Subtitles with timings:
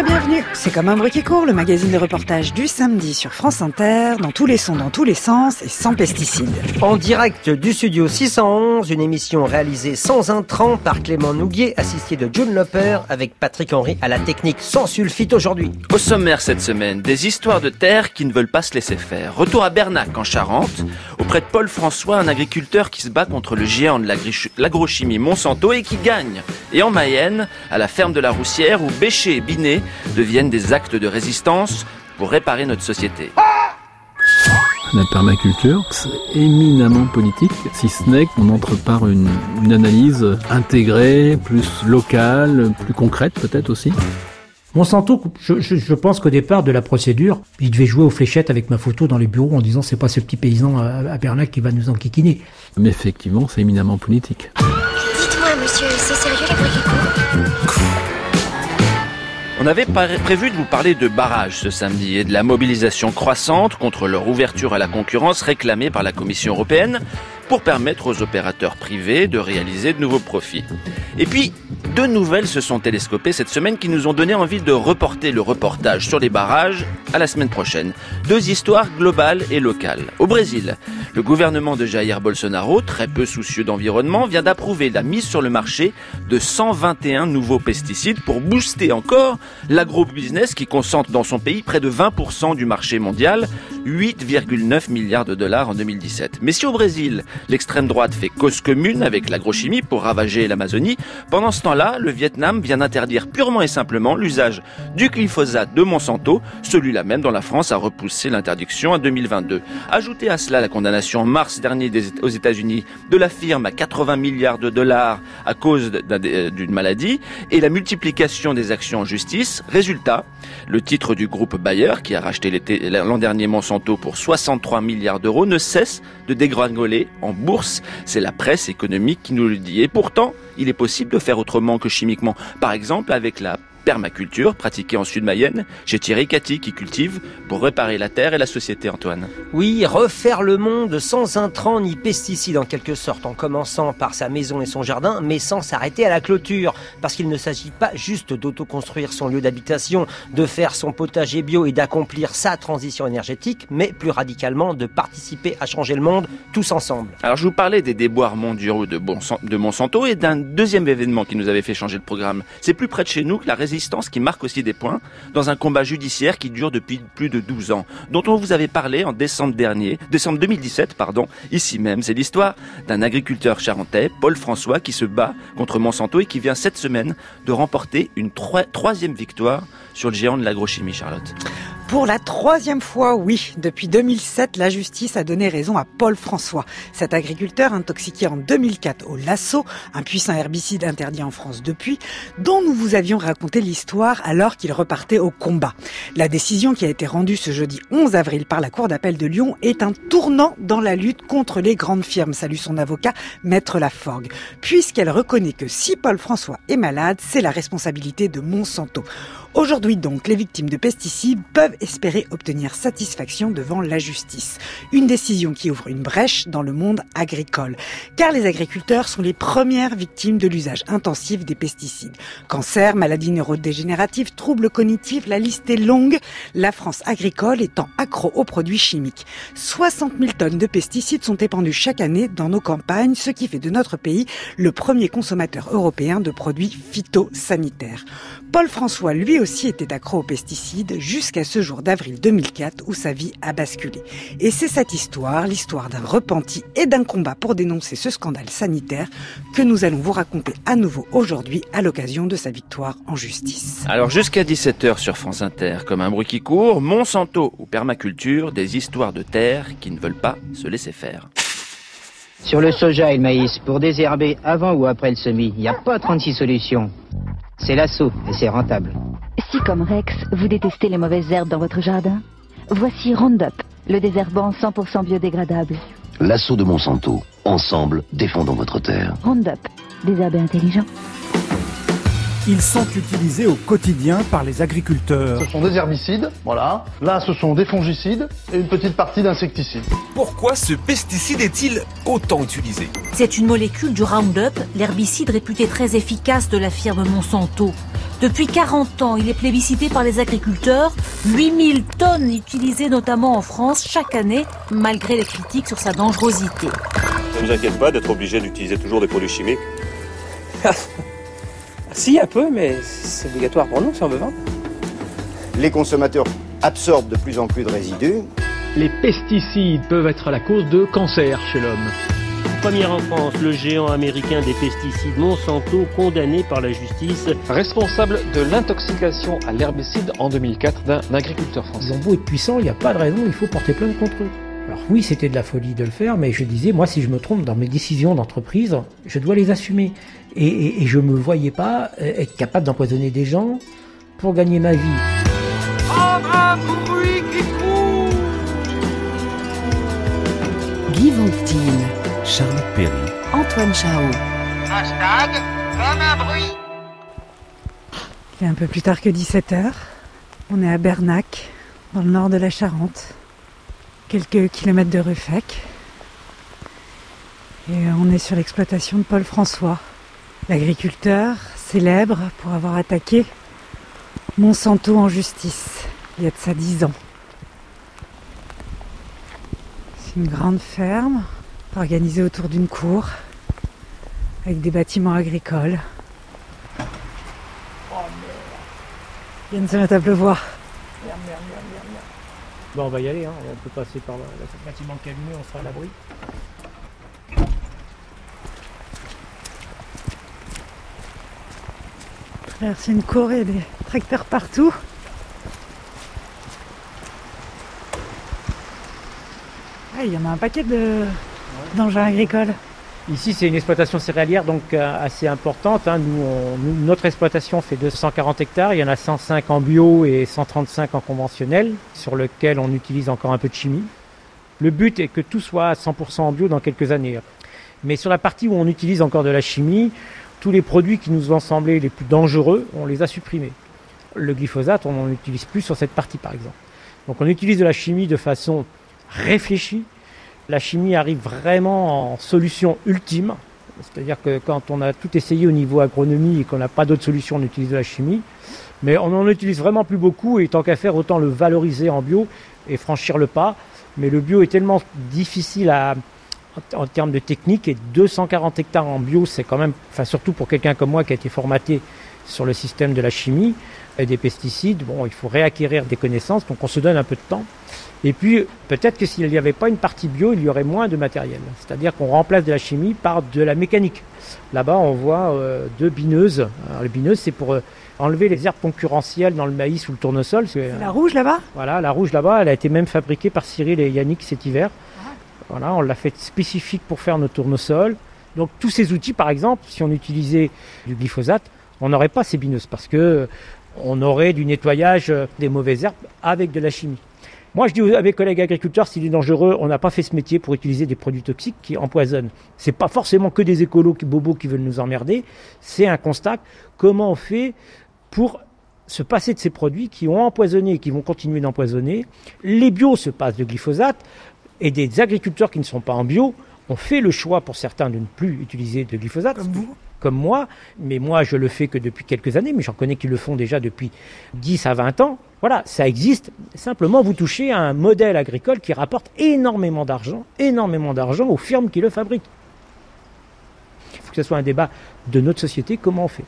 [0.00, 3.62] забежних C'est comme un bruit qui court, le magazine de reportage du samedi sur France
[3.62, 6.50] Inter, dans tous les sons, dans tous les sens et sans pesticides.
[6.82, 12.28] En direct du studio 611, une émission réalisée sans intrants par Clément Nouguier, assisté de
[12.30, 15.72] John Loper, avec Patrick Henry à la technique sans sulfite aujourd'hui.
[15.94, 19.36] Au sommaire cette semaine, des histoires de terre qui ne veulent pas se laisser faire.
[19.36, 20.84] Retour à Bernac en Charente,
[21.18, 24.06] auprès de Paul François, un agriculteur qui se bat contre le géant de
[24.58, 26.42] l'agrochimie Monsanto et qui gagne.
[26.74, 29.80] Et en Mayenne, à la ferme de la Roussière, où Bécher et Binet
[30.14, 31.86] deviennent des actes de résistance
[32.18, 33.30] pour réparer notre société.
[34.92, 39.28] La permaculture, c'est éminemment politique, si ce n'est qu'on entre par une,
[39.62, 43.92] une analyse intégrée, plus locale, plus concrète peut-être aussi.
[44.74, 48.50] Monsanto, je, je, je pense qu'au départ de la procédure, il devait jouer aux fléchettes
[48.50, 51.18] avec ma photo dans les bureaux en disant c'est pas ce petit paysan à, à
[51.18, 52.40] Bernac qui va nous enquiquiner.
[52.76, 54.50] Mais effectivement, c'est éminemment politique.
[54.56, 56.68] Dites-moi, monsieur, c'est sérieux la bruit
[59.62, 63.74] On avait prévu de vous parler de barrages ce samedi et de la mobilisation croissante
[63.74, 67.00] contre leur ouverture à la concurrence réclamée par la Commission européenne
[67.50, 70.62] pour permettre aux opérateurs privés de réaliser de nouveaux profits.
[71.18, 71.52] Et puis,
[71.96, 75.40] deux nouvelles se sont télescopées cette semaine qui nous ont donné envie de reporter le
[75.40, 77.92] reportage sur les barrages à la semaine prochaine.
[78.28, 80.04] Deux histoires globales et locales.
[80.20, 80.76] Au Brésil,
[81.12, 85.50] le gouvernement de Jair Bolsonaro, très peu soucieux d'environnement, vient d'approuver la mise sur le
[85.50, 85.92] marché
[86.28, 91.90] de 121 nouveaux pesticides pour booster encore l'agro-business qui concentre dans son pays près de
[91.90, 93.48] 20% du marché mondial,
[93.86, 96.40] 8,9 milliards de dollars en 2017.
[96.42, 100.98] Mais si au Brésil, l'extrême droite fait cause commune avec l'agrochimie pour ravager l'Amazonie,
[101.30, 104.62] pendant ce temps-là, le Vietnam vient d'interdire purement et simplement l'usage
[104.96, 109.62] du glyphosate de Monsanto, celui-là même dont la France a repoussé l'interdiction en 2022.
[109.90, 111.90] Ajoutez à cela la condamnation en mars dernier
[112.22, 117.60] aux États-Unis de la firme à 80 milliards de dollars à cause d'une maladie et
[117.60, 119.62] la multiplication des actions en justice.
[119.68, 120.24] Résultat,
[120.68, 122.50] le titre du groupe Bayer, qui a racheté
[122.90, 127.82] l'an dernier Monsanto pour 63 milliards d'euros, ne cesse de dégringoler en bourse.
[128.04, 129.82] C'est la presse économique qui nous le dit.
[129.82, 132.34] Et pourtant, il est possible de faire autrement que chimiquement.
[132.60, 137.98] Par exemple, avec la permaculture pratiquée en Sud-Mayenne chez Thierry Cathy qui cultive pour réparer
[137.98, 139.28] la terre et la société, Antoine.
[139.52, 144.28] Oui, refaire le monde sans intrants ni pesticides en quelque sorte, en commençant par sa
[144.28, 146.74] maison et son jardin, mais sans s'arrêter à la clôture.
[147.00, 151.66] Parce qu'il ne s'agit pas juste d'autoconstruire son lieu d'habitation, de faire son potager bio
[151.66, 156.72] et d'accomplir sa transition énergétique, mais plus radicalement de participer à changer le monde tous
[156.72, 157.10] ensemble.
[157.22, 161.24] Alors je vous parlais des déboires mondiaux de, bon, de Monsanto et d'un deuxième événement
[161.24, 162.42] qui nous avait fait changer de programme.
[162.60, 163.54] C'est plus près de chez nous que la
[164.10, 165.00] qui marque aussi des points
[165.32, 168.68] dans un combat judiciaire qui dure depuis plus de 12 ans, dont on vous avait
[168.68, 172.02] parlé en décembre dernier, décembre 2017, pardon, ici même.
[172.02, 172.54] C'est l'histoire
[172.88, 177.14] d'un agriculteur charentais, Paul François, qui se bat contre Monsanto et qui vient cette semaine
[177.46, 179.64] de remporter une troisième victoire
[179.94, 181.34] sur le géant de l'agrochimie, Charlotte.
[181.90, 186.64] Pour la troisième fois, oui, depuis 2007, la justice a donné raison à Paul François.
[186.92, 191.98] Cet agriculteur intoxiqué en 2004 au lasso, un puissant herbicide interdit en France depuis,
[192.38, 195.74] dont nous vous avions raconté l'histoire alors qu'il repartait au combat.
[196.14, 199.26] La décision qui a été rendue ce jeudi 11 avril par la Cour d'appel de
[199.26, 203.80] Lyon est un tournant dans la lutte contre les grandes firmes, salue son avocat, Maître
[203.80, 209.02] Laforgue, puisqu'elle reconnaît que si Paul François est malade, c'est la responsabilité de Monsanto.
[209.54, 214.58] Aujourd'hui donc, les victimes de pesticides peuvent espérer obtenir satisfaction devant la justice.
[214.92, 217.76] Une décision qui ouvre une brèche dans le monde agricole.
[218.14, 222.16] Car les agriculteurs sont les premières victimes de l'usage intensif des pesticides.
[222.46, 226.18] Cancer, maladies neurodégénératives, troubles cognitifs, la liste est longue.
[226.54, 229.26] La France agricole étant accro aux produits chimiques.
[229.56, 233.58] 60 000 tonnes de pesticides sont épandues chaque année dans nos campagnes, ce qui fait
[233.58, 234.26] de notre pays
[234.56, 238.04] le premier consommateur européen de produits phytosanitaires.
[238.52, 243.12] Paul François, lui aussi, était accro aux pesticides jusqu'à ce jour d'avril 2004 où sa
[243.12, 244.02] vie a basculé.
[244.38, 249.08] Et c'est cette histoire, l'histoire d'un repenti et d'un combat pour dénoncer ce scandale sanitaire
[249.54, 253.84] que nous allons vous raconter à nouveau aujourd'hui à l'occasion de sa victoire en justice.
[253.88, 258.76] Alors jusqu'à 17h sur France Inter, comme un bruit qui court, Monsanto ou permaculture, des
[258.76, 261.28] histoires de terre qui ne veulent pas se laisser faire.
[262.44, 265.68] Sur le soja et le maïs, pour désherber avant ou après le semis, il n'y
[265.68, 266.90] a pas 36 solutions.
[267.58, 268.92] C'est l'assaut et c'est rentable.
[269.50, 272.22] Si comme Rex, vous détestez les mauvaises herbes dans votre jardin,
[272.70, 275.76] voici Roundup, le désherbant 100% biodégradable.
[276.20, 277.22] L'assaut de Monsanto.
[277.44, 279.14] Ensemble, défendons votre terre.
[279.24, 279.58] Roundup,
[280.04, 280.84] désherber intelligent.
[282.48, 285.40] Ils sont utilisés au quotidien par les agriculteurs.
[285.40, 286.86] Ce sont des herbicides, voilà.
[287.02, 289.84] Là, ce sont des fongicides et une petite partie d'insecticides.
[290.14, 292.88] Pourquoi ce pesticide est-il autant utilisé?
[293.12, 297.74] C'est une molécule du Roundup, l'herbicide réputé très efficace de la firme Monsanto.
[298.22, 300.94] Depuis 40 ans, il est plébiscité par les agriculteurs.
[301.26, 306.68] 8000 tonnes utilisées notamment en France chaque année, malgré les critiques sur sa dangerosité.
[307.34, 309.58] Ça ne vous inquiète pas d'être obligé d'utiliser toujours des produits chimiques?
[311.92, 314.32] Si, un peu, mais c'est obligatoire pour nous si on veut vendre.
[315.58, 316.24] Les consommateurs
[316.62, 318.22] absorbent de plus en plus de résidus.
[318.76, 321.88] Les pesticides peuvent être la cause de cancer chez l'homme.
[322.62, 327.26] Première en France, le géant américain des pesticides Monsanto condamné par la justice.
[327.48, 331.88] Responsable de l'intoxication à l'herbicide en 2004 d'un agriculteur français.
[331.88, 333.98] Ils ont beau être puissants, il n'y a pas de raison, il faut porter plainte
[333.98, 334.49] contre eux.
[334.70, 337.08] Alors oui, c'était de la folie de le faire, mais je disais, moi, si je
[337.08, 339.92] me trompe dans mes décisions d'entreprise, je dois les assumer.
[340.36, 343.58] Et, et, et je me voyais pas être capable d'empoisonner des gens
[344.18, 344.78] pour gagner ma vie.
[350.92, 351.88] Guy Vantine,
[352.24, 354.04] Charlotte Perry, Antoine Chao.
[354.70, 355.30] Hashtag
[355.72, 356.52] comme un bruit.
[358.40, 359.72] Il est un peu plus tard que 17h.
[360.52, 361.48] On est à Bernac,
[361.92, 363.16] dans le nord de la Charente
[364.10, 365.62] quelques kilomètres de Ruffec.
[367.70, 369.78] Et on est sur l'exploitation de Paul François,
[370.48, 373.24] l'agriculteur célèbre pour avoir attaqué
[374.36, 375.84] Monsanto en justice
[376.18, 376.92] il y a de ça dix ans.
[379.98, 381.22] C'est une grande ferme
[381.76, 383.08] organisée autour d'une cour
[384.44, 385.78] avec des bâtiments agricoles.
[389.52, 390.42] Il se mettre à pleuvoir.
[392.76, 393.32] Bon, on va y aller, hein.
[393.50, 394.22] on peut passer par le,
[394.64, 395.88] bâtiment cabinet, on sera à l'abri.
[402.46, 404.72] Traverser une cour et des tracteurs partout.
[409.98, 411.06] Ah, il y en a un paquet de
[411.74, 412.54] d'engins agricoles.
[413.08, 415.88] Ici, c'est une exploitation céréalière donc euh, assez importante.
[415.88, 415.98] Hein.
[416.84, 418.74] Notre exploitation fait 240 hectares.
[418.74, 423.08] Il y en a 105 en bio et 135 en conventionnel, sur lequel on utilise
[423.08, 423.82] encore un peu de chimie.
[424.60, 427.18] Le but est que tout soit à 100% en bio dans quelques années.
[427.82, 429.90] Mais sur la partie où on utilise encore de la chimie,
[430.40, 433.52] tous les produits qui nous ont semblé les plus dangereux, on les a supprimés.
[434.14, 436.56] Le glyphosate, on n'en utilise plus sur cette partie, par exemple.
[437.08, 438.66] Donc on utilise de la chimie de façon
[439.08, 439.84] réfléchie,
[440.50, 443.34] la chimie arrive vraiment en solution ultime.
[443.80, 447.02] C'est-à-dire que quand on a tout essayé au niveau agronomie et qu'on n'a pas d'autre
[447.02, 448.20] solution, on utilise la chimie.
[448.82, 452.02] Mais on n'en utilise vraiment plus beaucoup et tant qu'à faire, autant le valoriser en
[452.02, 452.26] bio
[452.68, 453.56] et franchir le pas.
[453.96, 455.72] Mais le bio est tellement difficile
[456.74, 460.48] en termes de technique et 240 hectares en bio, c'est quand même, enfin surtout pour
[460.48, 461.80] quelqu'un comme moi qui a été formaté
[462.26, 463.54] sur le système de la chimie
[463.98, 467.14] et des pesticides, bon, il faut réacquérir des connaissances, donc on se donne un peu
[467.14, 467.44] de temps.
[468.02, 470.88] Et puis, peut-être que s'il n'y avait pas une partie bio, il y aurait moins
[470.88, 471.40] de matériel.
[471.58, 474.02] C'est-à-dire qu'on remplace de la chimie par de la mécanique.
[474.54, 476.48] Là-bas, on voit euh, deux bineuses.
[476.70, 477.60] Alors, les bineuses, c'est pour euh,
[477.98, 480.48] enlever les herbes concurrentielles dans le maïs ou le tournesol.
[480.48, 481.40] C'est la rouge là-bas?
[481.54, 484.70] Voilà, la rouge là-bas, elle a été même fabriquée par Cyril et Yannick cet hiver.
[484.98, 485.10] Ah.
[485.50, 487.96] Voilà, on l'a fait spécifique pour faire nos tournesols.
[488.34, 490.50] Donc, tous ces outils, par exemple, si on utilisait
[490.86, 491.42] du glyphosate,
[491.82, 493.28] on n'aurait pas ces bineuses parce que
[493.82, 496.98] on aurait du nettoyage des mauvaises herbes avec de la chimie.
[497.54, 500.14] Moi, je dis à mes collègues agriculteurs, s'il est dangereux, on n'a pas fait ce
[500.14, 502.30] métier pour utiliser des produits toxiques qui empoisonnent.
[502.56, 505.24] C'est pas forcément que des écolos qui, bobos qui veulent nous emmerder.
[505.60, 506.38] C'est un constat.
[506.76, 507.54] Comment on fait
[508.10, 508.40] pour
[508.86, 512.06] se passer de ces produits qui ont empoisonné et qui vont continuer d'empoisonner?
[512.44, 514.04] Les bios se passent de glyphosate
[514.60, 516.34] et des agriculteurs qui ne sont pas en bio
[516.68, 519.38] ont fait le choix pour certains de ne plus utiliser de glyphosate.
[520.00, 523.06] Comme moi, mais moi je le fais que depuis quelques années, mais j'en connais qui
[523.06, 523.90] le font déjà depuis
[524.34, 525.18] 10 à 20 ans.
[525.40, 526.30] Voilà, ça existe.
[526.54, 531.70] Simplement, vous touchez à un modèle agricole qui rapporte énormément d'argent, énormément d'argent aux firmes
[531.70, 532.28] qui le fabriquent.
[533.94, 534.70] Il faut que ce soit un débat
[535.06, 536.24] de notre société, comment on fait.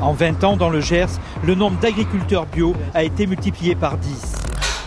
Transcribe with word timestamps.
En 0.00 0.12
20 0.12 0.44
ans, 0.44 0.56
dans 0.56 0.70
le 0.70 0.80
Gers, 0.80 1.06
le 1.44 1.54
nombre 1.54 1.78
d'agriculteurs 1.80 2.46
bio 2.46 2.74
a 2.94 3.04
été 3.04 3.26
multiplié 3.26 3.74
par 3.74 3.96
10. 3.96 4.39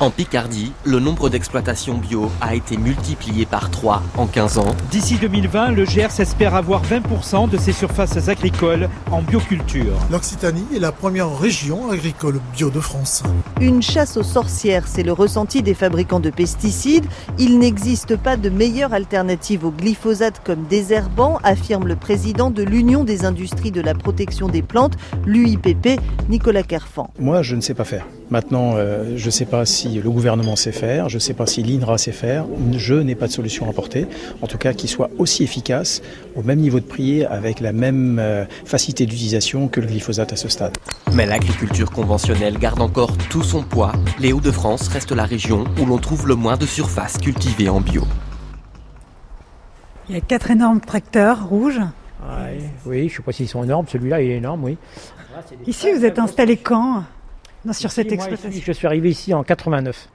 En 0.03 0.10
Picardie, 0.10 0.74
le 0.83 1.00
nombre 1.00 1.29
d'exploitations 1.29 1.98
bio 1.98 2.29
a 2.41 2.55
été 2.55 2.75
multiplié 2.75 3.45
par 3.45 3.72
3 3.72 4.03
en 4.17 4.27
15 4.27 4.57
ans. 4.57 4.75
D'ici 4.91 5.15
2020, 5.15 5.72
le 5.72 5.86
Gers 5.86 6.19
espère 6.19 6.55
avoir 6.55 6.83
20% 6.83 7.50
de 7.50 7.55
ses 7.55 7.72
surfaces 7.72 8.27
agricoles 8.27 8.89
en 9.12 9.22
bioculture. 9.22 9.93
L'Occitanie 10.12 10.65
est 10.75 10.79
la 10.79 10.91
première 10.91 11.39
région 11.39 11.89
agricole 11.89 12.41
bio 12.53 12.69
de 12.69 12.81
France. 12.81 13.24
Une 13.62 13.81
chasse 13.81 14.17
aux 14.17 14.24
sorcières, 14.24 14.89
c'est 14.89 15.03
le 15.03 15.13
ressenti 15.13 15.63
des 15.63 15.74
fabricants 15.74 16.19
de 16.19 16.31
pesticides. 16.31 17.05
Il 17.39 17.57
n'existe 17.57 18.17
pas 18.17 18.36
de 18.36 18.50
meilleure 18.50 18.91
alternative 18.91 19.63
au 19.63 19.72
glyphosate 19.72 20.41
comme 20.43 20.63
désherbant, 20.63 21.39
affirme 21.45 21.88
le 21.88 21.95
président 21.95 22.51
de 22.51 22.63
l'Union 22.63 23.05
des 23.05 23.24
industries 23.24 23.72
de 23.72 23.79
la 23.79 23.93
protection 23.93 24.50
des 24.50 24.63
plantes, 24.63 24.98
l'UIPP, 25.25 25.98
Nicolas 26.27 26.63
Kerfan. 26.63 27.10
Moi, 27.19 27.41
je 27.41 27.55
ne 27.55 27.62
sais 27.62 27.74
pas 27.74 27.86
faire. 27.86 28.05
Maintenant, 28.29 28.74
euh, 28.75 29.13
je 29.15 29.27
ne 29.27 29.31
sais 29.31 29.45
pas 29.45 29.65
si 29.65 29.92
le 30.01 30.09
gouvernement 30.09 30.55
sait 30.55 30.71
faire, 30.71 31.09
je 31.09 31.15
ne 31.15 31.19
sais 31.19 31.33
pas 31.33 31.45
si 31.45 31.63
l'INRA 31.63 31.97
sait 31.97 32.12
faire. 32.12 32.45
Je 32.73 32.95
n'ai 32.95 33.15
pas 33.15 33.27
de 33.27 33.31
solution 33.31 33.65
à 33.67 33.69
apporter, 33.69 34.07
en 34.41 34.47
tout 34.47 34.57
cas 34.57 34.73
qui 34.73 34.88
soit 34.88 35.09
aussi 35.17 35.43
efficace, 35.43 36.01
au 36.35 36.43
même 36.43 36.59
niveau 36.59 36.79
de 36.79 36.85
prix, 36.85 37.23
avec 37.25 37.59
la 37.59 37.71
même 37.73 38.17
euh, 38.19 38.45
facilité 38.65 39.05
d'utilisation 39.05 39.67
que 39.67 39.79
le 39.79 39.88
glyphosate 39.88 40.33
à 40.33 40.35
ce 40.35 40.50
stade. 40.50 40.77
Mais 41.13 41.25
l'agriculture 41.25 41.91
conventionnelle 41.91 42.57
garde 42.57 42.81
encore 42.81 43.15
tout 43.29 43.43
son 43.43 43.63
poids. 43.63 43.93
Les 44.19 44.33
Hauts-de-France 44.33 44.88
restent 44.88 45.12
la 45.12 45.25
région 45.25 45.65
où 45.81 45.85
l'on 45.85 45.97
trouve 45.97 46.27
le 46.27 46.35
moins 46.35 46.57
de 46.57 46.65
surface 46.65 47.17
cultivée 47.17 47.69
en 47.69 47.81
bio. 47.81 48.03
Il 50.09 50.15
y 50.15 50.17
a 50.17 50.21
quatre 50.21 50.51
énormes 50.51 50.81
tracteurs 50.81 51.47
rouges. 51.47 51.81
oui, 52.85 53.00
je 53.07 53.13
ne 53.13 53.17
sais 53.17 53.23
pas 53.23 53.31
s'ils 53.31 53.47
sont 53.47 53.63
énormes. 53.63 53.85
Celui-là, 53.88 54.21
il 54.21 54.31
est 54.31 54.38
énorme, 54.38 54.63
oui. 54.63 54.77
Ici, 55.65 55.91
vous 55.93 56.05
êtes 56.05 56.19
installé 56.19 56.57
quand? 56.57 57.03
Non, 57.65 57.74
sur 57.74 57.91
cette 57.91 58.08
moi, 58.08 58.15
exploitation 58.15 58.50
ici, 58.50 58.63
Je 58.65 58.72
suis 58.72 58.88
arrivé 58.88 59.10
ici 59.10 59.34
en 59.34 59.43
89. 59.43 60.10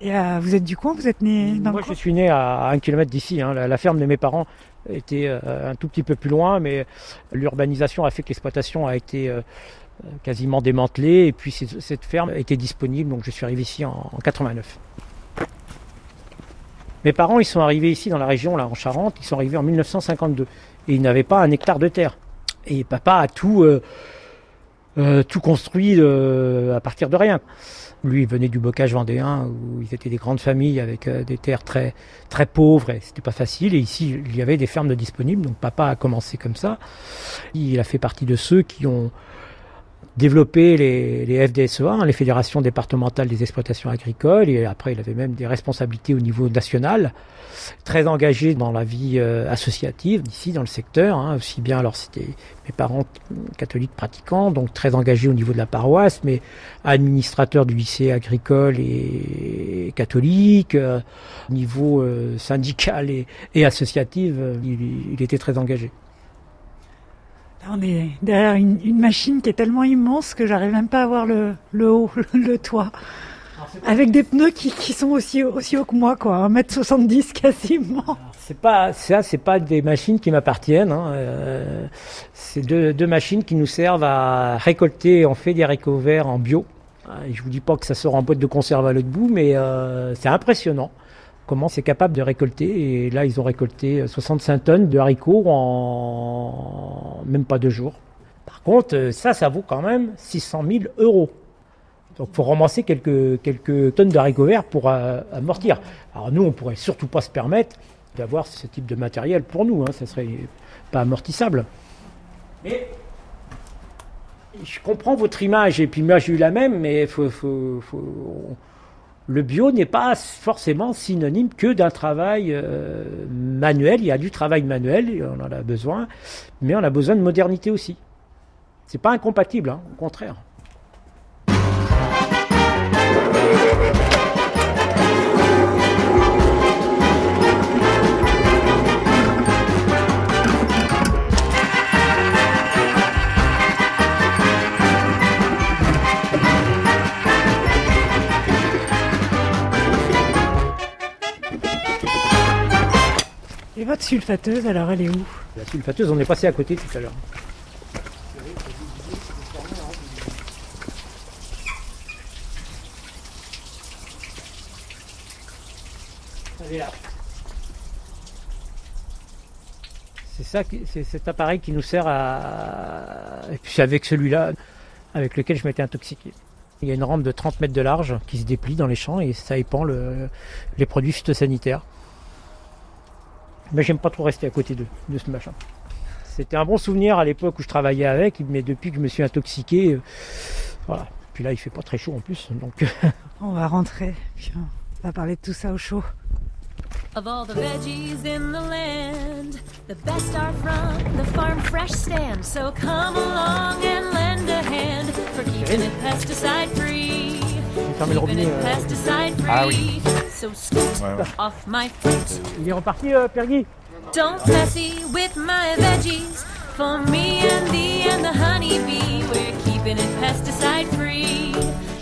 Et 0.00 0.14
euh, 0.16 0.38
vous 0.40 0.54
êtes 0.54 0.64
du 0.64 0.76
coin 0.76 0.94
Vous 0.94 1.06
êtes 1.06 1.20
né 1.22 1.52
dans 1.60 1.70
Moi, 1.70 1.80
le 1.80 1.84
coin 1.86 1.94
je 1.94 1.98
suis 1.98 2.12
né 2.12 2.28
à 2.28 2.68
un 2.68 2.78
kilomètre 2.80 3.10
d'ici. 3.10 3.40
hein. 3.40 3.54
La, 3.54 3.68
la 3.68 3.76
ferme 3.78 3.98
de 4.00 4.06
mes 4.06 4.16
parents 4.16 4.46
était 4.90 5.26
euh, 5.28 5.70
un 5.70 5.74
tout 5.76 5.86
petit 5.88 6.02
peu 6.02 6.16
plus 6.16 6.30
loin, 6.30 6.58
mais 6.58 6.86
l'urbanisation 7.30 8.04
a 8.04 8.10
fait 8.10 8.22
que 8.24 8.28
l'exploitation 8.30 8.86
a 8.88 8.96
été 8.96 9.28
euh, 9.28 9.42
quasiment 10.24 10.60
démantelée. 10.60 11.26
Et 11.28 11.32
puis 11.32 11.52
cette 11.52 12.04
ferme 12.04 12.32
était 12.34 12.56
disponible, 12.56 13.10
donc 13.10 13.22
je 13.24 13.30
suis 13.30 13.44
arrivé 13.44 13.62
ici 13.62 13.84
en, 13.84 14.10
en 14.12 14.18
89. 14.18 14.78
Mes 17.04 17.12
parents, 17.12 17.40
ils 17.40 17.44
sont 17.44 17.60
arrivés 17.60 17.90
ici 17.90 18.10
dans 18.10 18.18
la 18.18 18.26
région, 18.26 18.56
là, 18.56 18.66
en 18.66 18.74
Charente. 18.74 19.16
Ils 19.20 19.24
sont 19.24 19.36
arrivés 19.36 19.56
en 19.56 19.62
1952 19.62 20.46
et 20.88 20.94
ils 20.94 21.00
n'avaient 21.02 21.24
pas 21.24 21.40
un 21.40 21.50
hectare 21.50 21.78
de 21.78 21.88
terre. 21.88 22.16
Et 22.66 22.84
papa 22.84 23.14
a 23.16 23.28
tout, 23.28 23.64
euh, 24.98 25.22
tout 25.22 25.40
construit 25.40 25.94
euh, 25.98 26.76
à 26.76 26.80
partir 26.80 27.08
de 27.08 27.16
rien. 27.16 27.40
Lui, 28.04 28.22
il 28.22 28.28
venait 28.28 28.48
du 28.48 28.58
bocage 28.58 28.92
vendéen 28.92 29.46
où 29.46 29.80
ils 29.80 29.94
étaient 29.94 30.10
des 30.10 30.16
grandes 30.16 30.40
familles 30.40 30.80
avec 30.80 31.06
euh, 31.06 31.22
des 31.24 31.38
terres 31.38 31.62
très, 31.62 31.94
très 32.28 32.46
pauvres 32.46 32.90
et 32.90 33.00
c'était 33.00 33.22
pas 33.22 33.30
facile. 33.32 33.74
Et 33.74 33.78
ici, 33.78 34.20
il 34.26 34.36
y 34.36 34.42
avait 34.42 34.56
des 34.56 34.66
fermes 34.66 34.94
disponibles. 34.94 35.42
Donc 35.42 35.56
papa 35.56 35.86
a 35.86 35.96
commencé 35.96 36.36
comme 36.36 36.56
ça. 36.56 36.78
Il 37.54 37.78
a 37.80 37.84
fait 37.84 37.98
partie 37.98 38.26
de 38.26 38.36
ceux 38.36 38.62
qui 38.62 38.86
ont 38.86 39.10
développé 40.16 40.76
les, 40.76 41.26
les 41.26 41.46
FDSEA, 41.46 41.90
hein, 41.90 42.04
les 42.04 42.12
fédérations 42.12 42.60
départementales 42.60 43.28
des 43.28 43.42
exploitations 43.42 43.90
agricoles. 43.90 44.48
Et 44.48 44.64
après, 44.64 44.92
il 44.92 45.00
avait 45.00 45.14
même 45.14 45.32
des 45.32 45.46
responsabilités 45.46 46.14
au 46.14 46.20
niveau 46.20 46.48
national. 46.48 47.12
Très 47.84 48.06
engagé 48.06 48.54
dans 48.54 48.72
la 48.72 48.84
vie 48.84 49.18
euh, 49.18 49.50
associative 49.50 50.22
ici 50.28 50.52
dans 50.52 50.62
le 50.62 50.66
secteur, 50.66 51.16
hein, 51.16 51.36
aussi 51.36 51.60
bien 51.60 51.78
alors 51.78 51.96
c'était 51.96 52.26
mes 52.66 52.72
parents 52.76 53.04
catholiques 53.56 53.94
pratiquants, 53.94 54.50
donc 54.50 54.72
très 54.72 54.94
engagés 54.94 55.28
au 55.28 55.32
niveau 55.32 55.52
de 55.52 55.58
la 55.58 55.66
paroisse, 55.66 56.22
mais 56.24 56.40
administrateur 56.84 57.66
du 57.66 57.74
lycée 57.74 58.10
agricole 58.10 58.78
et 58.78 59.92
catholique, 59.94 60.74
euh, 60.74 61.00
au 61.50 61.52
niveau 61.52 62.02
euh, 62.02 62.38
syndical 62.38 63.10
et, 63.10 63.26
et 63.54 63.64
associatif, 63.64 64.32
euh, 64.36 64.56
il 64.64 65.22
était 65.22 65.38
très 65.38 65.58
engagé. 65.58 65.90
On 67.70 67.80
est 67.80 68.10
derrière 68.22 68.54
une, 68.54 68.80
une 68.84 68.98
machine 68.98 69.40
qui 69.40 69.48
est 69.48 69.52
tellement 69.52 69.84
immense 69.84 70.34
que 70.34 70.46
j'arrive 70.46 70.72
même 70.72 70.88
pas 70.88 71.04
à 71.04 71.06
voir 71.06 71.26
le, 71.26 71.54
le 71.70 71.90
haut, 71.90 72.10
le, 72.34 72.58
toit. 72.58 72.90
Avec 73.86 74.10
des 74.10 74.24
pneus 74.24 74.50
qui, 74.50 74.70
qui 74.70 74.92
sont 74.92 75.10
aussi, 75.10 75.44
aussi 75.44 75.76
hauts 75.76 75.84
que 75.84 75.94
moi, 75.94 76.16
quoi, 76.16 76.48
1m70 76.48 77.32
quasiment. 77.40 78.18
C'est 78.38 78.58
pas 78.58 78.92
ça, 78.92 79.22
c'est 79.22 79.38
pas 79.38 79.60
des 79.60 79.80
machines 79.80 80.18
qui 80.18 80.32
m'appartiennent. 80.32 80.90
Hein. 80.90 81.12
Euh, 81.12 81.86
c'est 82.34 82.62
deux, 82.62 82.92
deux 82.92 83.06
machines 83.06 83.44
qui 83.44 83.54
nous 83.54 83.66
servent 83.66 84.04
à 84.04 84.56
récolter. 84.58 85.24
On 85.24 85.34
fait 85.34 85.54
des 85.54 85.62
haricots 85.62 85.98
verts 85.98 86.26
en 86.26 86.38
bio. 86.38 86.64
Et 87.28 87.32
je 87.32 87.42
vous 87.42 87.50
dis 87.50 87.60
pas 87.60 87.76
que 87.76 87.86
ça 87.86 87.94
sort 87.94 88.14
en 88.16 88.22
boîte 88.22 88.38
de 88.38 88.46
conserve 88.46 88.86
à 88.86 88.92
l'autre 88.92 89.08
bout, 89.08 89.28
mais 89.28 89.56
euh, 89.56 90.14
c'est 90.14 90.28
impressionnant 90.28 90.90
comment 91.46 91.68
c'est 91.68 91.82
capable 91.82 92.14
de 92.14 92.22
récolter. 92.22 93.04
Et 93.06 93.10
là, 93.10 93.24
ils 93.24 93.40
ont 93.40 93.44
récolté 93.44 94.06
65 94.06 94.64
tonnes 94.64 94.88
de 94.88 94.98
haricots 94.98 95.44
en 95.46 97.22
même 97.26 97.44
pas 97.44 97.58
deux 97.58 97.70
jours. 97.70 97.94
Par 98.46 98.62
contre, 98.62 98.96
euh, 98.96 99.12
ça, 99.12 99.34
ça 99.34 99.48
vaut 99.48 99.62
quand 99.66 99.82
même 99.82 100.12
600 100.16 100.64
000 100.68 100.84
euros. 100.98 101.30
Donc, 102.18 102.28
faut 102.32 102.42
ramasser 102.42 102.82
quelques, 102.82 103.94
tonnes 103.94 104.08
de 104.10 104.18
haricots 104.18 104.44
verts 104.44 104.64
pour 104.64 104.88
euh, 104.88 105.20
amortir. 105.32 105.80
Alors, 106.14 106.30
nous, 106.30 106.42
on 106.42 106.52
pourrait 106.52 106.76
surtout 106.76 107.06
pas 107.06 107.20
se 107.20 107.30
permettre 107.30 107.76
d'avoir 108.16 108.46
ce 108.46 108.66
type 108.66 108.84
de 108.86 108.94
matériel 108.94 109.42
pour 109.42 109.64
nous. 109.64 109.82
Hein. 109.82 109.92
Ça 109.92 110.06
serait 110.06 110.28
pas 110.90 111.00
amortissable. 111.00 111.64
Mais 112.64 112.88
je 114.62 114.78
comprends 114.80 115.14
votre 115.14 115.42
image, 115.42 115.80
et 115.80 115.86
puis 115.86 116.02
moi, 116.02 116.18
j'ai 116.18 116.34
eu 116.34 116.36
la 116.36 116.50
même, 116.50 116.78
mais 116.78 117.06
faut, 117.06 117.30
faut- 117.30 117.80
le 119.28 119.42
bio 119.42 119.70
n'est 119.70 119.86
pas 119.86 120.14
forcément 120.14 120.92
synonyme 120.92 121.48
que 121.48 121.72
d'un 121.72 121.90
travail 121.90 122.52
euh, 122.52 123.04
manuel. 123.30 124.00
Il 124.00 124.06
y 124.06 124.10
a 124.10 124.18
du 124.18 124.30
travail 124.30 124.62
manuel, 124.62 125.28
on 125.36 125.40
en 125.40 125.50
a 125.52 125.62
besoin, 125.62 126.08
mais 126.60 126.74
on 126.74 126.82
a 126.82 126.90
besoin 126.90 127.16
de 127.16 127.20
modernité 127.20 127.70
aussi. 127.70 127.96
C'est 128.86 129.00
pas 129.00 129.12
incompatible, 129.12 129.70
hein, 129.70 129.80
au 129.92 129.96
contraire. 129.96 130.36
Et 153.92 153.94
votre 153.94 154.04
sulfateuse, 154.08 154.66
alors 154.66 154.90
elle 154.90 155.02
est 155.02 155.08
où? 155.10 155.22
La 155.54 155.66
sulfateuse, 155.66 156.10
on 156.10 156.18
est 156.18 156.24
passé 156.24 156.46
à 156.46 156.52
côté 156.52 156.76
tout 156.76 156.96
à 156.96 157.00
l'heure. 157.00 157.12
Elle 166.64 166.74
est 166.74 166.78
là. 166.78 166.90
C'est 170.36 170.44
ça, 170.44 170.64
qui- 170.64 170.82
c'est 170.86 171.04
cet 171.04 171.28
appareil 171.28 171.60
qui 171.60 171.72
nous 171.72 171.82
sert 171.82 172.04
à. 172.06 173.42
Et 173.52 173.58
puis 173.58 173.72
c'est 173.74 173.82
avec 173.82 174.04
celui-là 174.04 174.52
avec 175.14 175.36
lequel 175.36 175.56
je 175.56 175.66
m'étais 175.66 175.82
intoxiqué. 175.82 176.32
Il 176.80 176.88
y 176.88 176.90
a 176.90 176.94
une 176.94 177.04
rampe 177.04 177.22
de 177.22 177.30
30 177.32 177.60
mètres 177.60 177.74
de 177.74 177.80
large 177.82 178.16
qui 178.26 178.38
se 178.38 178.44
déplie 178.44 178.74
dans 178.74 178.86
les 178.86 178.94
champs 178.94 179.20
et 179.20 179.32
ça 179.34 179.58
épand 179.58 179.84
le- 179.86 180.28
les 180.78 180.86
produits 180.86 181.12
phytosanitaires. 181.12 181.82
Mais 183.72 183.82
j'aime 183.82 183.98
pas 183.98 184.10
trop 184.10 184.24
rester 184.24 184.46
à 184.46 184.50
côté 184.50 184.74
de, 184.74 184.84
de 185.08 185.18
ce 185.18 185.30
machin. 185.30 185.52
C'était 186.24 186.56
un 186.56 186.64
bon 186.64 186.78
souvenir 186.78 187.18
à 187.18 187.24
l'époque 187.24 187.58
où 187.58 187.62
je 187.62 187.68
travaillais 187.68 188.06
avec, 188.06 188.40
mais 188.48 188.62
depuis 188.62 188.90
que 188.90 188.96
je 188.96 189.00
me 189.00 189.08
suis 189.08 189.22
intoxiqué, 189.22 189.94
euh, 189.94 190.00
voilà. 190.86 191.06
Puis 191.34 191.44
là, 191.44 191.52
il 191.52 191.56
fait 191.56 191.70
pas 191.70 191.82
très 191.82 191.98
chaud 191.98 192.14
en 192.16 192.20
plus, 192.20 192.48
donc. 192.52 192.84
On 193.40 193.52
va 193.52 193.66
rentrer, 193.66 194.14
puis 194.36 194.52
on 194.56 195.06
va 195.06 195.12
parler 195.12 195.36
de 195.36 195.40
tout 195.40 195.52
ça 195.52 195.72
au 195.72 195.78
chaud. 195.78 196.02
Of 197.14 197.26
all 197.26 197.44
the 197.44 197.54
veggies 197.54 198.24
in 198.24 198.52
the 198.52 198.60
land, 198.60 199.60
the 199.86 199.94
best 200.06 200.34
are 200.34 200.52
from 200.54 201.16
the 201.18 201.24
farm 201.32 201.60
fresh 201.60 201.90
stand. 201.90 202.42
So 202.42 202.72
come 202.72 203.16
along 203.16 203.84
and 203.84 204.10
lend 204.14 204.48
a 204.48 204.62
hand 204.62 205.10
for 205.34 205.44
keeping 205.44 205.82
it 205.82 205.92
pesticide 206.02 206.68
free. 206.70 207.40
Keeping 207.98 208.38
it 208.38 208.48
euh. 208.48 208.62
pesticide 208.62 209.34
free. 209.36 209.50
Ah 209.50 209.66
oui. 209.66 210.00
So 210.42 210.48
scoot 210.54 210.80
Ouais, 211.00 211.14
ouais. 211.14 211.24
off 211.38 211.54
my. 211.68 211.88
Il 212.60 212.68
est 212.68 212.72
reparti, 212.72 213.14
euh, 213.14 213.28
Pergui 213.28 213.64
Don't 214.12 214.44
messy 214.48 215.04
with 215.14 215.36
my 215.36 215.76
veggies. 215.78 216.44
For 216.76 216.98
me 216.98 217.42
and 217.48 217.70
thee 217.70 218.08
and 218.10 218.24
the 218.24 218.36
honeybee, 218.36 219.22
we're 219.32 219.52
keeping 219.64 219.96
it 219.98 220.20
pesticide 220.20 220.88
free. 220.98 221.52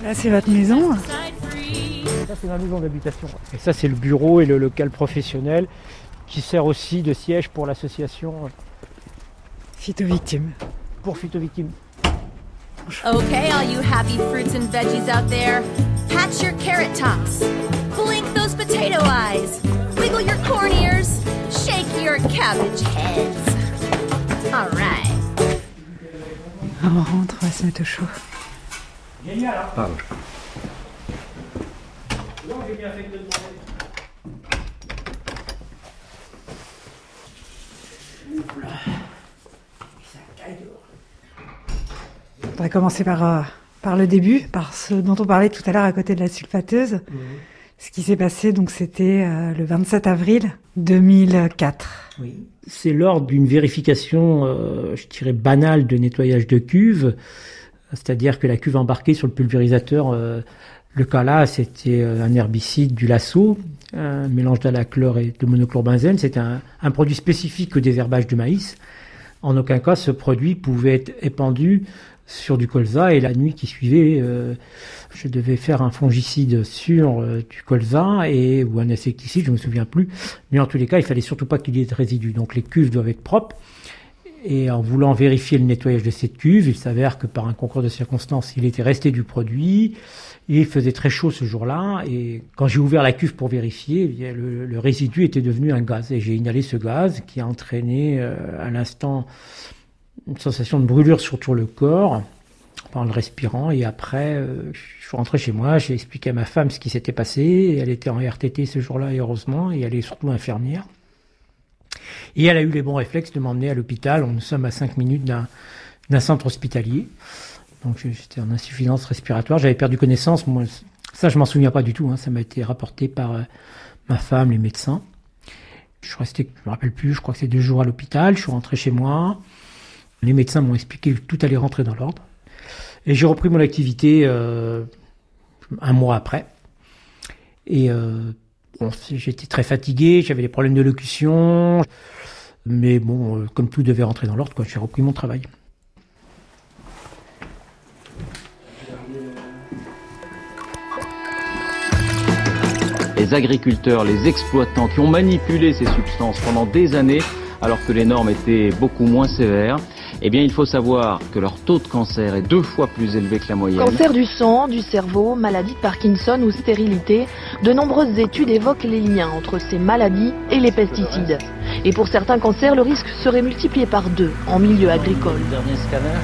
Là, 0.03 0.15
c'est 0.15 0.31
votre 0.31 0.49
maison. 0.49 0.95
Ça, 0.95 2.35
c'est 2.41 2.47
ma 2.47 2.57
maison 2.57 2.81
d'habitation. 2.81 3.29
Et 3.53 3.59
ça, 3.59 3.75
c'est 3.75 3.89
le 3.89 3.95
bureau 3.95 4.41
et 4.41 4.47
le 4.47 4.57
local 4.57 4.89
professionnel 4.89 5.67
qui 6.27 6.41
sert 6.41 6.65
aussi 6.65 7.03
de 7.03 7.13
siège 7.13 7.51
pour 7.51 7.67
l'association 7.67 8.49
Phytovictime. 9.77 10.53
Pour 11.03 11.19
Phytovictime. 11.19 11.73
Okay, 13.05 13.51
all 13.53 13.71
you 13.71 13.81
happy 13.83 14.17
fruits 14.31 14.55
and 14.57 14.63
veggies 14.73 15.09
out 15.11 15.29
there, 15.29 15.63
patch 16.11 16.43
your 16.43 16.52
carrot 16.59 16.95
tops, 16.95 17.40
blink 17.95 18.26
those 18.35 18.55
potato 18.55 18.99
eyes, 19.00 19.61
wiggle 19.97 20.21
your 20.21 20.37
corn 20.45 20.73
ears, 20.73 21.23
shake 21.64 21.87
your 22.02 22.19
cabbage 22.29 22.81
heads. 22.81 23.49
All 24.52 24.69
right. 24.71 25.07
On 26.83 27.02
rentre, 27.02 27.37
on 27.43 27.47
va 27.47 27.71
de 27.71 27.71
te. 27.71 27.85
Ça 40.02 40.19
caille 40.37 40.57
dehors. 40.61 40.83
On 42.59 42.62
va 42.62 42.69
commencer 42.69 43.05
par, 43.05 43.23
euh, 43.23 43.43
par 43.83 43.97
le 43.97 44.07
début, 44.07 44.41
par 44.53 44.75
ce 44.75 44.95
dont 44.95 45.17
on 45.19 45.25
parlait 45.25 45.49
tout 45.49 45.63
à 45.67 45.73
l'heure 45.73 45.85
à 45.85 45.93
côté 45.93 46.15
de 46.15 46.21
la 46.21 46.29
sulfateuse. 46.29 47.01
Ce 47.79 47.91
qui 47.91 48.03
s'est 48.03 48.17
passé, 48.17 48.53
donc, 48.53 48.71
c'était 48.71 49.25
euh, 49.27 49.55
le 49.55 49.65
27 49.65 50.07
avril 50.07 50.53
2004. 50.77 52.11
Oui. 52.21 52.35
C'est 52.67 52.93
lors 52.93 53.23
d'une 53.23 53.47
vérification, 53.47 54.45
euh, 54.45 54.95
je 54.97 55.07
dirais, 55.07 55.33
banale 55.33 55.87
de 55.87 55.97
nettoyage 55.97 56.47
de 56.47 56.59
cuve, 56.59 57.15
c'est-à-dire 57.93 58.39
que 58.39 58.47
la 58.47 58.57
cuve 58.57 58.77
embarquée 58.77 59.15
sur 59.15 59.27
le 59.27 59.33
pulvérisateur, 59.33 60.11
euh, 60.13 60.43
le 60.95 61.05
cas 61.05 61.23
là, 61.23 61.47
c'était 61.47 62.03
euh, 62.03 62.23
un 62.23 62.35
herbicide 62.35 62.95
du 62.95 63.07
lasso 63.07 63.59
un 63.93 64.29
mélange 64.29 64.61
d'alachlore 64.61 65.19
et 65.19 65.35
de 65.37 65.47
monochlorobenzène. 65.47 66.17
C'était 66.17 66.39
un, 66.39 66.61
un, 66.81 66.91
produit 66.93 67.17
spécifique 67.17 67.75
au 67.75 67.81
désherbage 67.81 68.29
du 68.29 68.37
maïs. 68.37 68.77
En 69.43 69.57
aucun 69.57 69.81
cas, 69.81 69.97
ce 69.97 70.13
produit 70.13 70.55
pouvait 70.55 70.95
être 70.95 71.13
épandu 71.23 71.83
sur 72.31 72.57
du 72.57 72.69
colza 72.69 73.13
et 73.13 73.21
la 73.21 73.33
nuit 73.35 73.55
qui 73.55 73.67
suivait, 73.67 74.21
euh, 74.21 74.55
je 75.13 75.29
devais 75.29 75.57
faire 75.57 75.83
un 75.83 75.91
fongicide 75.91 76.63
sur 76.65 77.21
euh, 77.21 77.43
du 77.49 77.63
colza 77.65 78.29
et 78.29 78.63
ou 78.63 78.79
un 78.79 78.89
insecticide, 78.89 79.47
je 79.47 79.51
me 79.51 79.57
souviens 79.57 79.85
plus. 79.85 80.09
Mais 80.53 80.61
en 80.61 80.67
tous 80.67 80.79
les 80.79 80.87
cas, 80.87 80.99
il 80.99 81.05
fallait 81.05 81.21
surtout 81.21 81.47
pas 81.47 81.59
qu'il 81.59 81.77
y 81.77 81.83
ait 81.83 81.87
de 81.87 81.95
résidus. 81.95 82.33
Donc 82.33 82.55
les 82.55 82.63
cuves 82.63 82.91
doivent 82.91 83.09
être 83.09 83.23
propres. 83.23 83.57
Et 84.43 84.71
en 84.71 84.81
voulant 84.81 85.13
vérifier 85.13 85.59
le 85.59 85.65
nettoyage 85.65 86.03
de 86.03 86.11
cette 86.11 86.39
cuve, 86.39 86.67
il 86.67 86.77
s'avère 86.77 87.19
que 87.19 87.27
par 87.27 87.47
un 87.47 87.53
concours 87.53 87.83
de 87.83 87.91
circonstances, 87.91 88.55
il 88.57 88.65
était 88.65 88.83
resté 88.83 89.11
du 89.11 89.23
produit. 89.23 89.97
Il 90.49 90.65
faisait 90.65 90.93
très 90.93 91.11
chaud 91.11 91.31
ce 91.31 91.45
jour-là. 91.45 92.05
Et 92.09 92.43
quand 92.57 92.67
j'ai 92.67 92.79
ouvert 92.79 93.03
la 93.03 93.13
cuve 93.13 93.35
pour 93.35 93.49
vérifier, 93.49 94.17
eh 94.19 94.33
le, 94.33 94.65
le, 94.65 94.79
résidu 94.79 95.25
était 95.25 95.43
devenu 95.43 95.73
un 95.73 95.83
gaz. 95.83 96.11
Et 96.11 96.21
j'ai 96.21 96.37
inhalé 96.37 96.63
ce 96.63 96.77
gaz 96.77 97.23
qui 97.27 97.41
a 97.41 97.47
entraîné 97.47 98.19
euh, 98.19 98.35
à 98.59 98.71
l'instant 98.71 99.27
une 100.31 100.39
sensation 100.39 100.81
de 100.81 100.87
brûlure 100.87 101.21
sur 101.21 101.39
tout 101.39 101.55
le 101.55 101.67
corps 101.67 102.23
en 102.95 103.05
le 103.05 103.11
respirant. 103.11 103.71
Et 103.71 103.85
après, 103.85 104.35
euh, 104.35 104.73
je 104.73 105.07
suis 105.07 105.17
rentré 105.17 105.39
chez 105.39 105.53
moi, 105.53 105.79
j'ai 105.79 105.95
expliqué 105.95 106.31
à 106.31 106.33
ma 106.33 106.45
femme 106.45 106.71
ce 106.71 106.81
qui 106.81 106.91
s'était 106.91 107.13
passé. 107.13 107.79
Elle 107.81 107.89
était 107.89 108.11
en 108.11 108.19
RTT 108.19 108.67
ce 108.67 108.81
jour-là, 108.81 109.13
heureusement, 109.13 109.73
et 109.73 109.81
elle 109.81 109.95
est 109.95 110.03
surtout 110.03 110.31
infirmière. 110.31 110.85
Et 112.37 112.45
elle 112.47 112.57
a 112.57 112.63
eu 112.63 112.71
les 112.71 112.83
bons 112.83 112.95
réflexes 112.95 113.33
de 113.33 113.41
m'emmener 113.41 113.71
à 113.71 113.75
l'hôpital. 113.75 114.25
Nous 114.25 114.41
sommes 114.41 114.65
à 114.65 114.71
5 114.71 114.97
minutes 114.97 115.25
d'un 115.25 116.21
centre 116.21 116.47
hospitalier. 116.47 117.09
Donc 117.85 117.99
j'étais 117.99 118.41
en 118.41 118.51
insuffisance 118.51 119.05
respiratoire. 119.05 119.59
J'avais 119.59 119.75
perdu 119.75 119.97
connaissance. 119.97 120.47
Moi, 120.47 120.65
ça, 121.13 121.29
je 121.29 121.39
m'en 121.39 121.45
souviens 121.45 121.71
pas 121.71 121.83
du 121.83 121.93
tout. 121.93 122.09
Hein. 122.11 122.17
Ça 122.17 122.31
m'a 122.31 122.41
été 122.41 122.63
rapporté 122.63 123.09
par 123.09 123.33
euh, 123.33 123.43
ma 124.09 124.19
femme, 124.19 124.51
les 124.51 124.59
médecins. 124.59 125.03
Je 126.03 126.09
suis 126.09 126.19
resté, 126.19 126.49
je 126.57 126.69
me 126.69 126.71
rappelle 126.71 126.93
plus, 126.93 127.13
je 127.13 127.21
crois 127.21 127.35
que 127.35 127.41
c'est 127.41 127.49
deux 127.49 127.61
jours 127.61 127.83
à 127.83 127.85
l'hôpital. 127.85 128.37
Je 128.37 128.43
suis 128.43 128.51
rentré 128.51 128.77
chez 128.77 128.91
moi. 128.91 129.39
Les 130.23 130.33
médecins 130.33 130.61
m'ont 130.61 130.75
expliqué 130.75 131.15
que 131.15 131.21
tout 131.21 131.39
allait 131.43 131.57
rentrer 131.57 131.85
dans 131.85 131.95
l'ordre. 131.95 132.23
Et 133.07 133.15
j'ai 133.15 133.27
repris 133.27 133.49
mon 133.49 133.61
activité 133.61 134.23
euh, 134.25 134.85
un 135.81 135.93
mois 135.93 136.17
après. 136.17 136.47
Et 137.67 137.91
euh, 137.91 138.33
j'étais 139.11 139.47
très 139.47 139.62
fatigué, 139.62 140.23
j'avais 140.23 140.43
des 140.43 140.49
problèmes 140.49 140.75
de 140.75 140.83
locution. 140.83 141.83
Mais 142.67 142.99
bon, 142.99 143.39
euh, 143.39 143.47
comme 143.55 143.71
tout 143.71 143.83
devait 143.83 144.03
rentrer 144.03 144.27
dans 144.27 144.37
l'ordre, 144.37 144.53
j'ai 144.65 144.79
repris 144.79 145.00
mon 145.00 145.12
travail. 145.12 145.43
Les 153.17 153.35
agriculteurs, 153.35 154.05
les 154.05 154.27
exploitants 154.27 154.89
qui 154.89 155.00
ont 155.00 155.09
manipulé 155.09 155.73
ces 155.73 155.87
substances 155.87 156.41
pendant 156.41 156.67
des 156.67 156.95
années, 156.95 157.21
alors 157.62 157.79
que 157.87 157.93
les 157.93 158.05
normes 158.05 158.31
étaient 158.31 158.71
beaucoup 158.81 159.05
moins 159.05 159.29
sévères, 159.29 159.79
eh 160.23 160.29
bien, 160.29 160.43
il 160.43 160.53
faut 160.53 160.67
savoir 160.67 161.19
que 161.33 161.39
leur 161.39 161.59
taux 161.61 161.79
de 161.79 161.89
cancer 161.89 162.35
est 162.35 162.43
deux 162.43 162.62
fois 162.62 162.87
plus 162.87 163.17
élevé 163.17 163.39
que 163.39 163.49
la 163.49 163.57
moyenne. 163.57 163.83
Cancer 163.83 164.12
du 164.12 164.27
sang, 164.27 164.69
du 164.69 164.81
cerveau, 164.81 165.35
maladie 165.35 165.73
de 165.73 165.79
Parkinson 165.79 166.39
ou 166.43 166.50
stérilité, 166.50 167.27
de 167.62 167.73
nombreuses 167.73 168.19
études 168.19 168.50
évoquent 168.50 168.85
les 168.85 169.00
liens 169.00 169.31
entre 169.31 169.59
ces 169.59 169.79
maladies 169.79 170.35
et 170.50 170.61
les 170.61 170.73
pesticides. 170.73 171.39
Et 171.87 171.93
pour 171.93 172.09
certains 172.09 172.39
cancers, 172.39 172.75
le 172.75 172.83
risque 172.83 173.09
serait 173.25 173.41
multiplié 173.41 173.87
par 173.87 174.11
deux 174.11 174.33
en 174.47 174.59
milieu 174.59 174.91
agricole. 174.91 175.41
Dernier 175.49 175.76
scanner. 175.76 176.19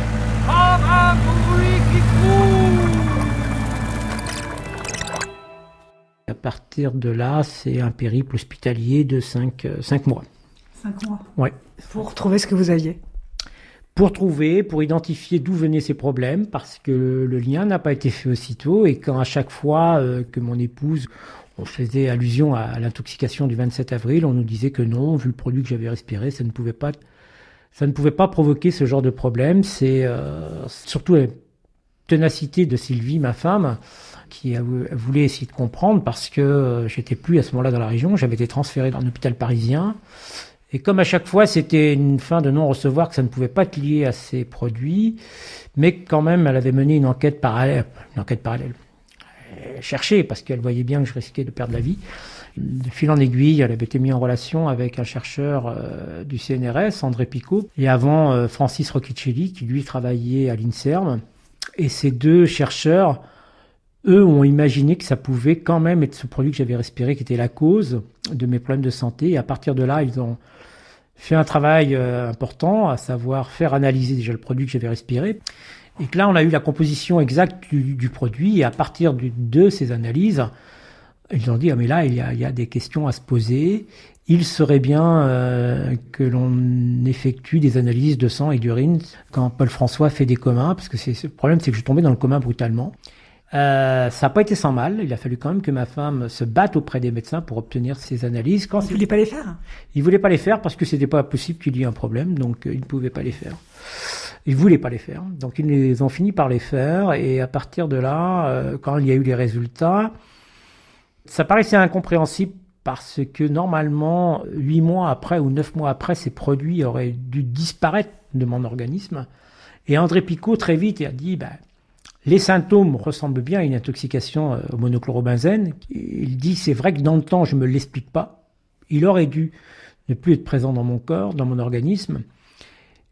À 6.28 6.34
partir 6.34 6.92
de 6.92 7.08
là, 7.08 7.42
c'est 7.42 7.80
un 7.80 7.90
périple 7.90 8.34
hospitalier 8.34 9.04
de 9.04 9.20
5 9.20 9.66
cinq, 9.80 10.06
mois. 10.06 10.22
5 10.82 11.08
mois 11.08 11.18
Ouais. 11.38 11.52
Pour 11.92 12.14
trouver 12.14 12.38
ce 12.38 12.46
que 12.46 12.54
vous 12.54 12.68
aviez 12.68 13.00
pour 13.96 14.12
trouver, 14.12 14.62
pour 14.62 14.82
identifier 14.82 15.38
d'où 15.38 15.54
venaient 15.54 15.80
ces 15.80 15.94
problèmes, 15.94 16.46
parce 16.46 16.78
que 16.78 16.92
le 17.28 17.38
lien 17.38 17.64
n'a 17.64 17.78
pas 17.78 17.92
été 17.92 18.10
fait 18.10 18.28
aussitôt, 18.28 18.84
et 18.84 18.98
quand 18.98 19.18
à 19.18 19.24
chaque 19.24 19.50
fois 19.50 19.96
euh, 19.96 20.22
que 20.22 20.38
mon 20.38 20.58
épouse, 20.58 21.08
on 21.56 21.64
faisait 21.64 22.10
allusion 22.10 22.54
à, 22.54 22.78
l'intoxication 22.78 23.46
du 23.46 23.54
27 23.54 23.94
avril, 23.94 24.26
on 24.26 24.34
nous 24.34 24.44
disait 24.44 24.70
que 24.70 24.82
non, 24.82 25.16
vu 25.16 25.28
le 25.28 25.34
produit 25.34 25.62
que 25.62 25.70
j'avais 25.70 25.88
respiré, 25.88 26.30
ça 26.30 26.44
ne 26.44 26.50
pouvait 26.50 26.74
pas, 26.74 26.92
ça 27.72 27.86
ne 27.86 27.92
pouvait 27.92 28.10
pas 28.10 28.28
provoquer 28.28 28.70
ce 28.70 28.84
genre 28.84 29.00
de 29.00 29.08
problème. 29.08 29.64
C'est 29.64 30.04
euh, 30.04 30.68
surtout 30.68 31.14
la 31.14 31.28
ténacité 32.06 32.66
de 32.66 32.76
Sylvie, 32.76 33.18
ma 33.18 33.32
femme, 33.32 33.78
qui 34.28 34.56
a, 34.56 34.62
voulu 34.62 35.20
essayer 35.20 35.46
de 35.46 35.52
comprendre, 35.52 36.04
parce 36.04 36.28
que 36.28 36.42
euh, 36.42 36.86
j'étais 36.86 37.14
plus 37.14 37.38
à 37.38 37.42
ce 37.42 37.52
moment-là 37.52 37.70
dans 37.70 37.78
la 37.78 37.88
région, 37.88 38.14
j'avais 38.14 38.34
été 38.34 38.46
transféré 38.46 38.90
dans 38.90 38.98
un 38.98 39.06
hôpital 39.06 39.34
parisien. 39.36 39.96
Et 40.72 40.80
comme 40.80 40.98
à 40.98 41.04
chaque 41.04 41.26
fois, 41.26 41.46
c'était 41.46 41.92
une 41.92 42.18
fin 42.18 42.40
de 42.40 42.50
non-recevoir, 42.50 43.08
que 43.08 43.14
ça 43.14 43.22
ne 43.22 43.28
pouvait 43.28 43.48
pas 43.48 43.62
être 43.62 43.76
lié 43.76 44.04
à 44.04 44.12
ces 44.12 44.44
produits, 44.44 45.16
mais 45.76 45.98
quand 45.98 46.22
même, 46.22 46.46
elle 46.46 46.56
avait 46.56 46.72
mené 46.72 46.96
une 46.96 47.06
enquête 47.06 47.40
parallèle. 47.40 47.84
Une 48.14 48.22
enquête 48.22 48.42
parallèle. 48.42 48.74
Elle 49.76 49.82
cherchait, 49.82 50.24
parce 50.24 50.42
qu'elle 50.42 50.60
voyait 50.60 50.82
bien 50.82 51.02
que 51.02 51.08
je 51.08 51.14
risquais 51.14 51.44
de 51.44 51.50
perdre 51.50 51.72
la 51.72 51.80
vie. 51.80 51.98
De 52.56 52.88
fil 52.88 53.10
en 53.10 53.16
aiguille, 53.16 53.60
elle 53.60 53.70
avait 53.70 53.84
été 53.84 53.98
mise 53.98 54.12
en 54.12 54.18
relation 54.18 54.68
avec 54.68 54.98
un 54.98 55.04
chercheur 55.04 55.66
euh, 55.66 56.24
du 56.24 56.38
CNRS, 56.38 57.04
André 57.04 57.26
Picot, 57.26 57.68
et 57.78 57.88
avant 57.88 58.32
euh, 58.32 58.48
Francis 58.48 58.90
Rocchicelli, 58.90 59.52
qui 59.52 59.66
lui 59.66 59.84
travaillait 59.84 60.50
à 60.50 60.56
l'INSERM. 60.56 61.20
Et 61.76 61.88
ces 61.88 62.10
deux 62.10 62.46
chercheurs, 62.46 63.22
eux, 64.06 64.24
ont 64.24 64.44
imaginé 64.44 64.96
que 64.96 65.04
ça 65.04 65.16
pouvait 65.16 65.56
quand 65.56 65.80
même 65.80 66.02
être 66.02 66.14
ce 66.14 66.26
produit 66.26 66.50
que 66.50 66.56
j'avais 66.56 66.76
respiré 66.76 67.16
qui 67.16 67.22
était 67.22 67.36
la 67.36 67.48
cause 67.48 68.02
de 68.32 68.46
mes 68.46 68.58
problèmes 68.58 68.84
de 68.84 68.90
santé. 68.90 69.30
Et 69.30 69.36
à 69.36 69.42
partir 69.42 69.74
de 69.74 69.82
là, 69.82 70.02
ils 70.02 70.20
ont 70.20 70.36
fait 71.16 71.34
un 71.34 71.44
travail 71.44 71.94
euh, 71.94 72.30
important, 72.30 72.88
à 72.88 72.96
savoir 72.96 73.50
faire 73.50 73.74
analyser 73.74 74.14
déjà 74.14 74.32
le 74.32 74.38
produit 74.38 74.66
que 74.66 74.72
j'avais 74.72 74.88
respiré. 74.88 75.40
Et 75.98 76.04
que 76.04 76.18
là, 76.18 76.28
on 76.28 76.36
a 76.36 76.42
eu 76.42 76.50
la 76.50 76.60
composition 76.60 77.20
exacte 77.20 77.74
du, 77.74 78.08
produit. 78.10 78.58
Et 78.58 78.64
à 78.64 78.70
partir 78.70 79.14
de 79.14 79.70
ces 79.70 79.92
analyses, 79.92 80.44
ils 81.32 81.50
ont 81.50 81.56
dit, 81.56 81.70
ah 81.70 81.76
mais 81.76 81.86
là, 81.86 82.04
il 82.04 82.14
y 82.14 82.44
a, 82.44 82.52
des 82.52 82.66
questions 82.66 83.06
à 83.06 83.12
se 83.12 83.20
poser. 83.20 83.86
Il 84.28 84.44
serait 84.44 84.78
bien 84.78 85.22
euh, 85.22 85.94
que 86.12 86.22
l'on 86.22 87.04
effectue 87.06 87.60
des 87.60 87.78
analyses 87.78 88.18
de 88.18 88.28
sang 88.28 88.50
et 88.50 88.58
d'urine 88.58 88.98
quand 89.30 89.48
Paul 89.48 89.68
François 89.68 90.10
fait 90.10 90.26
des 90.26 90.36
comas, 90.36 90.74
parce 90.74 90.88
que 90.88 90.98
c'est, 90.98 91.20
le 91.22 91.30
problème, 91.30 91.60
c'est 91.60 91.70
que 91.70 91.76
je 91.76 91.78
suis 91.78 91.84
tombé 91.84 92.02
dans 92.02 92.10
le 92.10 92.16
coma 92.16 92.40
brutalement. 92.40 92.92
Euh, 93.54 94.10
ça 94.10 94.26
n'a 94.26 94.30
pas 94.30 94.40
été 94.40 94.54
sans 94.54 94.72
mal. 94.72 95.00
Il 95.02 95.12
a 95.12 95.16
fallu 95.16 95.36
quand 95.36 95.50
même 95.50 95.62
que 95.62 95.70
ma 95.70 95.86
femme 95.86 96.28
se 96.28 96.44
batte 96.44 96.76
auprès 96.76 97.00
des 97.00 97.10
médecins 97.10 97.40
pour 97.40 97.58
obtenir 97.58 97.96
ces 97.96 98.24
analyses. 98.24 98.66
Quand 98.66 98.80
il 98.80 98.94
voulait 98.94 99.06
pas 99.06 99.16
les 99.16 99.26
faire? 99.26 99.56
Il 99.94 100.02
voulait 100.02 100.18
pas 100.18 100.28
les 100.28 100.38
faire 100.38 100.60
parce 100.60 100.76
que 100.76 100.84
c'était 100.84 101.06
pas 101.06 101.22
possible 101.22 101.58
qu'il 101.58 101.76
y 101.76 101.82
ait 101.82 101.86
un 101.86 101.92
problème, 101.92 102.38
donc 102.38 102.66
euh, 102.66 102.74
il 102.74 102.80
ne 102.80 102.84
pouvait 102.84 103.10
pas 103.10 103.22
les 103.22 103.32
faire. 103.32 103.56
Il 104.46 104.56
voulait 104.56 104.78
pas 104.78 104.90
les 104.90 104.98
faire, 104.98 105.22
donc 105.22 105.58
ils 105.58 105.66
les 105.66 106.02
ont 106.02 106.08
fini 106.08 106.32
par 106.32 106.48
les 106.48 106.58
faire. 106.58 107.12
Et 107.14 107.40
à 107.40 107.46
partir 107.46 107.88
de 107.88 107.96
là, 107.96 108.48
euh, 108.48 108.78
quand 108.78 108.98
il 108.98 109.06
y 109.06 109.10
a 109.10 109.14
eu 109.14 109.22
les 109.22 109.34
résultats, 109.34 110.12
ça 111.24 111.44
paraissait 111.44 111.76
incompréhensible 111.76 112.52
parce 112.84 113.20
que 113.34 113.42
normalement, 113.42 114.44
huit 114.52 114.80
mois 114.80 115.10
après 115.10 115.40
ou 115.40 115.50
neuf 115.50 115.74
mois 115.74 115.90
après, 115.90 116.14
ces 116.14 116.30
produits 116.30 116.84
auraient 116.84 117.10
dû 117.10 117.42
disparaître 117.42 118.10
de 118.34 118.44
mon 118.44 118.62
organisme. 118.64 119.26
Et 119.88 119.98
André 119.98 120.20
Picot 120.20 120.56
très 120.56 120.76
vite 120.76 121.00
a 121.00 121.10
dit, 121.10 121.36
bah, 121.36 121.50
les 122.26 122.40
symptômes 122.40 122.96
ressemblent 122.96 123.40
bien 123.40 123.60
à 123.60 123.62
une 123.62 123.74
intoxication 123.74 124.54
euh, 124.54 124.58
au 124.72 124.76
monochlorobenzène. 124.76 125.72
Il 125.90 126.36
dit 126.36 126.56
c'est 126.56 126.74
vrai 126.74 126.92
que 126.92 127.00
dans 127.00 127.16
le 127.16 127.22
temps 127.22 127.44
je 127.44 127.56
me 127.56 127.66
l'explique 127.66 128.10
pas. 128.10 128.42
Il 128.90 129.06
aurait 129.06 129.26
dû 129.26 129.52
ne 130.08 130.14
plus 130.14 130.34
être 130.34 130.44
présent 130.44 130.72
dans 130.72 130.84
mon 130.84 130.98
corps, 130.98 131.34
dans 131.34 131.46
mon 131.46 131.58
organisme. 131.58 132.22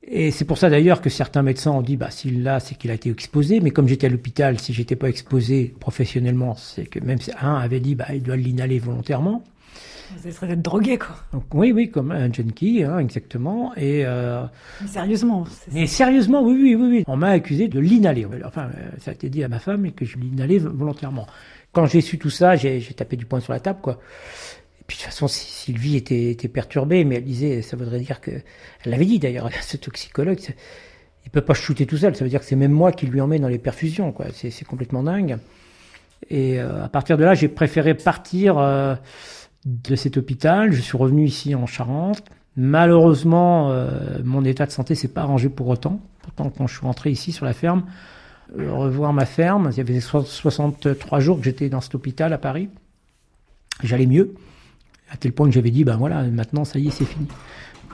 Et 0.07 0.31
c'est 0.31 0.45
pour 0.45 0.59
ça 0.59 0.69
d'ailleurs 0.69 1.01
que 1.01 1.09
certains 1.09 1.43
médecins 1.43 1.71
ont 1.71 1.81
dit 1.81 1.97
bah 1.97 2.11
s'il 2.11 2.43
l'a 2.43 2.61
c'est 2.61 2.75
qu'il 2.75 2.91
a 2.91 2.95
été 2.95 3.09
exposé. 3.09 3.61
Mais 3.61 3.71
comme 3.71 3.89
j'étais 3.89 4.09
à 4.09 4.11
l'hôpital, 4.11 4.59
si 4.59 4.73
j'étais 4.73 4.97
pas 4.97 5.09
exposé 5.09 5.75
professionnellement, 5.79 6.57
c'est 6.57 6.87
que 6.87 6.99
même 6.99 7.19
un 7.41 7.55
avait 7.55 7.81
dit 7.81 7.95
bah 7.95 8.07
il 8.13 8.23
doit 8.23 8.37
l'inhaler 8.37 8.81
volontairement. 8.81 9.45
Vous 10.17 10.29
êtes 10.29 10.45
d'être 10.45 10.63
drogué, 10.63 10.99
quoi. 10.99 11.17
Donc, 11.33 11.45
oui, 11.55 11.73
oui, 11.73 11.91
comme 11.91 12.13
un 12.13 12.33
junkie, 12.33 12.83
hein, 12.83 12.99
exactement. 12.99 13.75
Et 13.77 14.05
euh, 14.05 14.45
mais 14.81 14.89
sérieusement. 14.89 15.45
Mais 15.73 15.87
sérieusement, 15.87 16.43
oui, 16.43 16.55
oui, 16.55 16.75
oui, 16.75 16.89
oui. 16.89 17.05
On 17.07 17.17
m'a 17.17 17.31
accusé 17.31 17.69
de 17.69 17.81
l'inhaler. 17.81 18.27
Enfin, 18.45 18.65
euh, 18.65 18.91
ça 18.99 19.11
a 19.11 19.15
été 19.15 19.29
dit 19.29 19.43
à 19.45 19.49
ma 19.49 19.59
femme 19.59 19.87
et 19.87 19.93
que 19.93 20.05
je 20.05 20.19
l'inhalais 20.19 20.59
volontairement. 20.59 21.27
Quand 21.73 21.87
j'ai 21.87 22.01
su 22.01 22.19
tout 22.19 22.31
ça, 22.31 22.57
j'ai 22.57 22.81
tapé 22.95 23.17
du 23.17 23.27
poing 23.27 23.41
sur 23.41 23.53
la 23.53 23.61
table, 23.61 23.81
quoi. 23.83 23.99
Et 24.81 24.85
puis 24.87 24.97
de 24.97 25.03
toute 25.03 25.11
façon, 25.11 25.29
Sylvie 25.29 25.97
était, 25.97 26.31
était 26.31 26.49
perturbée, 26.49 27.05
mais 27.05 27.17
elle 27.17 27.25
disait, 27.25 27.63
ça 27.63 27.77
voudrait 27.77 28.01
dire 28.01 28.21
que, 28.21 28.31
elle 28.31 28.91
l'avait 28.91 29.07
dit 29.07 29.19
d'ailleurs, 29.19 29.49
ce 29.63 29.77
toxicologue, 29.77 30.39
il 31.25 31.31
peut 31.31 31.41
pas 31.41 31.55
shooter 31.55 31.87
tout 31.87 31.97
seul. 31.97 32.15
Ça 32.15 32.25
veut 32.25 32.31
dire 32.31 32.41
que 32.41 32.47
c'est 32.47 32.57
même 32.57 32.73
moi 32.73 32.93
qui 32.93 33.07
lui 33.07 33.21
en 33.21 33.27
mets 33.27 33.39
dans 33.39 33.49
les 33.49 33.59
perfusions, 33.59 34.13
quoi. 34.13 34.27
C'est 34.33 34.65
complètement 34.65 35.03
dingue. 35.03 35.39
Et 36.31 36.61
euh, 36.61 36.85
à 36.85 36.89
partir 36.89 37.17
de 37.17 37.25
là, 37.25 37.35
j'ai 37.35 37.49
préféré 37.49 37.95
partir. 37.95 38.59
Euh, 38.59 38.95
de 39.65 39.97
cet 39.97 40.17
hôpital. 40.17 40.73
Je 40.73 40.81
suis 40.81 40.97
revenu 40.97 41.25
ici 41.25 41.55
en 41.55 41.67
Charente. 41.67 42.23
Malheureusement, 42.57 43.71
euh, 43.71 44.19
mon 44.25 44.45
état 44.45 44.67
de 44.67 44.71
santé 44.71 44.95
s'est 44.95 45.09
pas 45.09 45.23
arrangé 45.23 45.49
pour 45.49 45.69
autant. 45.69 46.01
Pourtant, 46.23 46.51
quand 46.51 46.67
je 46.67 46.77
suis 46.77 46.87
rentré 46.87 47.11
ici 47.11 47.33
sur 47.33 47.45
la 47.45 47.53
ferme, 47.53 47.85
euh, 48.59 48.73
revoir 48.73 49.13
ma 49.13 49.27
ferme, 49.27 49.71
il 49.73 49.77
y 49.77 49.81
avait 49.81 50.01
63 50.01 51.21
jours 51.21 51.39
que 51.39 51.45
j'étais 51.45 51.69
dans 51.69 51.81
cet 51.81 51.95
hôpital 51.95 52.33
à 52.33 52.39
Paris. 52.39 52.69
J'allais 53.83 54.07
mieux, 54.07 54.35
à 55.11 55.17
tel 55.17 55.33
point 55.33 55.47
que 55.49 55.53
j'avais 55.53 55.73
dit, 55.73 55.83
ben 55.83 55.97
voilà, 55.97 56.23
maintenant 56.23 56.65
ça 56.65 56.79
y 56.79 56.87
est, 56.87 56.91
c'est 56.91 57.05
fini. 57.05 57.27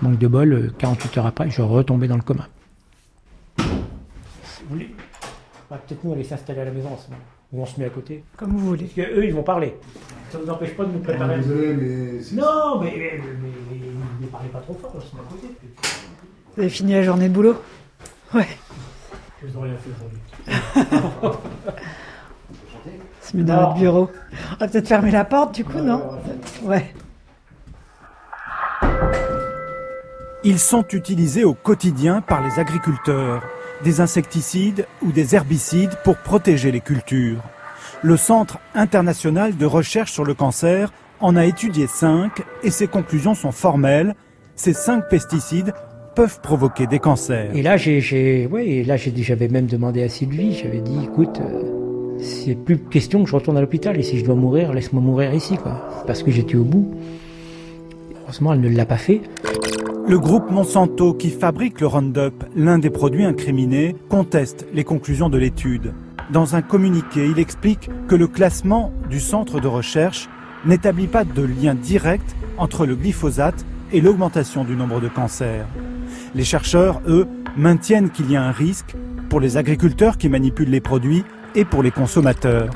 Manque 0.02 0.18
de 0.18 0.26
bol, 0.26 0.72
48 0.78 1.18
heures 1.18 1.26
après, 1.26 1.50
je 1.50 1.62
retombais 1.62 2.08
dans 2.08 2.16
le 2.16 2.22
coma. 2.22 2.48
Si 3.58 3.64
vous 4.62 4.68
voulez, 4.70 4.94
on 5.70 5.74
va 5.74 5.80
peut-être 5.80 6.04
nous 6.04 6.12
aller 6.12 6.24
s'installer 6.24 6.60
à 6.60 6.64
la 6.66 6.70
maison 6.70 6.92
en 6.92 6.98
ce 6.98 7.10
moment. 7.10 7.22
Ou 7.52 7.62
on 7.62 7.66
se 7.66 7.80
met 7.80 7.86
à 7.86 7.90
côté. 7.90 8.22
Comme 8.36 8.50
vous 8.52 8.58
voulez. 8.60 8.84
Parce 8.94 9.08
qu'eux, 9.08 9.24
ils 9.24 9.34
vont 9.34 9.42
parler. 9.42 9.76
Ça 10.30 10.38
ne 10.38 10.44
vous 10.44 10.50
empêche 10.50 10.76
pas 10.76 10.84
de 10.84 10.92
nous 10.92 11.00
préparer. 11.00 11.34
Ah, 11.34 11.38
désolé, 11.38 11.74
mais 11.74 12.22
c'est- 12.22 12.36
Non, 12.36 12.80
mais, 12.80 12.92
mais, 12.96 13.20
mais- 13.22 13.48
mais 13.72 14.26
ne 14.26 14.26
parlez 14.30 14.48
pas 14.50 14.60
trop 14.60 14.74
fort, 14.74 14.92
on 14.94 15.00
se 15.00 15.14
met 15.16 15.20
à 15.20 15.24
côté. 15.32 15.48
Vous 16.54 16.60
avez 16.62 16.70
fini 16.70 16.92
la 16.92 17.02
journée 17.02 17.28
de 17.28 17.34
boulot? 17.34 17.56
Ouais. 18.34 18.46
Je 19.42 19.48
vous 19.48 19.60
rien 19.60 19.74
fait 19.76 19.90
aujourd'hui. 19.96 21.36
Se 23.22 23.36
met 23.36 23.42
dans 23.44 23.56
votre 23.68 23.74
bureau. 23.74 24.10
On 24.52 24.56
va 24.56 24.68
peut-être 24.68 24.88
fermer 24.88 25.10
la 25.10 25.24
porte 25.24 25.54
du 25.54 25.64
coup, 25.64 25.78
non 25.78 26.02
Ouais. 26.62 26.92
Ils 30.42 30.58
sont 30.58 30.84
utilisés 30.92 31.44
au 31.44 31.54
quotidien 31.54 32.22
par 32.22 32.42
les 32.42 32.58
agriculteurs, 32.58 33.42
des 33.84 34.00
insecticides 34.00 34.86
ou 35.02 35.12
des 35.12 35.34
herbicides 35.34 35.96
pour 36.04 36.16
protéger 36.16 36.70
les 36.70 36.80
cultures. 36.80 37.42
Le 38.02 38.16
Centre 38.16 38.58
international 38.74 39.56
de 39.56 39.66
recherche 39.66 40.12
sur 40.12 40.24
le 40.24 40.34
cancer 40.34 40.92
en 41.20 41.36
a 41.36 41.44
étudié 41.44 41.86
cinq 41.86 42.42
et 42.62 42.70
ses 42.70 42.86
conclusions 42.86 43.34
sont 43.34 43.52
formelles. 43.52 44.14
Ces 44.56 44.72
cinq 44.72 45.08
pesticides 45.08 45.72
peuvent 46.14 46.40
provoquer 46.40 46.86
des 46.86 46.98
cancers. 46.98 47.50
Et 47.54 47.62
là, 47.62 47.76
j'ai, 47.76 48.46
ouais, 48.46 48.84
j'avais 49.16 49.48
même 49.48 49.66
demandé 49.66 50.02
à 50.02 50.08
Sylvie, 50.08 50.54
j'avais 50.54 50.80
dit, 50.80 51.04
écoute, 51.04 51.40
euh, 51.40 52.18
c'est 52.20 52.54
plus 52.54 52.78
question 52.78 53.22
que 53.22 53.30
je 53.30 53.36
retourne 53.36 53.56
à 53.56 53.60
l'hôpital, 53.60 53.98
et 53.98 54.02
si 54.02 54.18
je 54.18 54.24
dois 54.24 54.34
mourir, 54.34 54.72
laisse-moi 54.72 55.02
mourir 55.02 55.32
ici. 55.34 55.56
Parce 56.06 56.22
que 56.22 56.30
j'étais 56.30 56.56
au 56.56 56.64
bout. 56.64 56.94
Heureusement, 58.22 58.52
elle 58.52 58.60
ne 58.60 58.68
l'a 58.68 58.86
pas 58.86 58.96
fait. 58.96 59.22
Le 60.10 60.18
groupe 60.18 60.50
Monsanto, 60.50 61.14
qui 61.14 61.30
fabrique 61.30 61.80
le 61.80 61.86
Roundup, 61.86 62.42
l'un 62.56 62.80
des 62.80 62.90
produits 62.90 63.24
incriminés, 63.24 63.94
conteste 64.08 64.66
les 64.74 64.82
conclusions 64.82 65.28
de 65.28 65.38
l'étude. 65.38 65.94
Dans 66.32 66.56
un 66.56 66.62
communiqué, 66.62 67.28
il 67.28 67.38
explique 67.38 67.88
que 68.08 68.16
le 68.16 68.26
classement 68.26 68.92
du 69.08 69.20
centre 69.20 69.60
de 69.60 69.68
recherche 69.68 70.28
n'établit 70.64 71.06
pas 71.06 71.22
de 71.22 71.42
lien 71.42 71.76
direct 71.76 72.34
entre 72.58 72.86
le 72.86 72.96
glyphosate 72.96 73.64
et 73.92 74.00
l'augmentation 74.00 74.64
du 74.64 74.74
nombre 74.74 75.00
de 75.00 75.06
cancers. 75.06 75.68
Les 76.34 76.42
chercheurs, 76.42 77.00
eux, 77.06 77.28
maintiennent 77.56 78.10
qu'il 78.10 78.32
y 78.32 78.34
a 78.34 78.42
un 78.42 78.50
risque 78.50 78.96
pour 79.28 79.38
les 79.38 79.58
agriculteurs 79.58 80.18
qui 80.18 80.28
manipulent 80.28 80.70
les 80.70 80.80
produits 80.80 81.22
et 81.54 81.64
pour 81.64 81.84
les 81.84 81.92
consommateurs. 81.92 82.70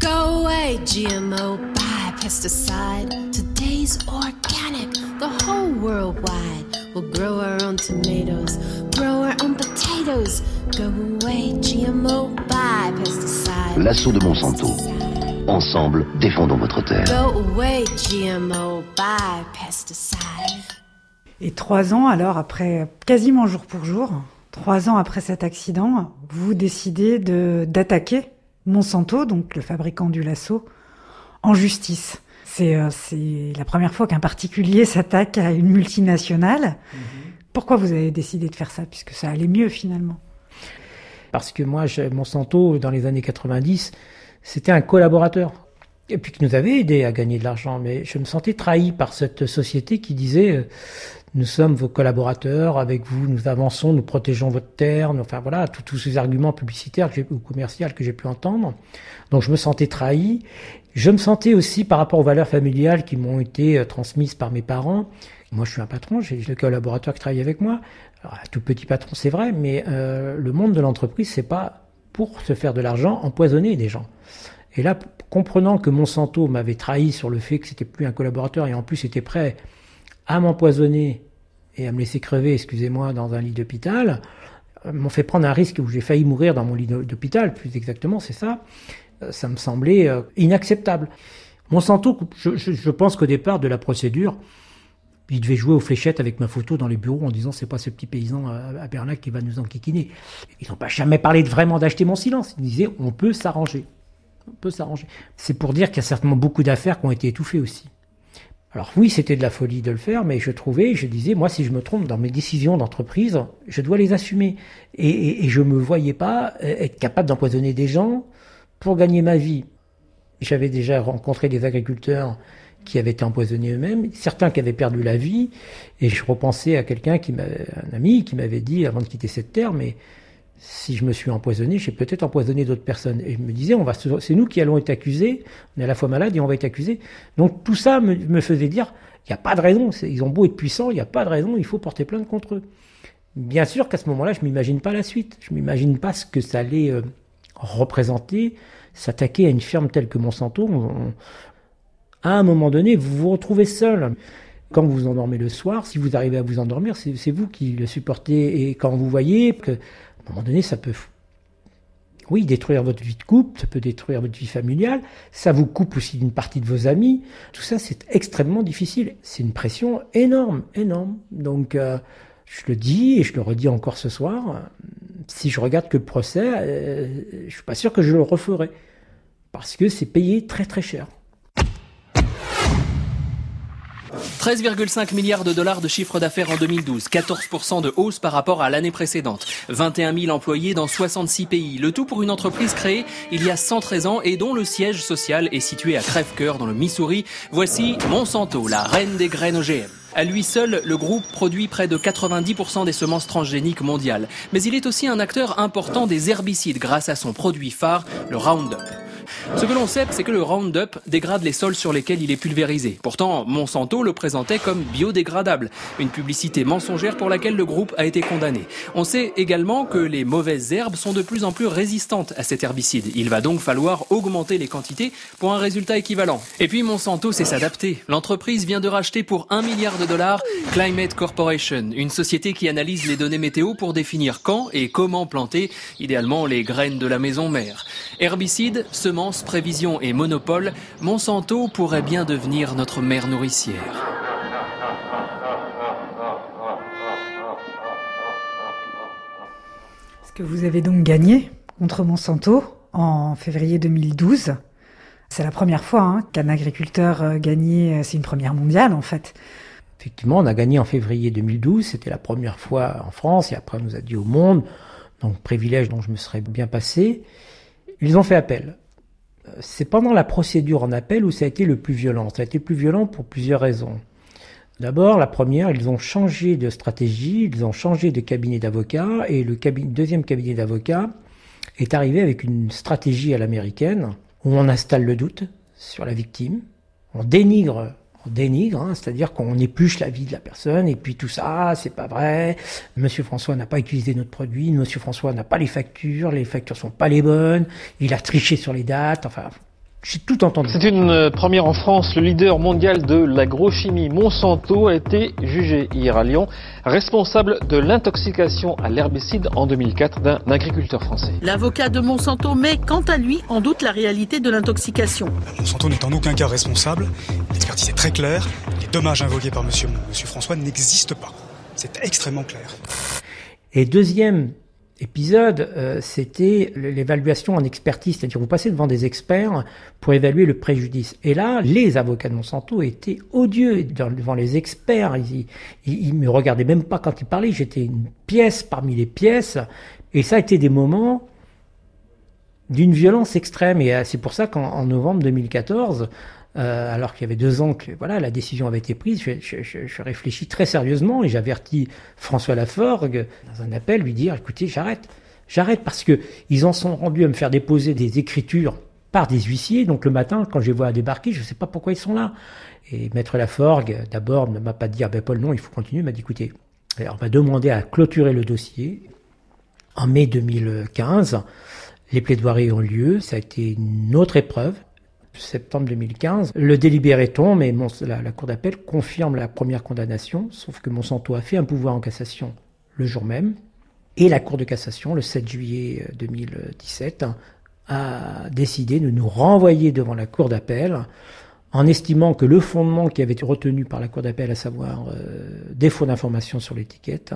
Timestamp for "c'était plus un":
77.66-78.12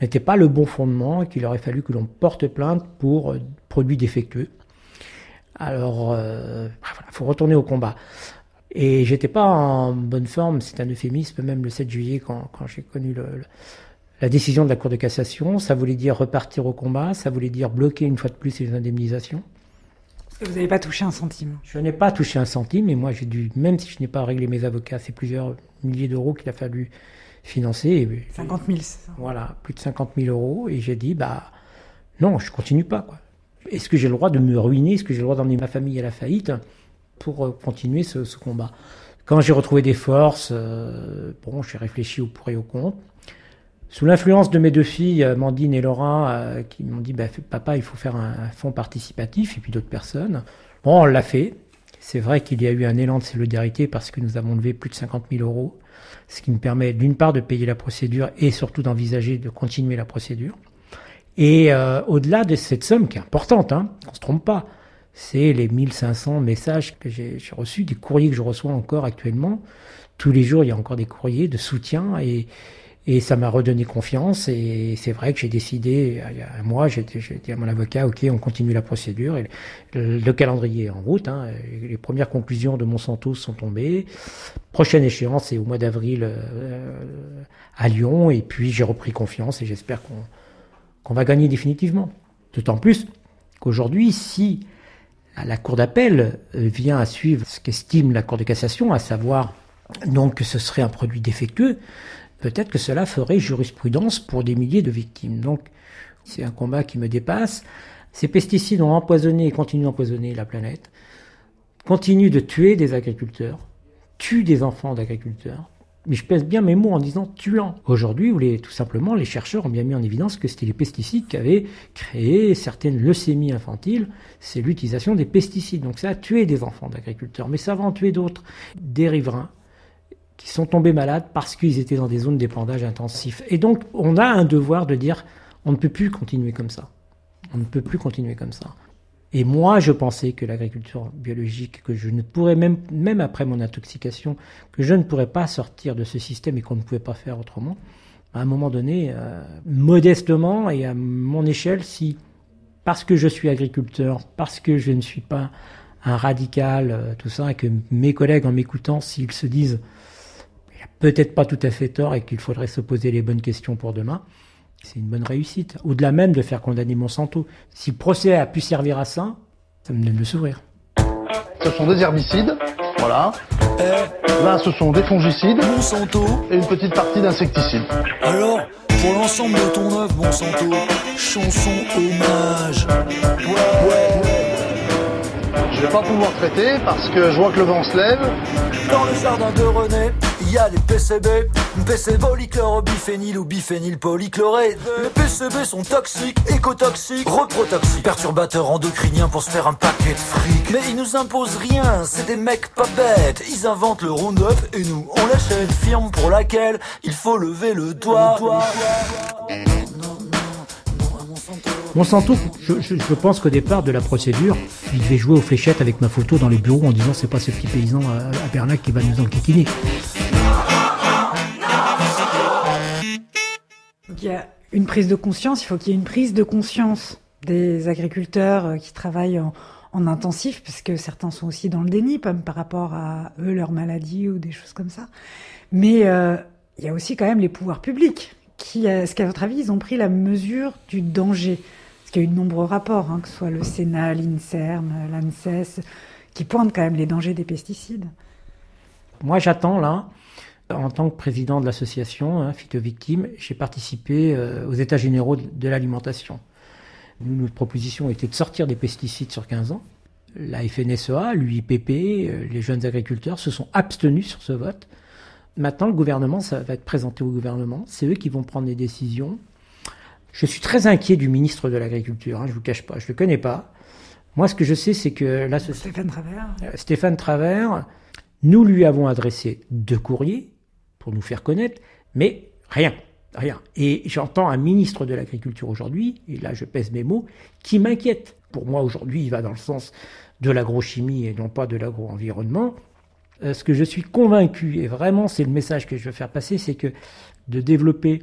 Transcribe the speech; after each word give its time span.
n'était 0.00 0.20
pas 0.20 0.36
le 0.36 0.48
bon 0.48 0.66
fondement 0.66 1.22
et 1.22 1.28
qu'il 1.28 1.44
aurait 1.46 1.58
fallu 1.58 1.82
que 1.82 1.92
l'on 1.92 2.04
porte 2.04 2.46
plainte 2.46 2.84
pour 2.98 3.32
euh, 3.32 3.40
produits 3.68 3.96
défectueux. 3.96 4.48
Alors, 5.56 6.12
euh, 6.12 6.68
voilà, 6.82 7.10
faut 7.10 7.24
retourner 7.24 7.54
au 7.54 7.62
combat. 7.62 7.94
Et 8.72 9.04
j'étais 9.04 9.28
pas 9.28 9.44
en 9.44 9.92
bonne 9.92 10.26
forme, 10.26 10.60
c'est 10.60 10.80
un 10.80 10.86
euphémisme, 10.86 11.42
même 11.42 11.62
le 11.62 11.70
7 11.70 11.88
juillet, 11.88 12.18
quand, 12.18 12.48
quand 12.52 12.66
j'ai 12.66 12.82
connu 12.82 13.14
le, 13.14 13.42
la 14.20 14.28
décision 14.28 14.64
de 14.64 14.68
la 14.68 14.76
Cour 14.76 14.90
de 14.90 14.96
cassation. 14.96 15.58
Ça 15.58 15.74
voulait 15.74 15.94
dire 15.94 16.16
repartir 16.16 16.66
au 16.66 16.72
combat, 16.72 17.14
ça 17.14 17.30
voulait 17.30 17.50
dire 17.50 17.70
bloquer 17.70 18.04
une 18.04 18.18
fois 18.18 18.30
de 18.30 18.34
plus 18.34 18.58
les 18.60 18.74
indemnisations. 18.74 19.42
Parce 20.26 20.38
que 20.38 20.44
vous 20.46 20.54
n'avez 20.54 20.68
pas 20.68 20.80
touché 20.80 21.04
un 21.04 21.12
centime. 21.12 21.58
Je 21.62 21.78
n'ai 21.78 21.92
pas 21.92 22.10
touché 22.10 22.40
un 22.40 22.44
centime, 22.44 22.90
et 22.90 22.96
moi 22.96 23.12
j'ai 23.12 23.26
dû, 23.26 23.52
même 23.54 23.78
si 23.78 23.88
je 23.90 24.00
n'ai 24.00 24.08
pas 24.08 24.24
réglé 24.24 24.48
mes 24.48 24.64
avocats, 24.64 24.98
c'est 24.98 25.12
plusieurs 25.12 25.54
milliers 25.84 26.08
d'euros 26.08 26.34
qu'il 26.34 26.48
a 26.48 26.52
fallu 26.52 26.90
financer. 27.44 28.24
50 28.32 28.62
000, 28.66 28.78
c'est 28.78 29.06
ça 29.06 29.12
Voilà, 29.18 29.56
plus 29.62 29.74
de 29.74 29.78
50 29.78 30.12
000 30.16 30.36
euros, 30.36 30.68
et 30.68 30.80
j'ai 30.80 30.96
dit, 30.96 31.14
bah 31.14 31.52
non, 32.20 32.38
je 32.38 32.50
continue 32.50 32.84
pas, 32.84 33.02
quoi. 33.02 33.18
Est-ce 33.70 33.88
que 33.88 33.96
j'ai 33.96 34.08
le 34.08 34.14
droit 34.14 34.30
de 34.30 34.38
me 34.38 34.58
ruiner? 34.58 34.94
Est-ce 34.94 35.04
que 35.04 35.14
j'ai 35.14 35.20
le 35.20 35.24
droit 35.24 35.36
d'emmener 35.36 35.56
ma 35.56 35.66
famille 35.66 35.98
à 35.98 36.02
la 36.02 36.10
faillite 36.10 36.52
pour 37.18 37.46
euh, 37.46 37.58
continuer 37.64 38.02
ce, 38.02 38.36
combat? 38.36 38.72
Quand 39.24 39.40
j'ai 39.40 39.52
retrouvé 39.52 39.82
des 39.82 39.94
forces, 39.94 40.50
euh, 40.52 41.32
bon, 41.44 41.62
j'ai 41.62 41.78
réfléchi 41.78 42.20
au 42.20 42.26
pour 42.26 42.48
et 42.50 42.56
au 42.56 42.62
contre. 42.62 42.96
Sous 43.88 44.06
l'influence 44.06 44.50
de 44.50 44.58
mes 44.58 44.70
deux 44.70 44.82
filles, 44.82 45.26
Mandine 45.36 45.72
et 45.72 45.80
Laura, 45.80 46.32
euh, 46.32 46.62
qui 46.62 46.82
m'ont 46.82 47.00
dit 47.00 47.12
bah, 47.12 47.26
Papa, 47.48 47.76
il 47.76 47.82
faut 47.82 47.96
faire 47.96 48.16
un, 48.16 48.34
un 48.46 48.48
fonds 48.48 48.72
participatif, 48.72 49.56
et 49.56 49.60
puis 49.60 49.72
d'autres 49.72 49.88
personnes. 49.88 50.42
Bon, 50.82 51.02
on 51.02 51.04
l'a 51.06 51.22
fait. 51.22 51.54
C'est 52.06 52.20
vrai 52.20 52.42
qu'il 52.42 52.60
y 52.60 52.66
a 52.66 52.70
eu 52.70 52.84
un 52.84 52.98
élan 52.98 53.18
de 53.18 53.24
solidarité 53.24 53.86
parce 53.86 54.10
que 54.10 54.20
nous 54.20 54.36
avons 54.36 54.54
levé 54.56 54.74
plus 54.74 54.90
de 54.90 54.94
50 54.94 55.24
000 55.30 55.42
euros, 55.42 55.78
ce 56.28 56.42
qui 56.42 56.50
me 56.50 56.58
permet 56.58 56.92
d'une 56.92 57.14
part 57.14 57.32
de 57.32 57.40
payer 57.40 57.64
la 57.64 57.74
procédure 57.74 58.28
et 58.36 58.50
surtout 58.50 58.82
d'envisager 58.82 59.38
de 59.38 59.48
continuer 59.48 59.96
la 59.96 60.04
procédure. 60.04 60.54
Et 61.36 61.72
euh, 61.72 62.02
au-delà 62.06 62.44
de 62.44 62.54
cette 62.54 62.84
somme 62.84 63.08
qui 63.08 63.18
est 63.18 63.20
importante, 63.20 63.72
hein, 63.72 63.90
on 64.08 64.14
se 64.14 64.20
trompe 64.20 64.44
pas, 64.44 64.66
c'est 65.12 65.52
les 65.52 65.68
1500 65.68 66.40
messages 66.40 66.98
que 66.98 67.08
j'ai 67.08 67.38
reçus, 67.52 67.84
des 67.84 67.94
courriers 67.94 68.30
que 68.30 68.36
je 68.36 68.42
reçois 68.42 68.72
encore 68.72 69.04
actuellement. 69.04 69.60
Tous 70.18 70.32
les 70.32 70.42
jours, 70.42 70.64
il 70.64 70.68
y 70.68 70.70
a 70.70 70.76
encore 70.76 70.96
des 70.96 71.06
courriers 71.06 71.48
de 71.48 71.56
soutien 71.56 72.18
et, 72.20 72.46
et 73.06 73.20
ça 73.20 73.36
m'a 73.36 73.48
redonné 73.48 73.84
confiance. 73.84 74.48
Et 74.48 74.94
c'est 74.96 75.12
vrai 75.12 75.32
que 75.32 75.40
j'ai 75.40 75.48
décidé, 75.48 76.22
il 76.30 76.38
y 76.38 76.42
a 76.42 76.48
un 76.58 76.62
mois, 76.62 76.88
j'ai 76.88 77.02
dit 77.02 77.52
à 77.52 77.56
mon 77.56 77.68
avocat, 77.68 78.06
OK, 78.06 78.24
on 78.30 78.38
continue 78.38 78.72
la 78.72 78.82
procédure. 78.82 79.36
Et 79.36 79.48
le, 79.92 80.32
calendrier 80.32 80.86
est 80.86 80.90
en 80.90 81.00
route. 81.00 81.28
Hein, 81.28 81.48
les 81.82 81.98
premières 81.98 82.30
conclusions 82.30 82.76
de 82.76 82.84
Monsanto 82.84 83.34
sont 83.34 83.52
tombées. 83.52 84.06
Prochaine 84.72 85.04
échéance, 85.04 85.46
c'est 85.46 85.58
au 85.58 85.64
mois 85.64 85.78
d'avril 85.78 86.20
euh, 86.22 87.02
à 87.76 87.88
Lyon. 87.88 88.30
Et 88.30 88.40
puis 88.40 88.72
j'ai 88.72 88.84
repris 88.84 89.12
confiance 89.12 89.60
et 89.60 89.66
j'espère 89.66 90.02
qu'on 90.02 90.14
qu'on 91.04 91.14
va 91.14 91.24
gagner 91.24 91.48
définitivement. 91.48 92.10
D'autant 92.54 92.78
plus 92.78 93.06
qu'aujourd'hui, 93.60 94.10
si 94.10 94.66
la 95.36 95.56
Cour 95.56 95.76
d'appel 95.76 96.38
euh, 96.54 96.68
vient 96.68 96.98
à 96.98 97.06
suivre 97.06 97.46
ce 97.46 97.60
qu'estime 97.60 98.12
la 98.12 98.22
Cour 98.22 98.38
de 98.38 98.44
cassation, 98.44 98.92
à 98.92 98.98
savoir 98.98 99.54
donc 100.06 100.34
que 100.34 100.44
ce 100.44 100.58
serait 100.58 100.82
un 100.82 100.88
produit 100.88 101.20
défectueux, 101.20 101.78
peut-être 102.38 102.70
que 102.70 102.78
cela 102.78 103.06
ferait 103.06 103.38
jurisprudence 103.38 104.18
pour 104.18 104.44
des 104.44 104.54
milliers 104.54 104.82
de 104.82 104.90
victimes. 104.90 105.40
Donc 105.40 105.60
c'est 106.24 106.44
un 106.44 106.50
combat 106.50 106.84
qui 106.84 106.98
me 106.98 107.08
dépasse. 107.08 107.64
Ces 108.12 108.28
pesticides 108.28 108.80
ont 108.80 108.92
empoisonné 108.92 109.46
et 109.46 109.50
continuent 109.50 109.84
d'empoisonner 109.84 110.34
la 110.34 110.44
planète. 110.44 110.90
continue 111.84 112.30
de 112.30 112.40
tuer 112.40 112.76
des 112.76 112.94
agriculteurs, 112.94 113.58
tue 114.16 114.42
des 114.42 114.62
enfants 114.62 114.94
d'agriculteurs, 114.94 115.68
mais 116.06 116.16
je 116.16 116.24
pèse 116.24 116.44
bien 116.44 116.60
mes 116.60 116.74
mots 116.74 116.92
en 116.92 116.98
disant 116.98 117.26
tuant. 117.26 117.76
Aujourd'hui, 117.86 118.32
tout 118.60 118.70
simplement, 118.70 119.14
les 119.14 119.24
chercheurs 119.24 119.66
ont 119.66 119.70
bien 119.70 119.84
mis 119.84 119.94
en 119.94 120.02
évidence 120.02 120.36
que 120.36 120.48
c'était 120.48 120.66
les 120.66 120.72
pesticides 120.72 121.26
qui 121.26 121.36
avaient 121.36 121.64
créé 121.94 122.54
certaines 122.54 122.98
leucémies 122.98 123.52
infantiles. 123.52 124.08
C'est 124.38 124.60
l'utilisation 124.60 125.14
des 125.14 125.24
pesticides. 125.24 125.82
Donc 125.82 125.98
ça 125.98 126.10
a 126.10 126.14
tué 126.14 126.44
des 126.44 126.62
enfants 126.62 126.88
d'agriculteurs, 126.88 127.48
mais 127.48 127.56
ça 127.56 127.74
va 127.74 127.84
en 127.84 127.92
tuer 127.92 128.12
d'autres. 128.12 128.42
Des 128.78 129.08
riverains 129.08 129.50
qui 130.36 130.48
sont 130.50 130.66
tombés 130.66 130.92
malades 130.92 131.28
parce 131.32 131.56
qu'ils 131.56 131.78
étaient 131.78 131.96
dans 131.96 132.08
des 132.08 132.18
zones 132.18 132.38
d'épandage 132.38 132.84
intensif. 132.84 133.42
Et 133.48 133.58
donc, 133.58 133.84
on 133.94 134.16
a 134.16 134.26
un 134.26 134.44
devoir 134.44 134.86
de 134.86 134.96
dire, 134.96 135.24
on 135.64 135.72
ne 135.72 135.76
peut 135.76 135.88
plus 135.88 136.10
continuer 136.10 136.52
comme 136.52 136.70
ça. 136.70 136.90
On 137.54 137.58
ne 137.58 137.64
peut 137.64 137.82
plus 137.82 137.98
continuer 137.98 138.34
comme 138.34 138.52
ça. 138.52 138.74
Et 139.36 139.42
moi, 139.42 139.80
je 139.80 139.90
pensais 139.90 140.30
que 140.30 140.46
l'agriculture 140.46 141.10
biologique, 141.12 141.82
que 141.82 141.92
je 141.92 142.08
ne 142.08 142.22
pourrais 142.22 142.54
même, 142.54 142.78
même 142.92 143.20
après 143.20 143.44
mon 143.44 143.60
intoxication, 143.60 144.36
que 144.70 144.84
je 144.84 144.94
ne 144.94 145.02
pourrais 145.02 145.26
pas 145.26 145.48
sortir 145.48 145.96
de 145.96 146.04
ce 146.04 146.20
système 146.20 146.56
et 146.56 146.62
qu'on 146.62 146.76
ne 146.76 146.82
pouvait 146.82 147.00
pas 147.00 147.14
faire 147.14 147.40
autrement. 147.40 147.76
À 148.32 148.40
un 148.40 148.44
moment 148.44 148.70
donné, 148.70 149.10
euh, 149.12 149.42
modestement 149.66 150.70
et 150.70 150.84
à 150.86 150.94
mon 150.94 151.44
échelle, 151.44 151.82
si 151.82 152.16
parce 152.84 153.02
que 153.02 153.16
je 153.16 153.26
suis 153.26 153.48
agriculteur, 153.48 154.20
parce 154.36 154.60
que 154.60 154.78
je 154.78 154.92
ne 154.92 155.00
suis 155.00 155.20
pas 155.20 155.50
un 156.04 156.16
radical, 156.16 156.90
euh, 156.92 157.14
tout 157.18 157.28
ça, 157.28 157.50
et 157.50 157.54
que 157.56 157.66
mes 157.90 158.14
collègues 158.14 158.46
en 158.46 158.52
m'écoutant, 158.52 159.00
s'ils 159.00 159.32
se 159.32 159.46
disent, 159.46 159.80
il 160.76 160.82
a 160.84 160.88
peut-être 161.00 161.34
pas 161.34 161.44
tout 161.44 161.58
à 161.62 161.70
fait 161.70 161.88
tort 161.88 162.14
et 162.14 162.20
qu'il 162.20 162.38
faudrait 162.38 162.68
se 162.68 162.80
poser 162.80 163.10
les 163.10 163.22
bonnes 163.22 163.42
questions 163.42 163.74
pour 163.74 163.94
demain, 163.94 164.22
c'est 164.84 165.00
une 165.00 165.06
bonne 165.06 165.24
réussite. 165.24 165.78
Au-delà 165.84 166.12
même 166.12 166.32
de 166.32 166.42
faire 166.42 166.60
condamner 166.60 166.94
Monsanto. 166.94 167.46
Si 167.70 167.90
le 167.90 167.96
procès 167.96 168.36
a 168.36 168.46
pu 168.46 168.60
servir 168.60 168.98
à 168.98 169.04
ça, 169.04 169.34
ça 169.82 169.92
me 169.92 170.04
donne 170.04 170.16
le 170.16 170.24
sourire. 170.24 170.60
Ce 171.62 171.70
sont 171.70 171.86
des 171.86 172.00
herbicides, 172.00 172.56
voilà. 172.98 173.32
Là, 174.44 174.58
ce 174.58 174.70
sont 174.72 174.92
des 174.92 175.02
fongicides, 175.02 175.58
Monsanto, 175.64 176.24
et 176.50 176.56
une 176.56 176.66
petite 176.66 176.94
partie 176.94 177.20
d'insecticides. 177.22 177.84
Alors, 178.22 178.60
pour 179.00 179.12
l'ensemble 179.14 179.54
de 179.54 179.72
ton 179.72 180.00
œuvre, 180.00 180.14
Monsanto, 180.16 180.70
chanson 181.16 181.70
hommage. 181.96 182.86
Ouais, 182.86 183.88
ouais. 183.88 184.43
Je 185.74 185.80
vais 185.80 185.88
pas 185.88 186.02
pouvoir 186.02 186.30
traiter 186.34 186.78
parce 186.84 187.08
que 187.08 187.30
je 187.30 187.36
vois 187.36 187.50
que 187.50 187.58
le 187.58 187.64
vent 187.64 187.82
se 187.82 187.96
lève. 187.96 188.20
Dans 188.90 189.04
le 189.04 189.14
jardin 189.14 189.50
de 189.50 189.62
René, 189.62 190.12
il 190.42 190.52
y 190.52 190.58
a 190.58 190.68
les 190.68 190.78
PCB, 190.78 191.28
PCB 191.84 192.18
polychlorobiphényle 192.18 193.38
ou 193.38 193.44
biphényl 193.44 193.98
polychloré. 193.98 194.76
Les 195.02 195.08
PCB 195.10 195.64
sont 195.64 195.82
toxiques, 195.82 196.38
écotoxiques, 196.48 197.28
reprotoxiques, 197.28 198.04
perturbateurs 198.04 198.70
endocriniens 198.70 199.28
pour 199.28 199.42
se 199.42 199.50
faire 199.50 199.66
un 199.66 199.72
paquet 199.72 200.12
de 200.12 200.18
fric. 200.18 200.70
Mais 200.70 200.80
ils 200.88 200.96
nous 200.96 201.16
imposent 201.16 201.56
rien, 201.56 202.04
c'est 202.04 202.26
des 202.26 202.36
mecs 202.36 202.68
pas 202.74 202.86
bêtes. 202.96 203.42
Ils 203.50 203.66
inventent 203.66 204.02
le 204.02 204.12
Roundup 204.12 204.58
et 204.74 204.84
nous, 204.84 205.08
on 205.16 205.26
l'achète, 205.26 205.72
firme 205.72 206.10
pour 206.10 206.30
laquelle 206.30 206.78
il 207.02 207.12
faut 207.12 207.36
lever 207.36 207.74
le 207.74 207.94
doigt. 207.94 208.36
Monsanto, 211.94 212.34
je, 212.60 212.80
je, 212.80 212.96
je 212.96 213.14
pense 213.14 213.38
qu'au 213.38 213.50
départ 213.50 213.84
de 213.84 213.92
la 213.92 214.00
procédure, 214.00 214.56
il 214.92 214.98
devait 214.98 215.16
jouer 215.16 215.38
aux 215.38 215.40
fléchettes 215.40 215.80
avec 215.80 216.00
ma 216.00 216.08
photo 216.08 216.38
dans 216.38 216.48
les 216.48 216.58
bureaux 216.58 216.88
en 216.88 216.90
disant 216.90 217.14
c'est 217.14 217.30
pas 217.30 217.38
ce 217.38 217.52
petit 217.52 217.68
paysan 217.68 218.00
à, 218.00 218.16
à 218.16 218.48
Bernac 218.52 218.82
qui 218.82 218.90
va 218.90 219.00
nous 219.00 219.20
enquiquiner. 219.20 219.64
Il 224.08 224.24
y 224.24 224.28
a 224.28 224.48
une 224.72 224.86
prise 224.86 225.06
de 225.06 225.14
conscience, 225.14 225.62
il 225.62 225.66
faut 225.66 225.76
qu'il 225.76 225.92
y 225.92 225.96
ait 225.96 225.98
une 225.98 226.04
prise 226.04 226.34
de 226.34 226.42
conscience 226.42 227.20
des 227.46 227.86
agriculteurs 227.86 228.66
euh, 228.66 228.76
qui 228.76 228.92
travaillent 228.92 229.38
en, 229.38 229.52
en 229.92 230.08
intensif, 230.08 230.62
parce 230.64 230.82
que 230.82 230.96
certains 230.96 231.30
sont 231.30 231.46
aussi 231.46 231.68
dans 231.68 231.82
le 231.82 231.90
déni 231.90 232.18
par, 232.18 232.34
rapport 232.56 232.92
à 232.94 233.30
eux, 233.38 233.52
leur 233.52 233.70
maladie 233.70 234.28
ou 234.28 234.38
des 234.38 234.50
choses 234.50 234.72
comme 234.72 234.90
ça. 234.90 235.06
Mais 235.70 236.06
euh, 236.06 236.36
il 236.78 236.84
y 236.86 236.88
a 236.88 236.92
aussi 236.92 237.14
quand 237.14 237.26
même 237.26 237.38
les 237.38 237.48
pouvoirs 237.48 237.80
publics 237.80 238.34
qui, 238.56 238.88
euh, 238.88 239.02
est-ce 239.02 239.14
qu'à 239.14 239.26
votre 239.26 239.44
avis, 239.44 239.58
ils 239.58 239.70
ont 239.70 239.78
pris 239.78 239.96
la 239.96 240.08
mesure 240.08 240.72
du 240.88 241.00
danger? 241.02 241.62
Parce 242.14 242.22
qu'il 242.22 242.30
y 242.30 242.32
a 242.32 242.32
eu 242.32 242.36
de 242.36 242.40
nombreux 242.40 242.66
rapports, 242.66 243.10
hein, 243.10 243.18
que 243.20 243.26
ce 243.26 243.34
soit 243.34 243.50
le 243.50 243.64
Sénat, 243.64 244.14
l'INSERM, 244.14 245.10
l'ANSES, 245.10 245.80
qui 246.32 246.44
pointent 246.44 246.72
quand 246.72 246.82
même 246.82 246.94
les 246.94 247.06
dangers 247.06 247.34
des 247.34 247.42
pesticides. 247.42 248.04
Moi, 249.24 249.40
j'attends 249.40 249.80
là, 249.80 250.08
en 250.70 250.90
tant 250.90 251.10
que 251.10 251.16
président 251.16 251.60
de 251.60 251.66
l'association 251.66 252.40
hein, 252.40 252.52
Phytovictimes, 252.52 253.30
j'ai 253.36 253.56
participé 253.56 254.32
euh, 254.32 254.64
aux 254.68 254.74
États 254.74 254.96
généraux 254.96 255.34
de, 255.34 255.68
l'alimentation. 255.68 256.38
Notre 257.20 257.54
proposition 257.54 258.08
était 258.10 258.28
de 258.28 258.34
sortir 258.36 258.68
des 258.68 258.76
pesticides 258.76 259.32
sur 259.32 259.48
15 259.48 259.72
ans. 259.72 259.82
La 260.36 260.60
FNSEA, 260.60 261.34
l'UIPP, 261.34 261.90
euh, 261.90 262.46
les 262.48 262.62
jeunes 262.62 262.86
agriculteurs 262.86 263.40
se 263.40 263.50
sont 263.50 263.66
abstenus 263.72 264.28
sur 264.28 264.40
ce 264.40 264.52
vote. 264.52 264.86
Maintenant, 265.56 265.88
le 265.88 265.92
gouvernement, 265.92 266.38
ça 266.38 266.60
va 266.60 266.74
être 266.74 266.84
présenté 266.84 267.24
au 267.24 267.30
gouvernement. 267.30 267.82
C'est 267.88 268.06
eux 268.06 268.14
qui 268.14 268.28
vont 268.28 268.44
prendre 268.44 268.68
les 268.68 268.76
décisions. 268.76 269.36
Je 270.34 270.46
suis 270.46 270.60
très 270.60 270.88
inquiet 270.88 271.16
du 271.16 271.28
ministre 271.28 271.70
de 271.70 271.76
l'Agriculture. 271.76 272.40
Hein, 272.40 272.48
je 272.48 272.52
vous 272.52 272.60
cache 272.60 272.82
pas, 272.82 272.98
je 272.98 273.06
le 273.06 273.14
connais 273.14 273.38
pas. 273.38 273.72
Moi, 274.34 274.48
ce 274.48 274.56
que 274.56 274.64
je 274.64 274.74
sais, 274.74 274.92
c'est 274.92 275.12
que 275.12 275.46
là, 275.46 275.60
Stéphane 275.60 276.08
Travers. 276.08 276.56
Euh, 276.64 276.70
Stéphane 276.74 277.16
Travers, 277.16 277.86
nous 278.42 278.64
lui 278.64 278.84
avons 278.84 279.06
adressé 279.06 279.60
deux 279.70 279.98
courriers 279.98 280.50
pour 280.98 281.12
nous 281.12 281.22
faire 281.22 281.44
connaître, 281.44 281.80
mais 282.16 282.48
rien, 282.68 282.92
rien. 283.36 283.60
Et 283.76 284.02
j'entends 284.06 284.48
un 284.48 284.56
ministre 284.56 285.06
de 285.06 285.14
l'Agriculture 285.14 285.68
aujourd'hui, 285.68 286.20
et 286.26 286.36
là, 286.38 286.52
je 286.52 286.64
pèse 286.64 286.90
mes 286.90 287.04
mots, 287.04 287.26
qui 287.62 287.78
m'inquiète. 287.78 288.36
Pour 288.50 288.66
moi, 288.66 288.82
aujourd'hui, 288.82 289.22
il 289.22 289.30
va 289.30 289.40
dans 289.40 289.52
le 289.52 289.56
sens 289.56 289.92
de 290.40 290.50
l'agrochimie 290.50 291.26
et 291.26 291.34
non 291.34 291.48
pas 291.48 291.68
de 291.68 291.76
l'agro-environnement. 291.76 292.74
Euh, 293.44 293.54
ce 293.54 293.62
que 293.62 293.72
je 293.72 293.84
suis 293.84 294.02
convaincu, 294.02 294.78
et 294.78 294.88
vraiment 294.88 295.28
c'est 295.28 295.44
le 295.44 295.50
message 295.50 295.86
que 295.86 295.96
je 295.96 296.06
veux 296.06 296.12
faire 296.12 296.30
passer, 296.30 296.58
c'est 296.58 296.74
que 296.74 296.92
de 297.46 297.60
développer 297.60 298.22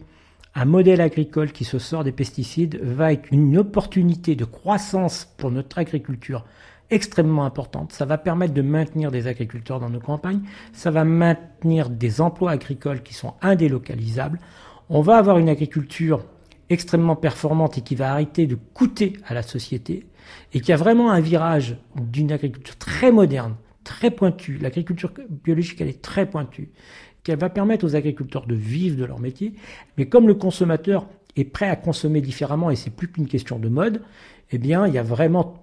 un 0.53 0.65
modèle 0.65 1.01
agricole 1.01 1.51
qui 1.51 1.63
se 1.63 1.79
sort 1.79 2.03
des 2.03 2.11
pesticides 2.11 2.79
va 2.81 3.13
être 3.13 3.31
une 3.31 3.57
opportunité 3.57 4.35
de 4.35 4.45
croissance 4.45 5.27
pour 5.37 5.49
notre 5.51 5.77
agriculture 5.77 6.45
extrêmement 6.89 7.45
importante. 7.45 7.93
Ça 7.93 8.05
va 8.05 8.17
permettre 8.17 8.53
de 8.53 8.61
maintenir 8.61 9.11
des 9.11 9.27
agriculteurs 9.27 9.79
dans 9.79 9.89
nos 9.89 10.01
campagnes, 10.01 10.41
ça 10.73 10.91
va 10.91 11.05
maintenir 11.05 11.89
des 11.89 12.19
emplois 12.19 12.51
agricoles 12.51 13.01
qui 13.01 13.13
sont 13.13 13.33
indélocalisables. 13.41 14.39
On 14.89 15.01
va 15.01 15.17
avoir 15.17 15.37
une 15.37 15.47
agriculture 15.47 16.25
extrêmement 16.69 17.15
performante 17.15 17.77
et 17.77 17.81
qui 17.81 17.95
va 17.95 18.11
arrêter 18.11 18.45
de 18.45 18.55
coûter 18.55 19.13
à 19.25 19.33
la 19.33 19.43
société 19.43 20.05
et 20.53 20.59
qui 20.59 20.73
a 20.73 20.77
vraiment 20.77 21.11
un 21.11 21.21
virage 21.21 21.77
d'une 21.95 22.31
agriculture 22.31 22.77
très 22.77 23.11
moderne, 23.11 23.55
très 23.83 24.11
pointue. 24.11 24.57
L'agriculture 24.57 25.13
biologique, 25.29 25.79
elle 25.79 25.89
est 25.89 26.01
très 26.01 26.25
pointue, 26.25 26.71
qu'elle 27.23 27.39
va 27.39 27.49
permettre 27.49 27.85
aux 27.85 27.95
agriculteurs 27.95 28.47
de 28.47 28.55
vivre 28.55 28.97
de 28.97 29.05
leur 29.05 29.19
métier. 29.19 29.53
Mais 29.97 30.07
comme 30.07 30.27
le 30.27 30.35
consommateur 30.35 31.07
est 31.35 31.45
prêt 31.45 31.69
à 31.69 31.75
consommer 31.75 32.21
différemment 32.21 32.71
et 32.71 32.75
c'est 32.75 32.89
plus 32.89 33.07
qu'une 33.07 33.27
question 33.27 33.59
de 33.59 33.69
mode, 33.69 34.01
eh 34.51 34.57
bien, 34.57 34.87
il 34.87 34.93
y 34.93 34.97
a 34.97 35.03
vraiment 35.03 35.61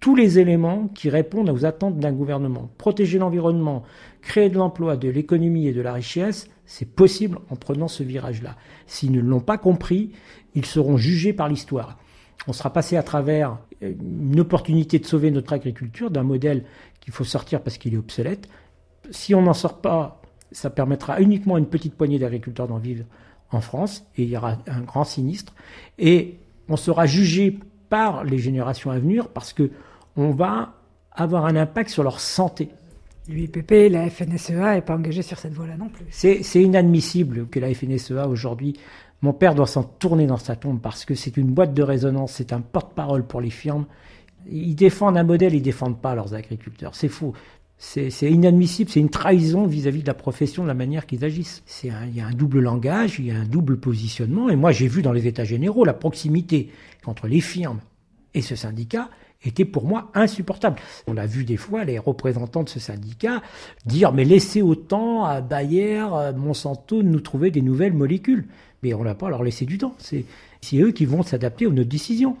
tous 0.00 0.14
les 0.14 0.38
éléments 0.38 0.88
qui 0.88 1.08
répondent 1.08 1.48
aux 1.48 1.64
attentes 1.64 1.98
d'un 1.98 2.12
gouvernement. 2.12 2.70
Protéger 2.76 3.18
l'environnement, 3.18 3.82
créer 4.20 4.50
de 4.50 4.58
l'emploi, 4.58 4.96
de 4.96 5.08
l'économie 5.08 5.68
et 5.68 5.72
de 5.72 5.80
la 5.80 5.92
richesse, 5.92 6.48
c'est 6.66 6.94
possible 6.94 7.38
en 7.48 7.56
prenant 7.56 7.88
ce 7.88 8.02
virage-là. 8.02 8.56
S'ils 8.86 9.12
ne 9.12 9.20
l'ont 9.20 9.40
pas 9.40 9.58
compris, 9.58 10.12
ils 10.54 10.66
seront 10.66 10.96
jugés 10.96 11.32
par 11.32 11.48
l'histoire. 11.48 11.98
On 12.46 12.52
sera 12.52 12.72
passé 12.72 12.96
à 12.96 13.02
travers 13.02 13.58
une 13.80 14.38
opportunité 14.38 14.98
de 14.98 15.06
sauver 15.06 15.30
notre 15.30 15.52
agriculture 15.52 16.10
d'un 16.10 16.22
modèle 16.22 16.64
qu'il 17.00 17.12
faut 17.12 17.24
sortir 17.24 17.62
parce 17.62 17.78
qu'il 17.78 17.94
est 17.94 17.98
obsolète. 17.98 18.48
Si 19.10 19.34
on 19.34 19.42
n'en 19.42 19.54
sort 19.54 19.80
pas, 19.80 20.20
ça 20.52 20.70
permettra 20.70 21.20
uniquement 21.20 21.56
à 21.56 21.58
une 21.58 21.66
petite 21.66 21.94
poignée 21.94 22.18
d'agriculteurs 22.18 22.68
d'en 22.68 22.78
vivre 22.78 23.04
en 23.50 23.60
France 23.60 24.04
et 24.16 24.22
il 24.24 24.28
y 24.28 24.36
aura 24.36 24.58
un 24.66 24.80
grand 24.80 25.04
sinistre. 25.04 25.54
Et 25.98 26.36
on 26.68 26.76
sera 26.76 27.06
jugé 27.06 27.58
par 27.88 28.24
les 28.24 28.38
générations 28.38 28.90
à 28.90 28.98
venir 28.98 29.28
parce 29.28 29.52
que 29.52 29.70
on 30.16 30.30
va 30.30 30.74
avoir 31.12 31.46
un 31.46 31.56
impact 31.56 31.90
sur 31.90 32.02
leur 32.02 32.20
santé. 32.20 32.68
L'UIPP, 33.28 33.90
la 33.90 34.08
FNSEA 34.08 34.74
n'est 34.74 34.82
pas 34.82 34.94
engagée 34.94 35.22
sur 35.22 35.38
cette 35.38 35.52
voie-là 35.52 35.76
non 35.76 35.88
plus. 35.88 36.06
C'est 36.10 36.62
inadmissible 36.62 37.48
que 37.48 37.58
la 37.58 37.72
FNSEA 37.74 38.28
aujourd'hui, 38.28 38.78
mon 39.22 39.32
père 39.32 39.54
doit 39.54 39.66
s'en 39.66 39.82
tourner 39.82 40.26
dans 40.26 40.36
sa 40.36 40.54
tombe 40.54 40.80
parce 40.80 41.04
que 41.04 41.14
c'est 41.14 41.36
une 41.36 41.48
boîte 41.48 41.74
de 41.74 41.82
résonance, 41.82 42.32
c'est 42.32 42.52
un 42.52 42.60
porte-parole 42.60 43.26
pour 43.26 43.40
les 43.40 43.50
firmes. 43.50 43.86
Ils 44.48 44.76
défendent 44.76 45.16
un 45.16 45.24
modèle, 45.24 45.54
ils 45.54 45.62
défendent 45.62 46.00
pas 46.00 46.14
leurs 46.14 46.34
agriculteurs. 46.34 46.94
C'est 46.94 47.08
faux. 47.08 47.32
C'est 47.78 48.10
inadmissible, 48.22 48.90
c'est 48.90 49.00
une 49.00 49.10
trahison 49.10 49.66
vis-à-vis 49.66 49.98
-vis 49.98 50.02
de 50.02 50.06
la 50.06 50.14
profession, 50.14 50.62
de 50.62 50.68
la 50.68 50.74
manière 50.74 51.04
qu'ils 51.04 51.24
agissent. 51.24 51.62
Il 51.84 52.16
y 52.16 52.20
a 52.20 52.26
un 52.26 52.32
double 52.32 52.60
langage, 52.60 53.18
il 53.18 53.26
y 53.26 53.30
a 53.30 53.36
un 53.36 53.44
double 53.44 53.76
positionnement. 53.78 54.48
Et 54.48 54.56
moi, 54.56 54.72
j'ai 54.72 54.88
vu 54.88 55.02
dans 55.02 55.12
les 55.12 55.26
États 55.26 55.44
généraux 55.44 55.84
la 55.84 55.92
proximité 55.92 56.70
entre 57.04 57.28
les 57.28 57.40
firmes 57.40 57.80
et 58.36 58.42
ce 58.42 58.54
syndicat 58.54 59.08
était 59.42 59.64
pour 59.64 59.86
moi 59.86 60.10
insupportable. 60.14 60.78
On 61.06 61.16
a 61.16 61.26
vu 61.26 61.44
des 61.44 61.56
fois 61.56 61.84
les 61.84 61.98
représentants 61.98 62.62
de 62.62 62.68
ce 62.68 62.78
syndicat 62.78 63.42
dire 63.86 64.12
mais 64.12 64.24
laissez 64.24 64.62
autant 64.62 65.24
à 65.24 65.40
Bayer, 65.40 65.98
à 65.98 66.32
Monsanto 66.32 67.02
de 67.02 67.08
nous 67.08 67.20
trouver 67.20 67.50
des 67.50 67.62
nouvelles 67.62 67.94
molécules. 67.94 68.46
Mais 68.82 68.92
on 68.94 69.04
n'a 69.04 69.14
pas 69.14 69.28
à 69.28 69.30
leur 69.30 69.42
laisser 69.42 69.64
du 69.64 69.78
temps. 69.78 69.96
C'est 69.98 70.24
eux 70.74 70.92
qui 70.92 71.06
vont 71.06 71.22
s'adapter 71.22 71.66
aux 71.66 71.72
nos 71.72 71.84
décisions. 71.84 72.36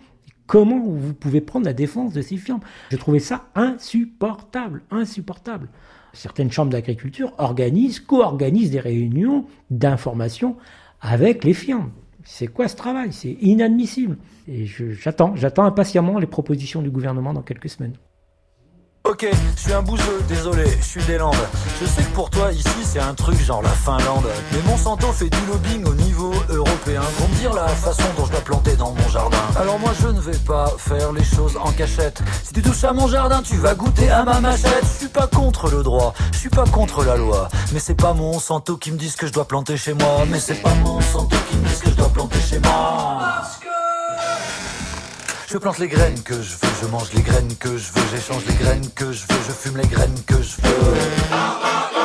Comment 0.46 0.78
vous 0.78 1.12
pouvez 1.12 1.40
prendre 1.40 1.66
la 1.66 1.72
défense 1.72 2.12
de 2.12 2.22
ces 2.22 2.36
firmes? 2.36 2.60
Je 2.90 2.96
trouvais 2.96 3.18
ça 3.18 3.46
insupportable, 3.54 4.82
insupportable. 4.90 5.68
Certaines 6.12 6.50
chambres 6.50 6.72
d'agriculture 6.72 7.32
organisent, 7.38 8.00
co-organisent 8.00 8.70
des 8.70 8.80
réunions 8.80 9.46
d'information 9.70 10.56
avec 11.00 11.44
les 11.44 11.52
firmes. 11.52 11.90
C'est 12.24 12.46
quoi 12.46 12.68
ce 12.68 12.76
travail? 12.76 13.12
C'est 13.12 13.36
inadmissible. 13.40 14.18
Et 14.48 14.66
j'attends, 14.66 15.36
j'attends 15.36 15.64
impatiemment 15.64 16.18
les 16.18 16.26
propositions 16.26 16.82
du 16.82 16.90
gouvernement 16.90 17.32
dans 17.32 17.42
quelques 17.42 17.68
semaines. 17.68 17.96
Ok, 19.08 19.24
je 19.56 19.60
suis 19.62 19.72
un 19.72 19.82
bouseux, 19.82 20.20
désolé, 20.26 20.64
je 20.80 20.84
suis 20.84 21.04
des 21.04 21.16
Landes. 21.16 21.36
Je 21.80 21.86
sais 21.86 22.02
que 22.02 22.10
pour 22.10 22.28
toi 22.28 22.50
ici 22.50 22.68
c'est 22.82 22.98
un 22.98 23.14
truc 23.14 23.40
genre 23.40 23.62
la 23.62 23.70
Finlande. 23.70 24.26
Mais 24.50 24.58
Monsanto 24.62 25.12
fait 25.12 25.28
du 25.28 25.38
lobbying 25.46 25.84
au 25.84 25.94
niveau 25.94 26.32
européen 26.48 27.02
pour 27.16 27.28
me 27.28 27.34
dire 27.36 27.52
la 27.52 27.68
façon 27.68 28.02
dont 28.16 28.24
je 28.24 28.32
dois 28.32 28.40
planter 28.40 28.74
dans 28.74 28.90
mon 28.90 29.08
jardin. 29.08 29.38
Alors 29.60 29.78
moi 29.78 29.92
je 30.00 30.08
ne 30.08 30.20
vais 30.20 30.36
pas 30.38 30.72
faire 30.76 31.12
les 31.12 31.22
choses 31.22 31.56
en 31.56 31.70
cachette. 31.70 32.20
Si 32.42 32.52
tu 32.52 32.62
touches 32.62 32.82
à 32.82 32.92
mon 32.92 33.06
jardin, 33.06 33.42
tu 33.42 33.56
vas 33.56 33.76
goûter 33.76 34.10
à 34.10 34.24
ma 34.24 34.40
machette. 34.40 34.82
Je 34.82 34.98
suis 34.98 35.08
pas 35.08 35.28
contre 35.28 35.70
le 35.70 35.84
droit, 35.84 36.12
je 36.32 36.38
suis 36.38 36.50
pas 36.50 36.64
contre 36.64 37.04
la 37.04 37.16
loi. 37.16 37.48
Mais 37.72 37.78
c'est 37.78 37.94
pas 37.94 38.12
Monsanto 38.12 38.76
qui 38.76 38.90
me 38.90 38.98
dit 38.98 39.08
ce 39.08 39.16
que 39.16 39.28
je 39.28 39.32
dois 39.32 39.46
planter 39.46 39.76
chez 39.76 39.94
moi. 39.94 40.24
Mais 40.28 40.40
c'est 40.40 40.60
pas 40.60 40.74
Monsanto 40.82 41.36
qui 41.48 41.56
me 41.56 41.68
dit 41.68 41.74
ce 41.74 41.82
que 41.84 41.90
je 41.90 41.96
dois 41.96 42.08
planter 42.08 42.40
chez 42.40 42.58
moi. 42.58 43.20
Je 45.48 45.58
plante 45.58 45.78
les 45.78 45.86
graines 45.86 46.20
que 46.22 46.34
je 46.34 46.54
veux, 46.54 46.72
je 46.82 46.86
mange 46.88 47.12
les 47.14 47.22
graines 47.22 47.54
que 47.60 47.76
je 47.76 47.92
veux, 47.92 48.02
j'échange 48.10 48.44
les 48.48 48.54
graines 48.54 48.90
que 48.96 49.12
je 49.12 49.22
veux, 49.28 49.40
je 49.46 49.52
fume 49.52 49.76
les 49.76 49.86
graines 49.86 50.22
que 50.26 50.34
je 50.42 50.56
veux. 50.60 51.95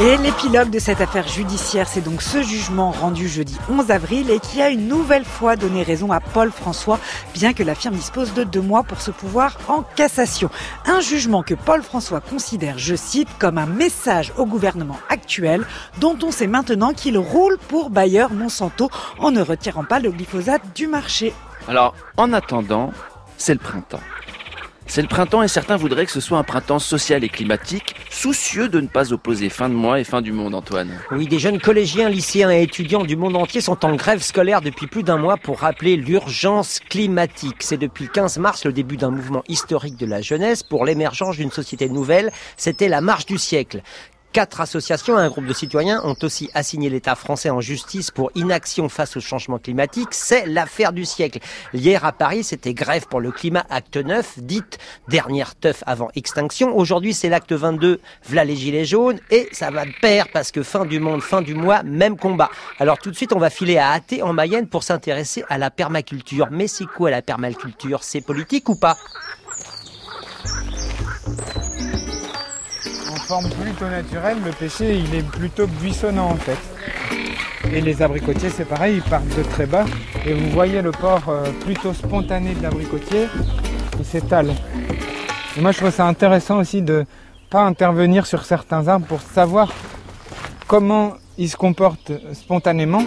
Et 0.00 0.16
l'épilogue 0.18 0.70
de 0.70 0.78
cette 0.78 1.00
affaire 1.00 1.26
judiciaire, 1.26 1.88
c'est 1.88 2.02
donc 2.02 2.22
ce 2.22 2.40
jugement 2.40 2.92
rendu 2.92 3.28
jeudi 3.28 3.58
11 3.68 3.90
avril 3.90 4.30
et 4.30 4.38
qui 4.38 4.62
a 4.62 4.70
une 4.70 4.86
nouvelle 4.86 5.24
fois 5.24 5.56
donné 5.56 5.82
raison 5.82 6.12
à 6.12 6.20
Paul 6.20 6.52
François, 6.52 7.00
bien 7.34 7.52
que 7.52 7.64
la 7.64 7.74
firme 7.74 7.96
dispose 7.96 8.32
de 8.32 8.44
deux 8.44 8.60
mois 8.60 8.84
pour 8.84 9.00
se 9.00 9.10
pouvoir 9.10 9.58
en 9.66 9.82
cassation. 9.82 10.50
Un 10.86 11.00
jugement 11.00 11.42
que 11.42 11.54
Paul 11.54 11.82
François 11.82 12.20
considère, 12.20 12.78
je 12.78 12.94
cite, 12.94 13.28
comme 13.40 13.58
un 13.58 13.66
message 13.66 14.32
au 14.36 14.46
gouvernement 14.46 15.00
actuel 15.08 15.66
dont 15.98 16.16
on 16.22 16.30
sait 16.30 16.46
maintenant 16.46 16.92
qu'il 16.92 17.18
roule 17.18 17.58
pour 17.66 17.90
Bayer 17.90 18.26
Monsanto 18.30 18.90
en 19.18 19.32
ne 19.32 19.42
retirant 19.42 19.82
pas 19.82 19.98
le 19.98 20.12
glyphosate 20.12 20.62
du 20.76 20.86
marché. 20.86 21.34
Alors, 21.66 21.96
en 22.16 22.32
attendant, 22.32 22.92
c'est 23.36 23.54
le 23.54 23.58
printemps. 23.58 23.98
C'est 24.90 25.02
le 25.02 25.08
printemps 25.08 25.42
et 25.42 25.48
certains 25.48 25.76
voudraient 25.76 26.06
que 26.06 26.12
ce 26.12 26.20
soit 26.20 26.38
un 26.38 26.42
printemps 26.42 26.78
social 26.78 27.22
et 27.22 27.28
climatique, 27.28 27.94
soucieux 28.08 28.70
de 28.70 28.80
ne 28.80 28.86
pas 28.86 29.12
opposer 29.12 29.50
fin 29.50 29.68
de 29.68 29.74
mois 29.74 30.00
et 30.00 30.04
fin 30.04 30.22
du 30.22 30.32
monde, 30.32 30.54
Antoine. 30.54 30.90
Oui, 31.10 31.26
des 31.26 31.38
jeunes 31.38 31.60
collégiens, 31.60 32.08
lycéens 32.08 32.50
et 32.50 32.62
étudiants 32.62 33.04
du 33.04 33.14
monde 33.14 33.36
entier 33.36 33.60
sont 33.60 33.84
en 33.84 33.94
grève 33.96 34.22
scolaire 34.22 34.62
depuis 34.62 34.86
plus 34.86 35.02
d'un 35.02 35.18
mois 35.18 35.36
pour 35.36 35.60
rappeler 35.60 35.96
l'urgence 35.96 36.80
climatique. 36.80 37.56
C'est 37.60 37.76
depuis 37.76 38.04
le 38.04 38.10
15 38.10 38.38
mars 38.38 38.64
le 38.64 38.72
début 38.72 38.96
d'un 38.96 39.10
mouvement 39.10 39.44
historique 39.46 39.98
de 39.98 40.06
la 40.06 40.22
jeunesse 40.22 40.62
pour 40.62 40.86
l'émergence 40.86 41.36
d'une 41.36 41.52
société 41.52 41.90
nouvelle. 41.90 42.32
C'était 42.56 42.88
la 42.88 43.02
marche 43.02 43.26
du 43.26 43.36
siècle. 43.36 43.82
Quatre 44.32 44.60
associations 44.60 45.18
et 45.18 45.22
un 45.22 45.28
groupe 45.30 45.46
de 45.46 45.54
citoyens 45.54 46.02
ont 46.04 46.14
aussi 46.22 46.50
assigné 46.52 46.90
l'État 46.90 47.14
français 47.14 47.48
en 47.48 47.62
justice 47.62 48.10
pour 48.10 48.30
inaction 48.34 48.90
face 48.90 49.16
au 49.16 49.20
changement 49.20 49.58
climatique. 49.58 50.10
C'est 50.10 50.44
l'affaire 50.44 50.92
du 50.92 51.06
siècle. 51.06 51.38
Hier 51.72 52.04
à 52.04 52.12
Paris, 52.12 52.44
c'était 52.44 52.74
grève 52.74 53.06
pour 53.08 53.20
le 53.20 53.32
climat 53.32 53.64
acte 53.70 53.96
9, 53.96 54.40
dite 54.40 54.78
dernière 55.08 55.54
teuf 55.54 55.82
avant 55.86 56.10
extinction. 56.14 56.76
Aujourd'hui, 56.76 57.14
c'est 57.14 57.30
l'acte 57.30 57.52
22, 57.52 58.00
v'là 58.28 58.44
les 58.44 58.54
gilets 58.54 58.84
jaunes. 58.84 59.18
Et 59.30 59.48
ça 59.52 59.70
va 59.70 59.86
de 59.86 59.92
pair 60.02 60.26
parce 60.30 60.52
que 60.52 60.62
fin 60.62 60.84
du 60.84 61.00
monde, 61.00 61.22
fin 61.22 61.40
du 61.40 61.54
mois, 61.54 61.82
même 61.82 62.18
combat. 62.18 62.50
Alors 62.78 62.98
tout 62.98 63.10
de 63.10 63.16
suite, 63.16 63.32
on 63.32 63.38
va 63.38 63.48
filer 63.48 63.78
à 63.78 63.92
Athé 63.92 64.22
en 64.22 64.34
Mayenne 64.34 64.68
pour 64.68 64.82
s'intéresser 64.82 65.42
à 65.48 65.56
la 65.56 65.70
permaculture. 65.70 66.48
Mais 66.50 66.68
c'est 66.68 66.86
quoi 66.86 67.10
la 67.10 67.22
permaculture? 67.22 68.04
C'est 68.04 68.20
politique 68.20 68.68
ou 68.68 68.76
pas? 68.76 68.98
Forme 73.28 73.50
plutôt 73.50 73.86
naturelle, 73.90 74.38
le 74.42 74.52
pêcher 74.52 74.96
il 74.96 75.14
est 75.14 75.22
plutôt 75.22 75.66
buissonnant 75.66 76.30
en 76.30 76.36
fait. 76.36 76.58
Et 77.70 77.82
les 77.82 78.00
abricotiers 78.00 78.48
c'est 78.48 78.64
pareil, 78.64 78.96
ils 78.96 79.02
partent 79.02 79.36
de 79.36 79.42
très 79.42 79.66
bas. 79.66 79.84
Et 80.24 80.32
vous 80.32 80.48
voyez 80.48 80.80
le 80.80 80.92
port 80.92 81.24
euh, 81.28 81.44
plutôt 81.60 81.92
spontané 81.92 82.54
de 82.54 82.62
l'abricotier, 82.62 83.26
il 83.98 84.04
s'étale. 84.06 84.54
Et 85.58 85.60
moi 85.60 85.72
je 85.72 85.76
trouve 85.76 85.90
ça 85.90 86.06
intéressant 86.06 86.56
aussi 86.56 86.80
de 86.80 87.04
pas 87.50 87.60
intervenir 87.60 88.24
sur 88.24 88.46
certains 88.46 88.88
arbres 88.88 89.06
pour 89.06 89.20
savoir 89.20 89.74
comment 90.66 91.12
ils 91.36 91.50
se 91.50 91.56
comportent 91.58 92.12
spontanément. 92.32 93.02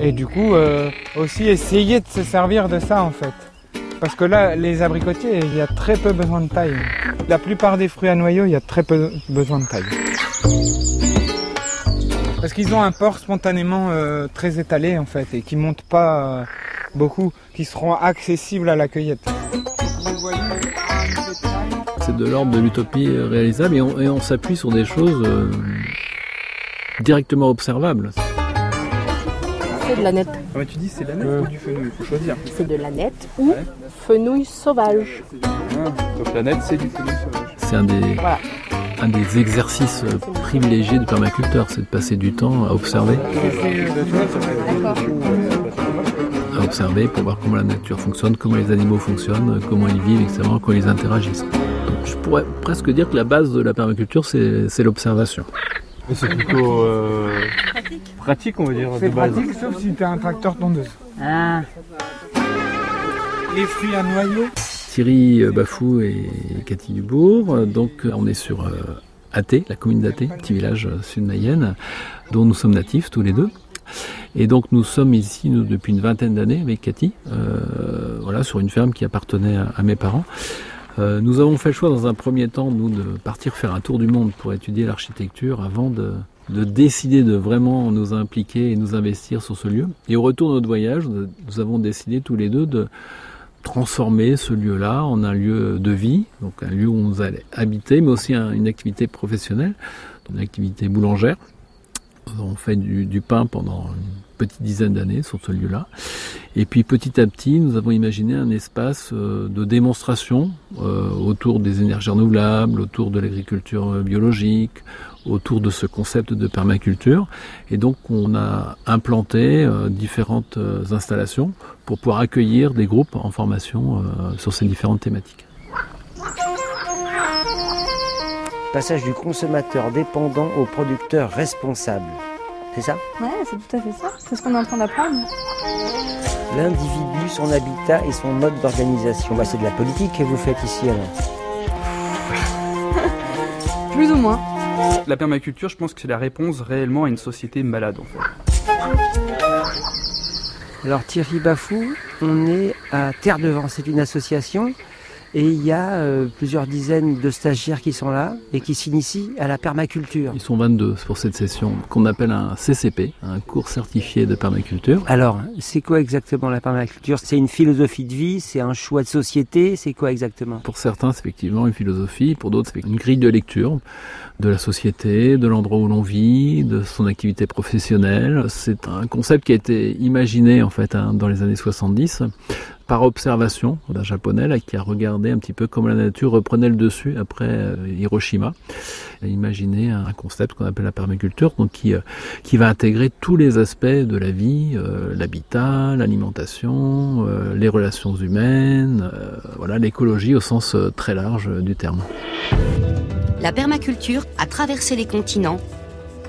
Et 0.00 0.10
du 0.10 0.26
coup 0.26 0.56
euh, 0.56 0.90
aussi 1.14 1.48
essayer 1.48 2.00
de 2.00 2.08
se 2.08 2.24
servir 2.24 2.68
de 2.68 2.80
ça 2.80 3.04
en 3.04 3.12
fait. 3.12 3.49
Parce 4.00 4.14
que 4.14 4.24
là, 4.24 4.56
les 4.56 4.80
abricotiers, 4.80 5.40
il 5.42 5.56
y 5.56 5.60
a 5.60 5.66
très 5.66 5.94
peu 5.94 6.12
besoin 6.12 6.40
de 6.40 6.48
taille. 6.48 6.76
La 7.28 7.38
plupart 7.38 7.76
des 7.76 7.86
fruits 7.86 8.08
à 8.08 8.14
noyaux, 8.14 8.46
il 8.46 8.50
y 8.50 8.56
a 8.56 8.60
très 8.60 8.82
peu 8.82 9.10
besoin 9.28 9.60
de 9.60 9.66
taille. 9.66 9.84
Parce 12.40 12.54
qu'ils 12.54 12.74
ont 12.74 12.82
un 12.82 12.92
port 12.92 13.18
spontanément 13.18 13.88
euh, 13.90 14.26
très 14.32 14.58
étalé 14.58 14.96
en 14.96 15.04
fait 15.04 15.26
et 15.34 15.42
qui 15.42 15.56
monte 15.56 15.82
pas 15.82 16.40
euh, 16.40 16.44
beaucoup, 16.94 17.34
qui 17.54 17.66
seront 17.66 17.94
accessibles 17.94 18.70
à 18.70 18.76
la 18.76 18.88
cueillette. 18.88 19.20
C'est 22.00 22.16
de 22.16 22.26
l'ordre 22.26 22.52
de 22.52 22.58
l'utopie 22.58 23.10
réalisable 23.10 23.76
et 23.76 23.80
on, 23.82 24.20
s'appuie 24.20 24.56
sur 24.56 24.70
des 24.70 24.86
choses 24.86 25.22
euh, 25.26 25.50
directement 27.00 27.50
observables. 27.50 28.12
C'est 29.90 29.96
de 29.96 30.02
la 30.04 30.12
nette. 30.12 30.28
Ah 30.30 30.58
bah 30.58 30.64
tu 30.64 30.78
dis 30.78 30.88
c'est 30.88 31.02
de 31.04 31.08
la 31.08 31.16
nette 31.16 31.42
ou 31.42 31.46
du 31.48 31.58
fenouil, 31.58 31.82
il 31.86 31.90
faut 31.90 32.04
choisir. 32.04 32.36
C'est 32.56 32.66
de 32.68 32.76
la 32.76 32.90
nette 32.92 33.28
ou 33.38 33.54
fenouil 34.06 34.44
sauvage. 34.44 35.22
donc 35.42 36.32
la 36.34 36.42
nette 36.44 36.58
c'est 36.62 36.76
du 36.76 36.88
fenouil 36.88 37.10
sauvage. 37.24 37.48
C'est 37.56 37.74
un 37.76 37.82
des, 37.84 38.14
Voilà. 38.14 38.38
un 39.02 39.08
des 39.08 39.38
exercices 39.38 40.04
privilégiés 40.42 40.98
du 41.00 41.06
permaculteur, 41.06 41.66
c'est 41.70 41.80
de 41.80 41.86
passer 41.86 42.16
du 42.16 42.32
temps 42.32 42.66
à 42.66 42.72
observer, 42.72 43.16
à 46.56 46.64
observer 46.64 47.08
pour 47.08 47.24
voir 47.24 47.38
comment 47.42 47.56
la 47.56 47.64
nature 47.64 47.98
fonctionne, 47.98 48.36
comment 48.36 48.56
les 48.56 48.70
animaux 48.70 48.98
fonctionnent, 48.98 49.60
comment 49.68 49.88
ils 49.88 50.00
vivent, 50.02 50.20
etc., 50.22 50.42
comment 50.62 50.76
ils 50.78 50.86
interagissent. 50.88 51.42
Donc, 51.42 52.04
je 52.04 52.14
pourrais 52.16 52.44
presque 52.62 52.90
dire 52.90 53.10
que 53.10 53.16
la 53.16 53.24
base 53.24 53.52
de 53.52 53.60
la 53.60 53.74
permaculture, 53.74 54.24
c'est 54.24 54.82
l'observation. 54.84 55.44
Et 56.10 56.14
c'est 56.14 56.28
plutôt 56.28 56.84
pratique. 58.20 58.60
on 58.60 58.64
va 58.64 58.74
dire. 58.74 58.90
C'est 58.98 59.10
pratique 59.10 59.54
sauf 59.54 59.78
si 59.78 59.92
tu 59.94 60.04
as 60.04 60.10
un 60.10 60.18
tracteur 60.18 60.56
tondeuse. 60.56 60.90
Ah. 61.20 61.62
Les 63.56 63.64
fruits 63.64 63.94
à 63.94 64.02
noyaux. 64.02 64.46
Thierry 64.90 65.42
euh, 65.42 65.52
Bafou 65.52 66.00
et 66.00 66.30
Cathy 66.66 66.92
Dubourg. 66.92 67.66
Donc 67.66 68.04
euh, 68.04 68.12
on 68.14 68.26
est 68.26 68.34
sur 68.34 68.66
euh, 68.66 69.00
Athé, 69.32 69.64
la 69.68 69.76
commune 69.76 70.00
d'Athé, 70.00 70.28
petit 70.38 70.52
village 70.52 70.88
sud-Mayenne, 71.02 71.74
dont 72.32 72.44
nous 72.44 72.54
sommes 72.54 72.74
natifs 72.74 73.10
tous 73.10 73.22
les 73.22 73.32
deux. 73.32 73.48
Et 74.36 74.46
donc 74.46 74.70
nous 74.70 74.84
sommes 74.84 75.14
ici 75.14 75.50
nous, 75.50 75.64
depuis 75.64 75.92
une 75.92 76.00
vingtaine 76.00 76.34
d'années 76.34 76.60
avec 76.60 76.80
Cathy, 76.80 77.12
euh, 77.32 78.18
voilà, 78.22 78.44
sur 78.44 78.60
une 78.60 78.70
ferme 78.70 78.92
qui 78.92 79.04
appartenait 79.04 79.56
à, 79.56 79.72
à 79.76 79.82
mes 79.82 79.96
parents. 79.96 80.24
Euh, 80.98 81.20
nous 81.20 81.40
avons 81.40 81.56
fait 81.56 81.70
le 81.70 81.72
choix 81.74 81.88
dans 81.88 82.06
un 82.06 82.14
premier 82.14 82.48
temps, 82.48 82.70
nous, 82.70 82.90
de 82.90 83.02
partir 83.18 83.54
faire 83.54 83.74
un 83.74 83.80
tour 83.80 83.98
du 83.98 84.06
monde 84.06 84.32
pour 84.36 84.52
étudier 84.52 84.84
l'architecture 84.84 85.62
avant 85.62 85.90
de, 85.90 86.12
de 86.50 86.64
décider 86.64 87.22
de 87.22 87.34
vraiment 87.34 87.90
nous 87.92 88.12
impliquer 88.12 88.72
et 88.72 88.76
nous 88.76 88.94
investir 88.94 89.42
sur 89.42 89.56
ce 89.56 89.68
lieu. 89.68 89.88
Et 90.08 90.16
au 90.16 90.22
retour 90.22 90.50
de 90.50 90.54
notre 90.54 90.66
voyage, 90.66 91.06
nous 91.08 91.28
nous 91.46 91.60
avons 91.60 91.78
décidé 91.78 92.20
tous 92.20 92.36
les 92.36 92.48
deux 92.48 92.66
de 92.66 92.88
transformer 93.62 94.36
ce 94.36 94.54
lieu-là 94.54 95.04
en 95.04 95.22
un 95.22 95.32
lieu 95.34 95.78
de 95.78 95.90
vie, 95.90 96.24
donc 96.40 96.54
un 96.62 96.70
lieu 96.70 96.86
où 96.88 96.94
on 96.96 97.20
allait 97.20 97.44
habiter, 97.52 98.00
mais 98.00 98.08
aussi 98.08 98.34
un- 98.34 98.52
une 98.52 98.66
activité 98.66 99.06
professionnelle, 99.06 99.74
une 100.32 100.38
activité 100.38 100.88
boulangère. 100.88 101.36
On 102.38 102.54
fait 102.54 102.76
du, 102.76 103.20
pain 103.20 103.44
pendant 103.46 103.86
une 103.88 104.22
petite 104.38 104.62
dizaine 104.62 104.94
d'années 104.94 105.22
sur 105.22 105.40
ce 105.44 105.50
lieu-là. 105.52 105.88
Et 106.54 106.64
puis 106.64 106.84
petit 106.84 107.20
à 107.20 107.26
petit, 107.26 107.58
nous 107.58 107.76
avons 107.76 107.90
imaginé 107.90 108.34
un 108.34 108.50
espace 108.50 109.10
euh, 109.12 109.48
de 109.48 109.64
démonstration 109.64 110.50
euh, 110.80 111.10
autour 111.10 111.58
des 111.60 111.82
énergies 111.82 112.10
renouvelables, 112.10 112.80
autour 112.80 113.10
de 113.10 113.18
l'agriculture 113.20 114.02
biologique, 114.04 114.84
autour 115.26 115.60
de 115.60 115.70
ce 115.70 115.86
concept 115.86 116.32
de 116.32 116.46
permaculture. 116.46 117.26
Et 117.70 117.76
donc 117.76 117.96
on 118.08 118.34
a 118.34 118.76
implanté 118.86 119.64
euh, 119.64 119.88
différentes 119.88 120.56
euh, 120.56 120.84
installations 120.92 121.52
pour 121.86 121.98
pouvoir 121.98 122.20
accueillir 122.20 122.74
des 122.74 122.86
groupes 122.86 123.16
en 123.16 123.30
formation 123.30 123.98
euh, 123.98 124.36
sur 124.38 124.52
ces 124.52 124.66
différentes 124.66 125.00
thématiques. 125.00 125.46
Passage 128.72 129.02
du 129.02 129.12
consommateur 129.12 129.90
dépendant 129.90 130.48
au 130.56 130.64
producteur 130.64 131.30
responsable. 131.30 132.06
C'est 132.74 132.82
ça? 132.82 132.96
Ouais, 133.20 133.28
c'est 133.44 133.56
tout 133.56 133.76
à 133.76 133.80
fait 133.80 133.92
ça. 133.92 134.12
C'est 134.18 134.36
ce 134.36 134.42
qu'on 134.42 134.54
est 134.54 134.58
en 134.58 134.64
train 134.64 134.76
d'apprendre. 134.76 135.16
L'individu, 136.56 137.28
son 137.28 137.50
habitat 137.50 138.04
et 138.06 138.12
son 138.12 138.32
mode 138.32 138.60
d'organisation. 138.60 139.34
Bah, 139.34 139.44
c'est 139.44 139.58
de 139.58 139.64
la 139.64 139.72
politique 139.72 140.12
que 140.16 140.22
vous 140.22 140.36
faites 140.36 140.62
ici 140.62 140.88
alors. 140.88 141.00
Plus 143.92 144.12
ou 144.12 144.16
moins. 144.16 144.38
La 145.06 145.16
permaculture, 145.16 145.68
je 145.68 145.76
pense 145.76 145.94
que 145.94 146.00
c'est 146.00 146.08
la 146.08 146.18
réponse 146.18 146.60
réellement 146.60 147.04
à 147.04 147.08
une 147.08 147.16
société 147.16 147.62
malade. 147.62 147.96
Alors 150.84 151.04
Thierry 151.04 151.40
Bafou, 151.40 151.94
on 152.22 152.46
est 152.46 152.74
à 152.92 153.12
Terre 153.20 153.38
de 153.38 153.48
Vent, 153.48 153.68
c'est 153.68 153.86
une 153.86 154.00
association 154.00 154.72
et 155.34 155.44
il 155.44 155.64
y 155.64 155.72
a 155.72 155.92
euh, 155.92 156.26
plusieurs 156.38 156.66
dizaines 156.66 157.20
de 157.20 157.30
stagiaires 157.30 157.80
qui 157.80 157.92
sont 157.92 158.10
là 158.10 158.36
et 158.52 158.60
qui 158.60 158.74
s'initient 158.74 159.30
à 159.38 159.46
la 159.46 159.58
permaculture. 159.58 160.32
Ils 160.34 160.40
sont 160.40 160.56
22 160.56 160.94
pour 161.06 161.18
cette 161.18 161.36
session 161.36 161.72
qu'on 161.88 162.04
appelle 162.06 162.32
un 162.32 162.56
CCP, 162.56 163.12
un 163.22 163.40
cours 163.40 163.68
certifié 163.68 164.26
de 164.26 164.34
permaculture. 164.34 165.02
Alors, 165.06 165.40
c'est 165.58 165.82
quoi 165.82 166.00
exactement 166.00 166.50
la 166.50 166.60
permaculture? 166.60 167.18
C'est 167.18 167.36
une 167.36 167.48
philosophie 167.48 168.04
de 168.04 168.14
vie, 168.14 168.40
c'est 168.40 168.60
un 168.60 168.72
choix 168.72 169.02
de 169.02 169.08
société, 169.08 169.76
c'est 169.76 169.94
quoi 169.94 170.10
exactement? 170.10 170.58
Pour 170.58 170.76
certains, 170.76 171.12
c'est 171.12 171.20
effectivement 171.20 171.66
une 171.66 171.74
philosophie, 171.74 172.34
pour 172.34 172.50
d'autres, 172.50 172.70
c'est 172.74 172.80
une 172.80 172.96
grille 172.96 173.18
de 173.18 173.28
lecture 173.28 173.78
de 174.40 174.48
la 174.48 174.58
société, 174.58 175.36
de 175.36 175.46
l'endroit 175.46 175.78
où 175.78 175.86
l'on 175.86 176.02
vit, 176.02 176.64
de 176.64 176.82
son 176.82 177.06
activité 177.06 177.46
professionnelle. 177.46 178.44
C'est 178.48 178.88
un 178.88 179.06
concept 179.06 179.44
qui 179.44 179.52
a 179.52 179.54
été 179.54 179.96
imaginé 179.98 180.62
en 180.62 180.70
fait 180.70 180.94
hein, 180.94 181.12
dans 181.12 181.28
les 181.28 181.42
années 181.42 181.56
70 181.56 182.22
par 182.90 183.04
observation 183.04 183.78
d'un 183.88 184.02
japonais 184.02 184.58
qui 184.58 184.76
a 184.76 184.82
regardé 184.82 185.30
un 185.30 185.38
petit 185.38 185.52
peu 185.52 185.68
comment 185.68 185.86
la 185.86 185.94
nature 185.94 186.32
reprenait 186.32 186.68
le 186.68 186.74
dessus 186.74 187.14
après 187.16 187.46
euh, 187.48 187.76
Hiroshima. 187.86 188.52
Il 189.22 189.28
a 189.28 189.30
imaginé 189.30 189.92
un 189.92 190.12
concept 190.12 190.54
qu'on 190.54 190.64
appelle 190.64 190.86
la 190.86 190.90
permaculture, 190.90 191.52
donc 191.56 191.70
qui, 191.70 191.94
euh, 191.94 192.00
qui 192.42 192.56
va 192.56 192.68
intégrer 192.68 193.08
tous 193.20 193.36
les 193.36 193.58
aspects 193.58 193.86
de 193.86 194.16
la 194.16 194.32
vie, 194.32 194.72
euh, 194.74 195.14
l'habitat, 195.14 195.94
l'alimentation, 195.94 197.28
les 197.54 197.68
relations 197.68 198.16
humaines, 198.16 199.08
voilà 199.56 199.78
l'écologie 199.78 200.34
au 200.34 200.40
sens 200.40 200.74
très 200.96 201.14
large 201.14 201.48
du 201.62 201.76
terme. 201.76 202.02
La 203.40 203.52
permaculture 203.52 204.24
a 204.36 204.46
traversé 204.46 204.96
les 204.96 205.06
continents 205.06 205.60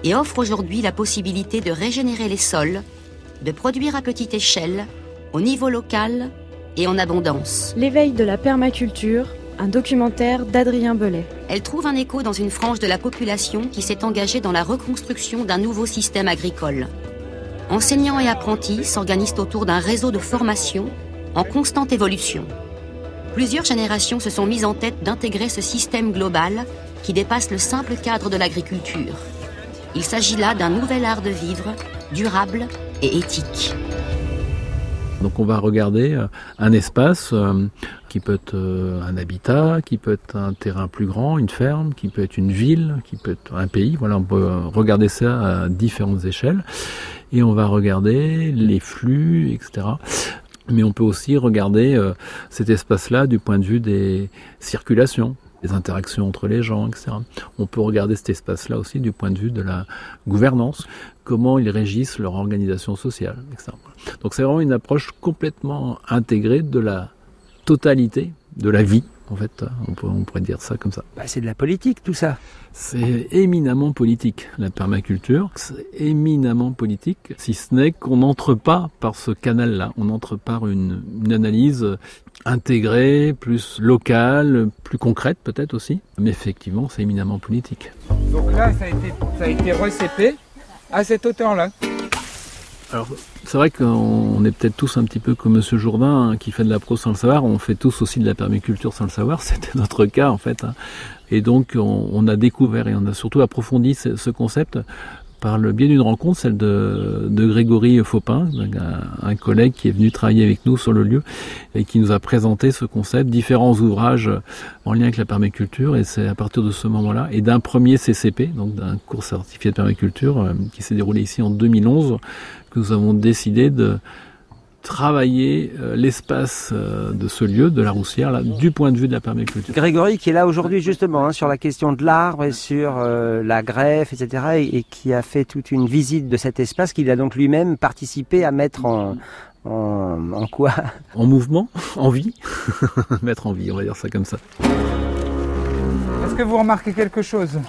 et 0.04 0.14
offre 0.14 0.38
aujourd'hui 0.38 0.84
la 0.84 0.92
possibilité 0.92 1.60
de 1.60 1.72
régénérer 1.72 2.30
les 2.30 2.38
sols, 2.38 2.84
de 3.44 3.52
produire 3.52 3.96
à 3.96 4.04
petite 4.04 4.36
échelle, 4.36 4.86
au 5.34 5.42
niveau 5.42 5.68
local 5.68 6.30
et 6.78 6.88
en 6.88 6.98
abondance. 6.98 7.74
L'éveil 7.78 8.12
de 8.12 8.24
la 8.24 8.38
permaculture, 8.38 9.28
un 9.60 9.68
documentaire 9.68 10.46
d'Adrien 10.46 10.96
Belay. 10.96 11.26
Elle 11.50 11.62
trouve 11.62 11.86
un 11.86 11.96
écho 11.96 12.24
dans 12.24 12.34
une 12.34 12.50
frange 12.50 12.80
de 12.80 12.88
la 12.88 12.98
population 12.98 13.64
qui 13.72 13.82
s'est 13.82 14.04
engagée 14.04 14.42
dans 14.42 14.52
la 14.52 14.64
reconstruction 14.64 15.46
d'un 15.46 15.58
nouveau 15.58 15.86
système 15.86 16.28
agricole. 16.28 16.88
Enseignants 17.70 18.20
et 18.20 18.28
apprentis 18.28 18.84
s'organisent 18.84 19.38
autour 19.38 19.66
d'un 19.66 19.80
réseau 19.80 20.12
de 20.12 20.20
formation 20.20 20.88
en 21.36 21.44
constante 21.44 21.92
évolution. 21.92 22.46
Plusieurs 23.34 23.64
générations 23.64 24.20
se 24.20 24.30
sont 24.30 24.46
mises 24.46 24.66
en 24.66 24.74
tête 24.74 25.04
d'intégrer 25.04 25.48
ce 25.48 25.62
système 25.62 26.12
global 26.12 26.66
qui 27.04 27.14
dépasse 27.14 27.50
le 27.50 27.58
simple 27.58 27.96
cadre 27.96 28.30
de 28.30 28.38
l'agriculture. 28.38 29.16
Il 29.96 30.04
s'agit 30.04 30.36
là 30.36 30.54
d'un 30.54 30.70
nouvel 30.70 31.06
art 31.06 31.22
de 31.22 31.30
vivre, 31.30 31.74
durable 32.14 32.68
et 33.02 33.18
éthique. 33.18 33.74
Donc 35.22 35.38
on 35.38 35.46
va 35.46 35.60
regarder 35.60 36.14
euh, 36.14 36.28
un 36.58 36.72
espace 36.72 37.32
euh, 37.34 37.68
qui 38.10 38.20
peut 38.20 38.34
être 38.34 38.56
euh, 38.56 39.02
un 39.04 39.18
habitat, 39.18 39.82
qui 39.86 39.98
peut 39.98 40.14
être 40.14 40.36
un 40.36 40.54
terrain 40.54 40.88
plus 40.88 41.06
grand, 41.06 41.38
une 41.38 41.50
ferme, 41.50 41.94
qui 41.94 42.08
peut 42.08 42.24
être 42.24 42.38
une 42.38 42.52
ville, 42.52 42.96
qui 43.06 43.18
peut 43.18 43.32
être 43.32 43.54
un 43.54 43.68
pays. 43.68 43.96
Voilà, 43.98 44.18
on 44.18 44.24
peut 44.24 44.50
regarder 44.74 45.10
ça 45.10 45.64
à 45.64 45.70
différentes 45.70 46.26
échelles. 46.26 46.64
Et 47.32 47.44
on 47.44 47.54
va 47.54 47.68
regarder 47.68 48.52
les 48.52 48.80
flux, 48.80 49.52
etc. 49.54 49.88
Mais 50.70 50.84
on 50.84 50.92
peut 50.92 51.04
aussi 51.04 51.38
regarder 51.38 51.98
cet 52.50 52.70
espace-là 52.70 53.26
du 53.26 53.40
point 53.40 53.58
de 53.58 53.64
vue 53.64 53.80
des 53.80 54.30
circulations 54.60 55.36
les 55.64 55.74
interactions 55.74 56.28
entre 56.28 56.48
les 56.48 56.64
gens, 56.64 56.88
etc. 56.88 57.12
On 57.60 57.68
peut 57.68 57.82
regarder 57.82 58.16
cet 58.16 58.30
espace-là 58.30 58.78
aussi 58.78 59.00
du 59.00 59.12
point 59.12 59.30
de 59.32 59.38
vue 59.38 59.52
de 59.52 59.62
la 59.62 59.86
gouvernance, 60.28 60.88
comment 61.24 61.60
ils 61.60 61.70
régissent 61.70 62.18
leur 62.20 62.34
organisation 62.34 62.96
sociale, 62.96 63.38
etc. 63.54 63.74
Donc 64.22 64.34
c'est 64.34 64.44
vraiment 64.44 64.62
une 64.62 64.74
approche 64.74 65.12
complètement 65.20 66.00
intégrée 66.08 66.62
de 66.62 66.80
la 66.80 67.10
totalité 67.66 68.32
de 68.58 68.70
la 68.70 68.84
vie, 68.84 69.04
en 69.30 69.36
fait, 69.36 69.64
on, 69.88 70.24
pourrait 70.24 70.42
dire 70.42 70.62
ça 70.62 70.76
comme 70.78 70.92
ça. 70.92 71.04
Bah, 71.16 71.24
c'est 71.26 71.42
de 71.42 71.46
la 71.46 71.56
politique 71.56 72.04
tout 72.04 72.14
ça. 72.14 72.38
C'est 72.74 73.28
éminemment 73.32 73.92
politique, 73.92 74.50
la 74.58 74.70
permaculture. 74.70 75.52
C'est 75.56 75.86
éminemment 75.94 76.72
politique, 76.72 77.34
si 77.38 77.54
ce 77.54 77.74
n'est 77.74 77.92
qu'on 77.92 78.18
n'entre 78.18 78.56
pas 78.56 78.90
par 79.00 79.16
ce 79.16 79.32
canal-là. 79.32 79.92
On 79.98 80.10
entre 80.10 80.36
par 80.36 80.68
une, 80.68 81.04
une 81.24 81.34
analyse 81.34 81.86
intégrée, 82.46 83.36
plus 83.38 83.80
locale, 83.80 84.70
plus 84.84 84.98
concrète 84.98 85.38
peut-être 85.44 85.74
aussi. 85.74 86.00
Mais 86.18 86.30
effectivement, 86.30 86.90
c'est 86.90 87.02
éminemment 87.02 87.40
politique. 87.40 87.92
Donc 88.32 88.52
là, 88.52 88.74
ça 88.74 88.86
a 88.86 88.90
été, 88.90 89.14
ça 89.38 89.44
a 89.46 89.48
été 89.48 89.72
recépé 89.72 90.36
à 90.92 91.04
cette 91.04 91.26
hauteur-là. 91.26 91.70
Alors, 92.94 93.08
c'est 93.46 93.58
vrai 93.58 93.70
qu'on 93.70 94.44
est 94.44 94.52
peut-être 94.52 94.76
tous 94.76 94.98
un 94.98 95.06
petit 95.06 95.20
peu 95.20 95.34
comme 95.34 95.54
Monsieur 95.54 95.78
Jourdain 95.78 96.32
hein, 96.32 96.38
qui 96.38 96.52
fait 96.52 96.66
de 96.66 96.70
la 96.70 96.80
pro 96.80 96.98
sans 96.98 97.12
le 97.12 97.16
savoir. 97.16 97.46
On 97.46 97.58
fait 97.58 97.76
tous 97.76 98.02
aussi 98.02 98.20
de 98.20 98.26
la 98.26 98.36
permaculture 98.36 98.94
sans 98.94 99.06
le 99.06 99.10
savoir. 99.10 99.42
C'était 99.44 99.78
notre 99.78 100.06
cas 100.06 100.30
en 100.30 100.38
fait. 100.38 100.64
Hein. 100.64 100.74
Et 101.30 101.42
donc, 101.42 101.78
on, 101.78 102.28
a 102.28 102.36
découvert 102.36 102.90
et 102.90 102.96
on 102.96 103.06
a 103.06 103.14
surtout 103.14 103.40
approfondi 103.40 103.96
ce 103.96 104.30
concept 104.30 104.78
par 105.42 105.58
le 105.58 105.74
biais 105.74 105.88
d'une 105.88 106.02
rencontre, 106.02 106.40
celle 106.40 106.56
de, 106.56 107.28
de 107.30 107.48
Grégory 107.48 108.00
Faupin, 108.06 108.48
un, 109.22 109.28
un, 109.28 109.36
collègue 109.36 109.74
qui 109.74 109.90
est 109.90 109.92
venu 109.92 110.12
travailler 110.12 110.46
avec 110.46 110.66
nous 110.68 110.78
sur 110.78 110.94
le 110.94 111.04
lieu 111.04 111.24
et 111.76 111.84
qui 111.84 112.00
nous 112.00 112.12
a 112.12 112.20
présenté 112.20 112.72
ce 112.72 112.86
concept, 112.86 113.30
différents 113.30 113.74
ouvrages 113.74 114.30
en 114.86 114.94
lien 114.94 115.04
avec 115.04 115.18
la 115.18 115.26
permaculture. 115.26 115.98
Et 115.98 116.04
c'est 116.04 116.28
à 116.28 116.36
partir 116.36 116.62
de 116.64 116.72
ce 116.72 116.88
moment-là 116.88 117.28
et 117.32 117.42
d'un 117.42 117.60
premier 117.60 117.98
CCP, 117.98 118.48
donc 118.56 118.76
d'un 118.76 118.98
cours 118.98 119.24
certifié 119.24 119.72
de 119.72 119.76
permaculture 119.76 120.40
euh, 120.40 120.54
qui 120.74 120.84
s'est 120.84 120.96
déroulé 120.96 121.22
ici 121.22 121.42
en 121.42 121.50
2011 121.50 122.18
que 122.70 122.80
nous 122.80 122.92
avons 122.92 123.14
décidé 123.14 123.70
de 123.70 123.98
travailler 124.82 125.74
euh, 125.80 125.96
l'espace 125.96 126.70
euh, 126.74 127.12
de 127.12 127.28
ce 127.28 127.46
lieu, 127.46 127.70
de 127.70 127.82
la 127.82 127.92
Roussière, 127.92 128.32
là, 128.32 128.42
du 128.42 128.72
point 128.72 128.92
de 128.92 128.98
vue 128.98 129.08
de 129.08 129.14
la 129.14 129.22
permaculture. 129.22 129.74
Grégory 129.74 130.18
qui 130.18 130.30
est 130.30 130.34
là 130.34 130.48
aujourd'hui 130.48 130.82
justement 130.82 131.26
hein, 131.26 131.32
sur 131.32 131.48
la 131.48 131.58
question 131.58 131.94
de 131.94 132.04
l'arbre 132.04 132.44
et 132.44 132.52
sur 132.52 132.98
euh, 132.98 133.44
la 133.44 133.64
greffe, 133.64 134.14
etc. 134.14 134.70
Et, 134.74 134.84
qui 134.84 135.14
a 135.14 135.22
fait 135.22 135.46
toute 135.46 135.72
une 135.72 135.86
visite 135.86 136.28
de 136.28 136.38
cet 136.38 136.60
espace 136.60 136.94
qu'il 136.94 137.10
a 137.10 137.16
donc 137.16 137.36
lui-même 137.36 137.78
participé 137.78 138.44
à 138.44 138.52
mettre 138.52 138.86
en, 138.86 139.16
en, 139.66 140.34
en 140.34 140.48
quoi? 140.48 140.74
En 141.16 141.26
mouvement, 141.26 141.70
en 141.96 142.10
vie. 142.10 142.34
mettre 143.22 143.48
en 143.48 143.54
vie, 143.54 143.72
on 143.72 143.76
va 143.76 143.84
dire 143.84 143.96
ça 143.96 144.10
comme 144.10 144.26
ça. 144.26 144.38
Est-ce 146.26 146.36
que 146.36 146.44
vous 146.44 146.58
remarquez 146.58 146.94
quelque 146.94 147.22
chose? 147.22 147.60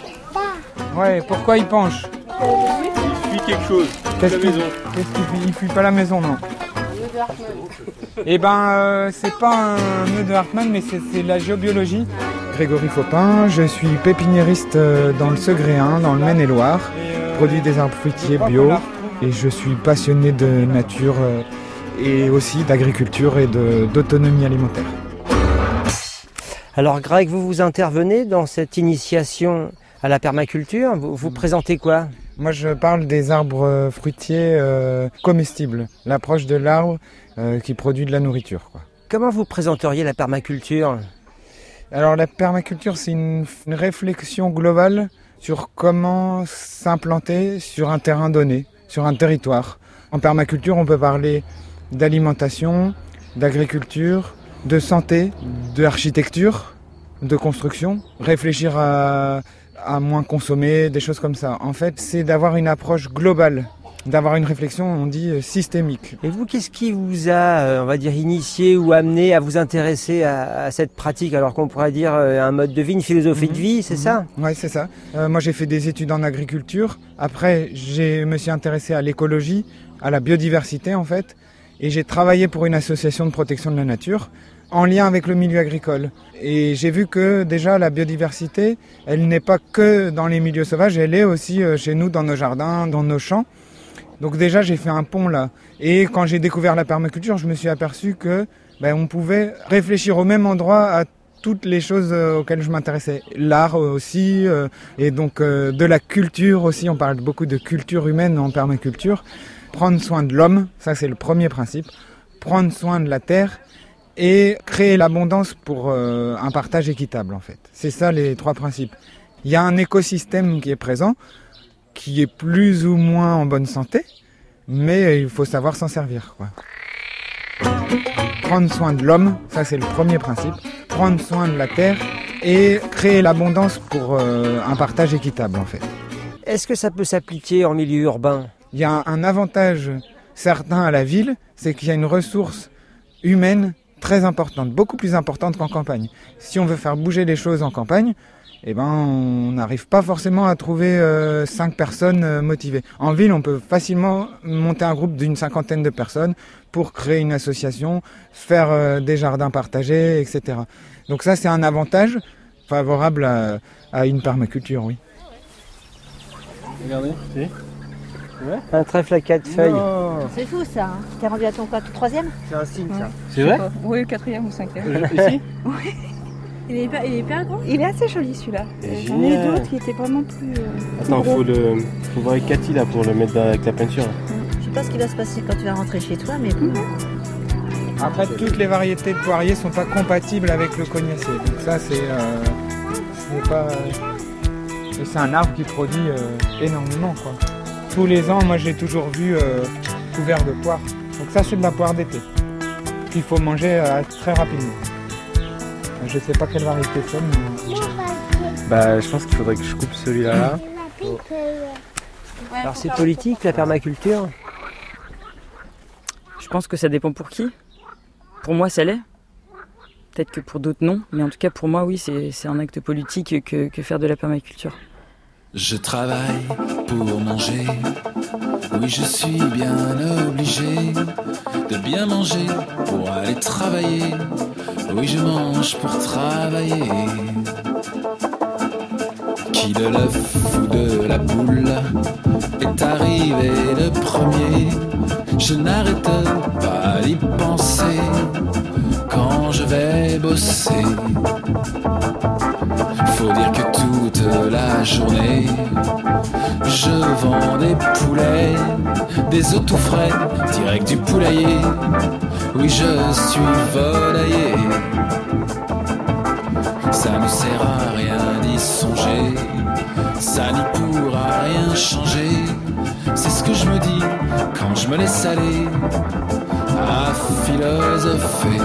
Ouais, 0.96 1.22
pourquoi 1.26 1.58
il 1.58 1.66
penche? 1.66 2.04
Il 2.40 3.30
fuit 3.30 3.46
quelque 3.46 3.68
chose. 3.68 3.88
Qu'est-ce 4.20 4.36
qu'il 4.36 4.52
fuit? 4.52 5.40
Il 5.46 5.52
fuit 5.52 5.68
pas 5.68 5.82
la 5.82 5.90
maison, 5.90 6.20
non? 6.20 6.36
Eh 8.26 8.38
ben, 8.38 8.68
euh, 8.70 9.10
c'est 9.12 9.36
pas 9.38 9.76
un 9.76 10.06
nœud 10.10 10.24
de 10.24 10.32
Hartmann, 10.32 10.70
mais 10.70 10.82
c'est 10.82 11.22
la 11.22 11.38
géobiologie. 11.38 12.06
Grégory 12.54 12.88
Faupin, 12.88 13.48
je 13.48 13.62
suis 13.62 13.88
pépiniériste 14.04 14.76
euh, 14.76 15.12
dans 15.18 15.30
le 15.30 15.36
Segréen, 15.36 16.00
dans 16.00 16.14
le 16.14 16.20
Maine-et-Loire. 16.20 16.80
Produit 17.38 17.60
des 17.60 17.78
arbres 17.78 17.94
fruitiers 17.94 18.38
bio 18.38 18.70
et 19.22 19.32
je 19.32 19.48
suis 19.48 19.74
passionné 19.74 20.32
de 20.32 20.46
nature 20.46 21.16
euh, 21.20 21.42
et 22.00 22.30
aussi 22.30 22.64
d'agriculture 22.64 23.38
et 23.38 23.46
d'autonomie 23.46 24.44
alimentaire. 24.44 24.84
Alors 26.74 27.00
Greg, 27.00 27.28
vous 27.28 27.46
vous 27.46 27.60
intervenez 27.60 28.24
dans 28.24 28.46
cette 28.46 28.76
initiation 28.76 29.72
à 30.02 30.08
la 30.08 30.18
permaculture. 30.18 30.96
Vous, 30.96 31.14
vous 31.14 31.30
présentez 31.30 31.78
quoi? 31.78 32.06
Moi, 32.38 32.52
je 32.52 32.68
parle 32.70 33.06
des 33.06 33.30
arbres 33.30 33.90
fruitiers 33.92 34.58
comestibles. 35.22 35.88
L'approche 36.06 36.46
de 36.46 36.56
l'arbre 36.56 36.98
euh, 37.38 37.60
qui 37.60 37.72
produit 37.72 38.04
de 38.04 38.12
la 38.12 38.20
nourriture. 38.20 38.68
Quoi. 38.70 38.82
Comment 39.08 39.30
vous 39.30 39.46
présenteriez 39.46 40.04
la 40.04 40.12
permaculture? 40.12 40.98
Alors 41.90 42.14
la 42.14 42.26
permaculture, 42.26 42.98
c'est 42.98 43.12
une, 43.12 43.46
réflexion 43.66 44.50
globale 44.50 45.08
sur 45.38 45.70
comment 45.74 46.44
s'implanter 46.44 47.58
sur 47.58 47.88
un 47.88 47.98
terrain 47.98 48.28
donné, 48.28 48.66
sur 48.86 49.06
un 49.06 49.14
territoire. 49.14 49.78
En 50.10 50.18
permaculture, 50.18 50.76
on 50.76 50.84
peut 50.84 50.98
parler 50.98 51.42
d'alimentation, 51.90 52.92
d'agriculture, 53.36 54.34
de 54.66 54.78
santé, 54.78 55.32
d'architecture, 55.74 56.74
de 57.22 57.36
construction, 57.38 58.02
réfléchir 58.20 58.76
à, 58.76 59.40
à 59.84 60.00
moins 60.00 60.22
consommer, 60.22 60.90
des 60.90 61.00
choses 61.00 61.20
comme 61.20 61.34
ça. 61.34 61.58
En 61.60 61.72
fait, 61.72 62.00
c'est 62.00 62.24
d'avoir 62.24 62.56
une 62.56 62.68
approche 62.68 63.08
globale 63.08 63.66
d'avoir 64.06 64.36
une 64.36 64.44
réflexion, 64.44 64.86
on 64.86 65.06
dit, 65.06 65.28
euh, 65.28 65.40
systémique. 65.40 66.16
Et 66.22 66.28
vous, 66.28 66.44
qu'est-ce 66.44 66.70
qui 66.70 66.92
vous 66.92 67.28
a, 67.28 67.60
euh, 67.60 67.82
on 67.82 67.86
va 67.86 67.96
dire, 67.96 68.14
initié 68.14 68.76
ou 68.76 68.92
amené 68.92 69.34
à 69.34 69.40
vous 69.40 69.56
intéresser 69.56 70.24
à, 70.24 70.70
cette 70.70 70.94
pratique, 70.94 71.34
alors 71.34 71.54
qu'on 71.54 71.68
pourrait 71.68 71.92
dire 71.92 72.12
euh, 72.14 72.40
un 72.42 72.50
mode 72.50 72.74
de 72.74 72.82
vie, 72.82 72.94
une 72.94 73.02
philosophie 73.02 73.46
de 73.46 73.52
mhm. 73.52 73.58
vie, 73.58 73.82
c'est 73.82 73.96
ça? 73.96 74.26
Mhm. 74.36 74.44
Oui, 74.44 74.50
c'est 74.54 74.68
ça. 74.68 74.88
moi, 75.28 75.40
j'ai 75.40 75.52
fait 75.52 75.66
des 75.66 75.88
études 75.88 76.12
en 76.12 76.22
agriculture. 76.22 76.98
Après, 77.18 77.70
je 77.74 78.24
me 78.24 78.36
suis 78.38 78.50
intéressé 78.50 78.94
à 78.94 79.02
l'écologie, 79.02 79.64
à 80.00 80.10
la 80.10 80.20
biodiversité, 80.20 80.94
en 80.94 81.04
fait. 81.04 81.36
et 81.80 81.90
j'ai 81.90 82.04
travaillé 82.04 82.48
pour 82.48 82.66
une 82.66 82.74
association 82.74 83.26
de 83.26 83.30
protection 83.30 83.70
de 83.70 83.76
la 83.76 83.84
nature 83.84 84.30
en 84.72 84.86
lien 84.86 85.06
avec 85.06 85.26
le 85.26 85.34
milieu 85.34 85.60
agricole. 85.60 86.10
Et 86.40 86.74
j'ai 86.74 86.90
vu 86.90 87.06
que 87.06 87.44
déjà 87.44 87.78
la 87.78 87.90
biodiversité, 87.90 88.78
elle 89.06 89.28
n'est 89.28 89.40
pas 89.40 89.58
que 89.58 90.10
dans 90.10 90.26
les 90.26 90.40
milieux 90.40 90.64
sauvages, 90.64 90.98
elle 90.98 91.14
est 91.14 91.24
aussi 91.24 91.62
euh, 91.62 91.76
chez 91.76 91.94
nous, 91.94 92.08
dans 92.08 92.24
nos 92.24 92.34
jardins, 92.34 92.86
dans 92.88 93.04
nos 93.04 93.18
champs. 93.18 93.44
Donc 94.20 94.36
déjà 94.36 94.62
j'ai 94.62 94.76
fait 94.76 94.90
un 94.90 95.04
pont 95.04 95.28
là. 95.28 95.50
Et 95.78 96.02
quand 96.04 96.26
j'ai 96.26 96.38
découvert 96.38 96.74
la 96.74 96.84
permaculture, 96.84 97.36
je 97.36 97.46
me 97.46 97.54
suis 97.54 97.68
aperçu 97.68 98.16
que 98.18 98.46
ben, 98.80 98.94
on 98.94 99.06
pouvait 99.06 99.52
réfléchir 99.68 100.16
au 100.18 100.24
même 100.24 100.46
endroit 100.46 100.90
à 100.90 101.04
toutes 101.42 101.64
les 101.64 101.80
choses 101.80 102.10
euh, 102.12 102.38
auxquelles 102.38 102.62
je 102.62 102.70
m'intéressais. 102.70 103.22
L'art 103.36 103.76
aussi, 103.76 104.46
euh, 104.46 104.68
et 104.96 105.10
donc 105.10 105.40
de 105.42 105.84
la 105.84 105.98
culture 105.98 106.64
aussi. 106.64 106.88
On 106.88 106.96
parle 106.96 107.16
beaucoup 107.16 107.46
de 107.46 107.58
culture 107.58 108.08
humaine 108.08 108.38
en 108.38 108.50
permaculture. 108.50 109.22
Prendre 109.72 110.00
soin 110.00 110.22
de 110.22 110.34
l'homme, 110.34 110.68
ça 110.78 110.94
c'est 110.94 111.08
le 111.08 111.14
premier 111.14 111.48
principe. 111.48 111.86
Prendre 112.40 112.72
soin 112.72 113.00
de 113.00 113.08
la 113.08 113.20
terre 113.20 113.60
et 114.16 114.58
créer 114.66 114.96
l'abondance 114.96 115.54
pour 115.54 115.90
euh, 115.90 116.36
un 116.36 116.50
partage 116.50 116.88
équitable 116.88 117.34
en 117.34 117.40
fait. 117.40 117.58
C'est 117.72 117.90
ça 117.90 118.12
les 118.12 118.36
trois 118.36 118.54
principes. 118.54 118.94
Il 119.44 119.50
y 119.50 119.56
a 119.56 119.62
un 119.62 119.76
écosystème 119.76 120.60
qui 120.60 120.70
est 120.70 120.76
présent, 120.76 121.14
qui 121.94 122.22
est 122.22 122.26
plus 122.26 122.86
ou 122.86 122.96
moins 122.96 123.34
en 123.34 123.46
bonne 123.46 123.66
santé, 123.66 124.04
mais 124.68 125.20
il 125.20 125.28
faut 125.28 125.44
savoir 125.44 125.76
s'en 125.76 125.88
servir. 125.88 126.36
Quoi. 126.36 126.48
Prendre 128.42 128.72
soin 128.72 128.92
de 128.92 129.02
l'homme, 129.02 129.36
ça 129.48 129.64
c'est 129.64 129.78
le 129.78 129.86
premier 129.86 130.18
principe. 130.18 130.54
Prendre 130.88 131.20
soin 131.20 131.48
de 131.48 131.56
la 131.56 131.66
terre 131.66 131.96
et 132.42 132.80
créer 132.90 133.22
l'abondance 133.22 133.78
pour 133.78 134.18
euh, 134.18 134.60
un 134.66 134.76
partage 134.76 135.14
équitable 135.14 135.58
en 135.58 135.64
fait. 135.64 135.80
Est-ce 136.44 136.66
que 136.66 136.74
ça 136.74 136.90
peut 136.90 137.04
s'appliquer 137.04 137.64
en 137.64 137.74
milieu 137.74 138.02
urbain? 138.02 138.48
Il 138.72 138.78
y 138.78 138.84
a 138.84 139.02
un 139.06 139.24
avantage 139.24 139.90
certain 140.34 140.82
à 140.82 140.90
la 140.90 141.04
ville, 141.04 141.36
c'est 141.56 141.74
qu'il 141.74 141.88
y 141.88 141.90
a 141.90 141.94
une 141.94 142.04
ressource 142.04 142.70
humaine 143.22 143.74
très 144.02 144.24
importante, 144.24 144.70
beaucoup 144.70 144.98
plus 144.98 145.14
importante 145.14 145.56
qu'en 145.56 145.68
campagne. 145.68 146.10
Si 146.38 146.58
on 146.58 146.66
veut 146.66 146.76
faire 146.76 146.96
bouger 146.96 147.24
les 147.24 147.36
choses 147.36 147.62
en 147.62 147.70
campagne, 147.70 148.14
eh 148.64 148.74
ben, 148.74 148.84
on 148.84 149.52
n'arrive 149.52 149.86
pas 149.88 150.02
forcément 150.02 150.46
à 150.46 150.54
trouver 150.56 150.98
euh, 150.98 151.46
cinq 151.46 151.76
personnes 151.76 152.22
euh, 152.22 152.42
motivées. 152.42 152.82
En 152.98 153.12
ville, 153.12 153.32
on 153.32 153.42
peut 153.42 153.60
facilement 153.60 154.28
monter 154.44 154.84
un 154.84 154.94
groupe 154.94 155.16
d'une 155.16 155.36
cinquantaine 155.36 155.82
de 155.82 155.90
personnes 155.90 156.34
pour 156.72 156.92
créer 156.92 157.20
une 157.20 157.32
association, 157.32 158.02
faire 158.32 158.70
euh, 158.70 159.00
des 159.00 159.16
jardins 159.16 159.50
partagés, 159.50 160.20
etc. 160.20 160.58
Donc 161.08 161.22
ça, 161.22 161.34
c'est 161.34 161.48
un 161.48 161.62
avantage 161.62 162.18
favorable 162.68 163.24
à, 163.24 164.06
une 164.06 164.20
permaculture, 164.20 164.84
oui. 164.84 164.96
Regardez, 166.84 167.12
un 168.72 168.84
trèfle 168.84 169.14
à 169.14 169.20
quatre 169.20 169.46
feuilles. 169.46 169.72
C'est 170.34 170.46
fou 170.46 170.62
ça. 170.64 170.84
Hein. 170.84 170.90
T'es 171.20 171.26
rendu 171.28 171.44
à 171.44 171.52
ton 171.52 171.66
quoi 171.66 171.80
Troisième? 171.94 172.26
C'est 172.48 172.54
un 172.56 172.64
signe 172.64 172.88
ça. 172.98 173.08
C'est 173.30 173.42
vrai? 173.42 173.58
Oui, 173.84 174.06
quatrième 174.06 174.46
ou 174.46 174.50
cinquième. 174.50 175.06
Ici? 175.14 175.40
Oui. 175.64 175.94
Il 176.68 176.76
est, 176.76 176.84
hyper, 176.84 177.04
il 177.04 177.12
est 177.14 177.18
hyper 177.18 177.44
grand. 177.44 177.58
Il 177.66 177.80
est 177.80 177.84
assez 177.84 178.06
joli 178.08 178.34
celui-là. 178.34 178.64
J'en 179.06 179.20
ai 179.20 179.34
eu 179.34 179.46
d'autres 179.46 179.68
qui 179.68 179.76
étaient 179.76 179.92
vraiment 179.92 180.22
plus. 180.22 180.52
euh, 180.52 181.02
Attends, 181.02 181.20
plus 181.20 181.28
gros. 181.30 181.36
faut, 181.38 181.42
le... 181.42 181.76
faut 182.14 182.20
voir 182.20 182.32
avec 182.34 182.46
Cathy 182.46 182.72
là 182.72 182.86
pour 182.86 183.02
le 183.04 183.12
mettre 183.14 183.34
dans- 183.34 183.42
avec 183.48 183.64
la 183.66 183.72
peinture. 183.72 184.04
Je 184.60 184.64
sais 184.66 184.70
pas 184.70 184.82
ce 184.84 184.90
qui 184.90 184.96
va 184.96 185.08
se 185.08 185.16
passer 185.16 185.42
quand 185.46 185.56
tu 185.56 185.64
vas 185.64 185.74
rentrer 185.74 185.98
chez 186.00 186.16
toi, 186.16 186.34
mais 186.40 186.50
bon. 186.50 186.72
Après, 188.00 188.26
toutes 188.26 188.56
les 188.56 188.66
variétés 188.66 189.12
de 189.12 189.18
poiriers 189.18 189.54
sont 189.56 189.70
pas 189.70 189.84
compatibles 189.84 190.50
avec 190.50 190.78
le 190.78 190.84
cognacier. 190.84 191.34
Donc 191.44 191.60
ça, 191.60 191.78
c'est 191.80 191.94
euh, 192.00 192.44
c'est 193.42 193.48
pas. 193.50 193.66
et 195.00 195.04
C'est 195.04 195.18
un 195.18 195.34
arbre 195.34 195.52
qui 195.54 195.64
produit 195.64 196.08
euh, 196.08 196.16
énormément, 196.64 197.12
quoi. 197.22 197.32
Tous 197.94 198.06
les 198.06 198.30
ans, 198.30 198.42
moi, 198.44 198.56
j'ai 198.56 198.74
toujours 198.74 199.08
vu 199.10 199.36
euh, 199.36 199.64
couvert 200.14 200.42
de 200.44 200.52
poire. 200.62 200.80
Donc 201.18 201.30
ça, 201.30 201.42
c'est 201.42 201.56
de 201.56 201.62
la 201.62 201.70
poire 201.70 201.94
d'été 201.94 202.18
qu'il 203.10 203.22
faut 203.22 203.38
manger 203.38 203.74
euh, 203.74 204.02
très 204.20 204.32
rapidement. 204.32 204.72
Je 206.06 206.18
sais 206.18 206.32
pas 206.32 206.46
quelle 206.46 206.64
variété 206.64 207.00
c'est, 207.06 207.20
mais 207.20 207.74
Bah, 208.68 208.98
je 209.00 209.08
pense 209.08 209.26
qu'il 209.26 209.36
faudrait 209.36 209.54
que 209.56 209.62
je 209.62 209.74
coupe 209.76 209.92
celui-là. 209.92 210.34
là. 210.34 210.58
Alors 212.54 212.76
c'est 212.76 212.92
politique 212.94 213.44
la 213.44 213.52
permaculture? 213.52 214.28
Je 216.40 216.48
pense 216.48 216.66
que 216.66 216.76
ça 216.76 216.88
dépend 216.88 217.12
pour 217.12 217.28
qui. 217.28 217.50
Pour 218.42 218.54
moi, 218.54 218.68
ça 218.70 218.84
l'est. 218.84 218.98
Peut-être 220.14 220.30
que 220.30 220.40
pour 220.40 220.60
d'autres, 220.60 220.82
non. 220.84 221.02
Mais 221.12 221.22
en 221.22 221.28
tout 221.28 221.38
cas, 221.38 221.50
pour 221.50 221.68
moi, 221.68 221.84
oui, 221.84 221.98
c'est 221.98 222.30
c'est 222.30 222.48
un 222.48 222.58
acte 222.58 222.80
politique 222.80 223.42
que, 223.44 223.68
que 223.68 223.82
faire 223.82 223.98
de 223.98 224.06
la 224.06 224.16
permaculture. 224.16 224.76
Je 225.54 225.76
travaille 225.76 226.46
pour 226.86 227.20
manger. 227.20 227.66
Oui, 228.80 228.88
je 228.88 229.02
suis 229.02 229.38
bien 229.52 229.76
obligé 230.26 230.94
de 231.68 231.76
bien 231.76 232.06
manger 232.06 232.46
pour 232.86 233.10
aller 233.10 233.34
travailler. 233.34 234.14
Oui, 234.94 235.06
je 235.06 235.18
mange 235.18 235.76
pour 235.76 235.98
travailler. 235.98 236.84
Qui 239.52 239.74
de 239.74 239.88
l'œuf 239.88 240.56
ou 240.56 240.66
de 240.68 241.06
la 241.06 241.18
poule 241.18 241.72
est 242.60 242.82
arrivé 242.82 243.50
le 243.78 243.90
premier? 243.90 244.68
Je 245.38 245.54
n'arrête 245.54 246.00
pas 246.00 247.02
d'y 247.04 247.16
penser 247.16 248.00
quand 249.10 249.52
je 249.52 249.64
vais 249.64 250.18
bosser. 250.18 250.82
Faut 253.16 253.32
dire 253.32 253.52
que 253.52 253.71
la 254.50 254.84
journée, 254.84 255.46
je 256.64 256.90
vends 256.90 257.56
des 257.58 257.74
poulets, 257.94 258.54
des 259.30 259.54
œufs 259.54 259.64
tout 259.64 259.76
frais, 259.76 260.10
direct 260.52 260.88
du 260.88 260.96
poulailler. 260.96 261.58
Oui, 262.54 262.68
je 262.68 263.12
suis 263.12 263.40
volailler. 263.72 264.54
Ça 266.90 267.18
ne 267.18 267.26
sert 267.26 267.62
à 267.62 267.96
rien 267.96 268.18
d'y 268.42 268.58
songer, 268.58 269.34
ça 270.20 270.52
n'y 270.52 270.62
pourra 270.74 271.40
rien 271.44 271.74
changer. 271.74 272.30
C'est 273.14 273.30
ce 273.30 273.42
que 273.42 273.54
je 273.54 273.66
me 273.66 273.78
dis 273.78 274.02
quand 274.58 274.74
je 274.74 274.88
me 274.88 274.96
laisse 274.96 275.26
aller 275.26 275.66
à 276.80 277.12
philosopher. 277.44 278.60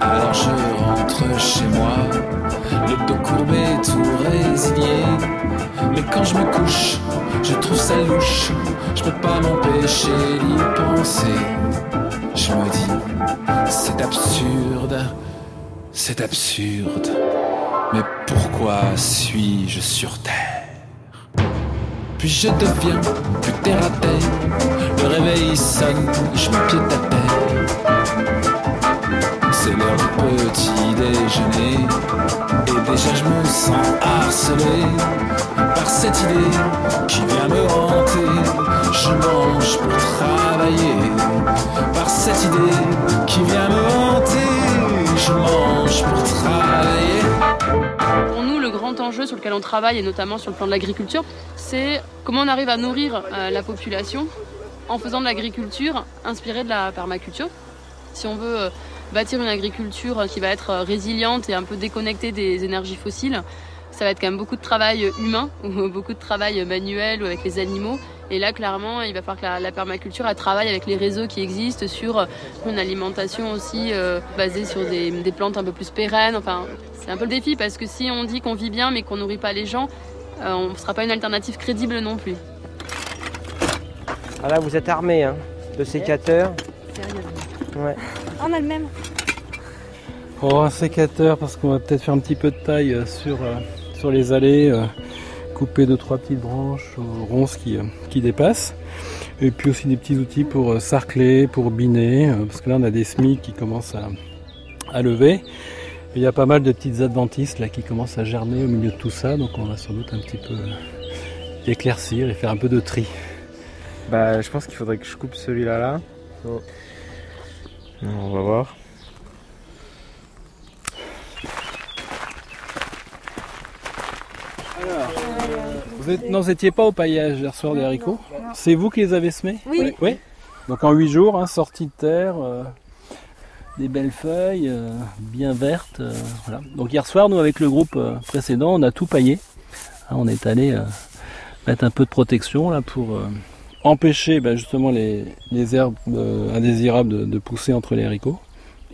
Alors 0.00 0.34
je 0.34 0.50
rentre 0.82 1.40
chez 1.40 1.66
moi, 1.68 1.96
le 2.92 3.06
dos 3.06 3.16
courbé, 3.16 3.64
tout 3.82 4.02
résigné. 4.24 5.04
Mais 5.94 6.02
quand 6.12 6.24
je 6.24 6.34
me 6.34 6.44
couche, 6.52 6.98
je 7.42 7.54
trouve 7.54 7.78
ça 7.78 7.96
louche, 7.96 8.52
je 8.94 9.02
peux 9.02 9.18
pas 9.20 9.40
m'empêcher 9.40 10.38
d'y 10.40 10.58
penser. 10.76 11.38
Je 12.34 12.52
me 12.52 12.68
dis, 12.70 12.92
c'est 13.68 14.00
absurde, 14.02 15.06
c'est 15.92 16.20
absurde. 16.20 17.10
Mais 17.92 18.02
pourquoi 18.26 18.80
suis-je 18.96 19.80
sur 19.80 20.18
Terre? 20.18 20.64
Puis 22.18 22.28
je 22.28 22.48
deviens 22.48 23.00
plus 23.40 23.52
terre 23.64 23.78
à 23.78 23.90
terre. 23.90 24.30
Le 24.98 25.08
réveil 25.08 25.56
sonne, 25.56 26.06
je 26.34 26.50
me 26.50 26.68
pied 26.68 26.78
à 26.78 26.98
terre. 27.08 27.22
C'est 29.64 29.76
l'heure 29.76 29.96
du 29.96 30.08
petit 30.08 30.94
déjeuner. 30.96 31.86
Et 32.66 32.90
déjà 32.90 33.14
je 33.14 33.22
me 33.22 33.44
sens 33.44 33.86
harcelé 34.00 34.82
par 35.54 35.88
cette 35.88 36.20
idée 36.22 36.50
qui 37.06 37.20
vient 37.20 37.46
me 37.46 37.62
hanter. 37.70 38.32
Je 38.92 39.10
mange 39.10 39.78
pour 39.78 39.96
travailler. 40.18 41.12
Par 41.94 42.10
cette 42.10 42.42
idée 42.42 42.74
qui 43.28 43.44
vient 43.44 43.68
me 43.68 43.84
hanter. 44.00 44.52
Je 45.16 45.32
mange 45.32 46.02
pour 46.02 46.24
travailler. 46.24 47.20
Pour 48.32 48.42
nous, 48.42 48.58
le 48.58 48.70
grand 48.70 48.98
enjeu 48.98 49.26
sur 49.26 49.36
lequel 49.36 49.52
on 49.52 49.60
travaille, 49.60 49.96
et 49.96 50.02
notamment 50.02 50.38
sur 50.38 50.50
le 50.50 50.56
plan 50.56 50.66
de 50.66 50.72
l'agriculture, 50.72 51.22
c'est 51.54 52.02
comment 52.24 52.40
on 52.40 52.48
arrive 52.48 52.68
à 52.68 52.76
nourrir 52.76 53.22
euh, 53.32 53.50
la 53.50 53.62
population 53.62 54.26
en 54.88 54.98
faisant 54.98 55.20
de 55.20 55.24
l'agriculture 55.24 56.04
inspirée 56.24 56.64
de 56.64 56.68
la 56.68 56.90
permaculture. 56.90 57.48
Si 58.12 58.26
on 58.26 58.34
veut 58.34 58.58
euh, 58.58 58.70
bâtir 59.12 59.40
une 59.40 59.48
agriculture 59.48 60.24
qui 60.28 60.40
va 60.40 60.48
être 60.48 60.72
résiliente 60.84 61.48
et 61.48 61.54
un 61.54 61.62
peu 61.62 61.76
déconnectée 61.76 62.32
des 62.32 62.64
énergies 62.64 62.96
fossiles, 62.96 63.42
ça 63.90 64.04
va 64.04 64.10
être 64.10 64.20
quand 64.20 64.26
même 64.26 64.38
beaucoup 64.38 64.56
de 64.56 64.62
travail 64.62 65.10
humain, 65.18 65.50
ou 65.64 65.88
beaucoup 65.88 66.14
de 66.14 66.18
travail 66.18 66.64
manuel 66.64 67.22
ou 67.22 67.26
avec 67.26 67.44
les 67.44 67.58
animaux. 67.58 67.98
Et 68.30 68.38
là, 68.38 68.52
clairement, 68.52 69.02
il 69.02 69.12
va 69.12 69.20
falloir 69.20 69.36
que 69.36 69.42
la, 69.42 69.60
la 69.60 69.72
permaculture 69.72 70.26
elle 70.26 70.34
travaille 70.34 70.68
avec 70.68 70.86
les 70.86 70.96
réseaux 70.96 71.26
qui 71.26 71.42
existent 71.42 71.86
sur 71.86 72.26
une 72.66 72.78
alimentation 72.78 73.52
aussi 73.52 73.90
euh, 73.92 74.20
basée 74.38 74.64
sur 74.64 74.80
des, 74.88 75.10
des 75.10 75.32
plantes 75.32 75.58
un 75.58 75.64
peu 75.64 75.72
plus 75.72 75.90
pérennes. 75.90 76.34
Enfin, 76.34 76.64
c'est 76.94 77.10
un 77.10 77.16
peu 77.18 77.24
le 77.24 77.30
défi 77.30 77.56
parce 77.56 77.76
que 77.76 77.86
si 77.86 78.08
on 78.10 78.24
dit 78.24 78.40
qu'on 78.40 78.54
vit 78.54 78.70
bien 78.70 78.90
mais 78.90 79.02
qu'on 79.02 79.16
nourrit 79.18 79.36
pas 79.36 79.52
les 79.52 79.66
gens, 79.66 79.88
euh, 80.40 80.52
on 80.54 80.70
ne 80.70 80.76
sera 80.76 80.94
pas 80.94 81.04
une 81.04 81.10
alternative 81.10 81.58
crédible 81.58 81.98
non 81.98 82.16
plus. 82.16 82.36
Ah 84.42 84.48
là 84.48 84.58
vous 84.60 84.76
êtes 84.76 84.88
armé 84.88 85.24
hein, 85.24 85.36
de 85.78 85.84
sécateurs. 85.84 86.52
Ouais. 87.76 87.96
On 88.44 88.52
a 88.52 88.58
le 88.58 88.66
même. 88.66 88.88
Oh, 90.42 90.56
un 90.56 90.70
sécateur 90.70 91.38
parce 91.38 91.56
qu'on 91.56 91.70
va 91.70 91.78
peut-être 91.78 92.02
faire 92.02 92.14
un 92.14 92.18
petit 92.18 92.34
peu 92.34 92.50
de 92.50 92.56
taille 92.56 92.94
euh, 92.94 93.06
sur, 93.06 93.40
euh, 93.40 93.54
sur 93.94 94.10
les 94.10 94.32
allées, 94.32 94.68
euh, 94.68 94.84
couper 95.54 95.86
deux 95.86 95.96
trois 95.96 96.18
petites 96.18 96.40
branches 96.40 96.96
ronces 97.30 97.56
qui, 97.56 97.78
qui 98.10 98.20
dépassent. 98.20 98.74
Et 99.40 99.52
puis 99.52 99.70
aussi 99.70 99.86
des 99.86 99.96
petits 99.96 100.16
outils 100.16 100.42
pour 100.42 100.80
sarcler, 100.80 101.46
pour 101.46 101.70
biner, 101.70 102.32
parce 102.48 102.60
que 102.60 102.70
là 102.70 102.76
on 102.80 102.82
a 102.82 102.90
des 102.90 103.04
semis 103.04 103.38
qui 103.38 103.52
commencent 103.52 103.94
à, 103.94 104.08
à 104.92 105.02
lever. 105.02 105.34
Et 105.34 106.16
il 106.16 106.22
y 106.22 106.26
a 106.26 106.32
pas 106.32 106.46
mal 106.46 106.62
de 106.62 106.72
petites 106.72 107.00
adventices 107.00 107.58
là 107.58 107.68
qui 107.68 107.82
commencent 107.82 108.18
à 108.18 108.24
germer 108.24 108.64
au 108.64 108.68
milieu 108.68 108.90
de 108.90 108.96
tout 108.96 109.10
ça, 109.10 109.36
donc 109.36 109.50
on 109.58 109.64
va 109.64 109.76
sans 109.76 109.94
doute 109.94 110.12
un 110.12 110.18
petit 110.18 110.36
peu 110.36 110.54
éclaircir 111.66 112.28
et 112.28 112.34
faire 112.34 112.50
un 112.50 112.56
peu 112.56 112.68
de 112.68 112.80
tri. 112.80 113.06
Bah, 114.10 114.40
je 114.40 114.50
pense 114.50 114.66
qu'il 114.66 114.76
faudrait 114.76 114.98
que 114.98 115.06
je 115.06 115.16
coupe 115.16 115.34
celui-là 115.34 115.78
là. 115.78 116.00
On 118.02 118.30
va 118.34 118.40
voir. 118.40 118.74
Vous 125.98 126.10
êtes- 126.10 126.28
non, 126.30 126.40
vous 126.40 126.48
n'étiez 126.48 126.70
pas 126.70 126.84
au 126.84 126.92
paillage 126.92 127.38
hier 127.40 127.54
soir 127.54 127.74
des 127.74 127.82
haricots? 127.82 128.18
C'est 128.54 128.74
vous 128.74 128.90
qui 128.90 129.00
les 129.00 129.12
avez 129.12 129.30
semés? 129.30 129.58
Oui. 129.66 129.92
Oui. 130.00 130.18
Donc 130.68 130.82
en 130.84 130.92
8 130.92 131.08
jours, 131.08 131.38
hein, 131.40 131.46
sortie 131.46 131.86
de 131.86 131.92
terre, 131.96 132.34
euh, 132.42 132.64
des 133.78 133.88
belles 133.88 134.10
feuilles, 134.10 134.68
euh, 134.68 134.90
bien 135.18 135.52
vertes. 135.52 136.00
euh, 136.00 136.12
voilà. 136.46 136.60
Donc 136.76 136.92
hier 136.92 137.06
soir, 137.06 137.28
nous 137.28 137.38
avec 137.38 137.60
le 137.60 137.68
groupe 137.70 137.96
euh, 137.96 138.14
précédent, 138.26 138.74
on 138.74 138.82
a 138.82 138.90
tout 138.90 139.06
paillé. 139.06 139.38
Hein, 140.10 140.16
on 140.18 140.26
est 140.28 140.46
allé 140.46 140.72
euh, 140.72 140.82
mettre 141.66 141.84
un 141.84 141.90
peu 141.90 142.04
de 142.04 142.10
protection 142.10 142.70
là 142.70 142.82
pour 142.82 143.14
euh, 143.16 143.28
empêcher 143.84 144.40
bah, 144.40 144.56
justement 144.56 144.90
les, 144.90 145.24
les 145.50 145.74
herbes 145.74 145.96
euh, 146.08 146.54
indésirables 146.54 147.08
de, 147.08 147.24
de 147.24 147.38
pousser 147.38 147.72
entre 147.72 147.94
les 147.94 148.04
haricots. 148.04 148.38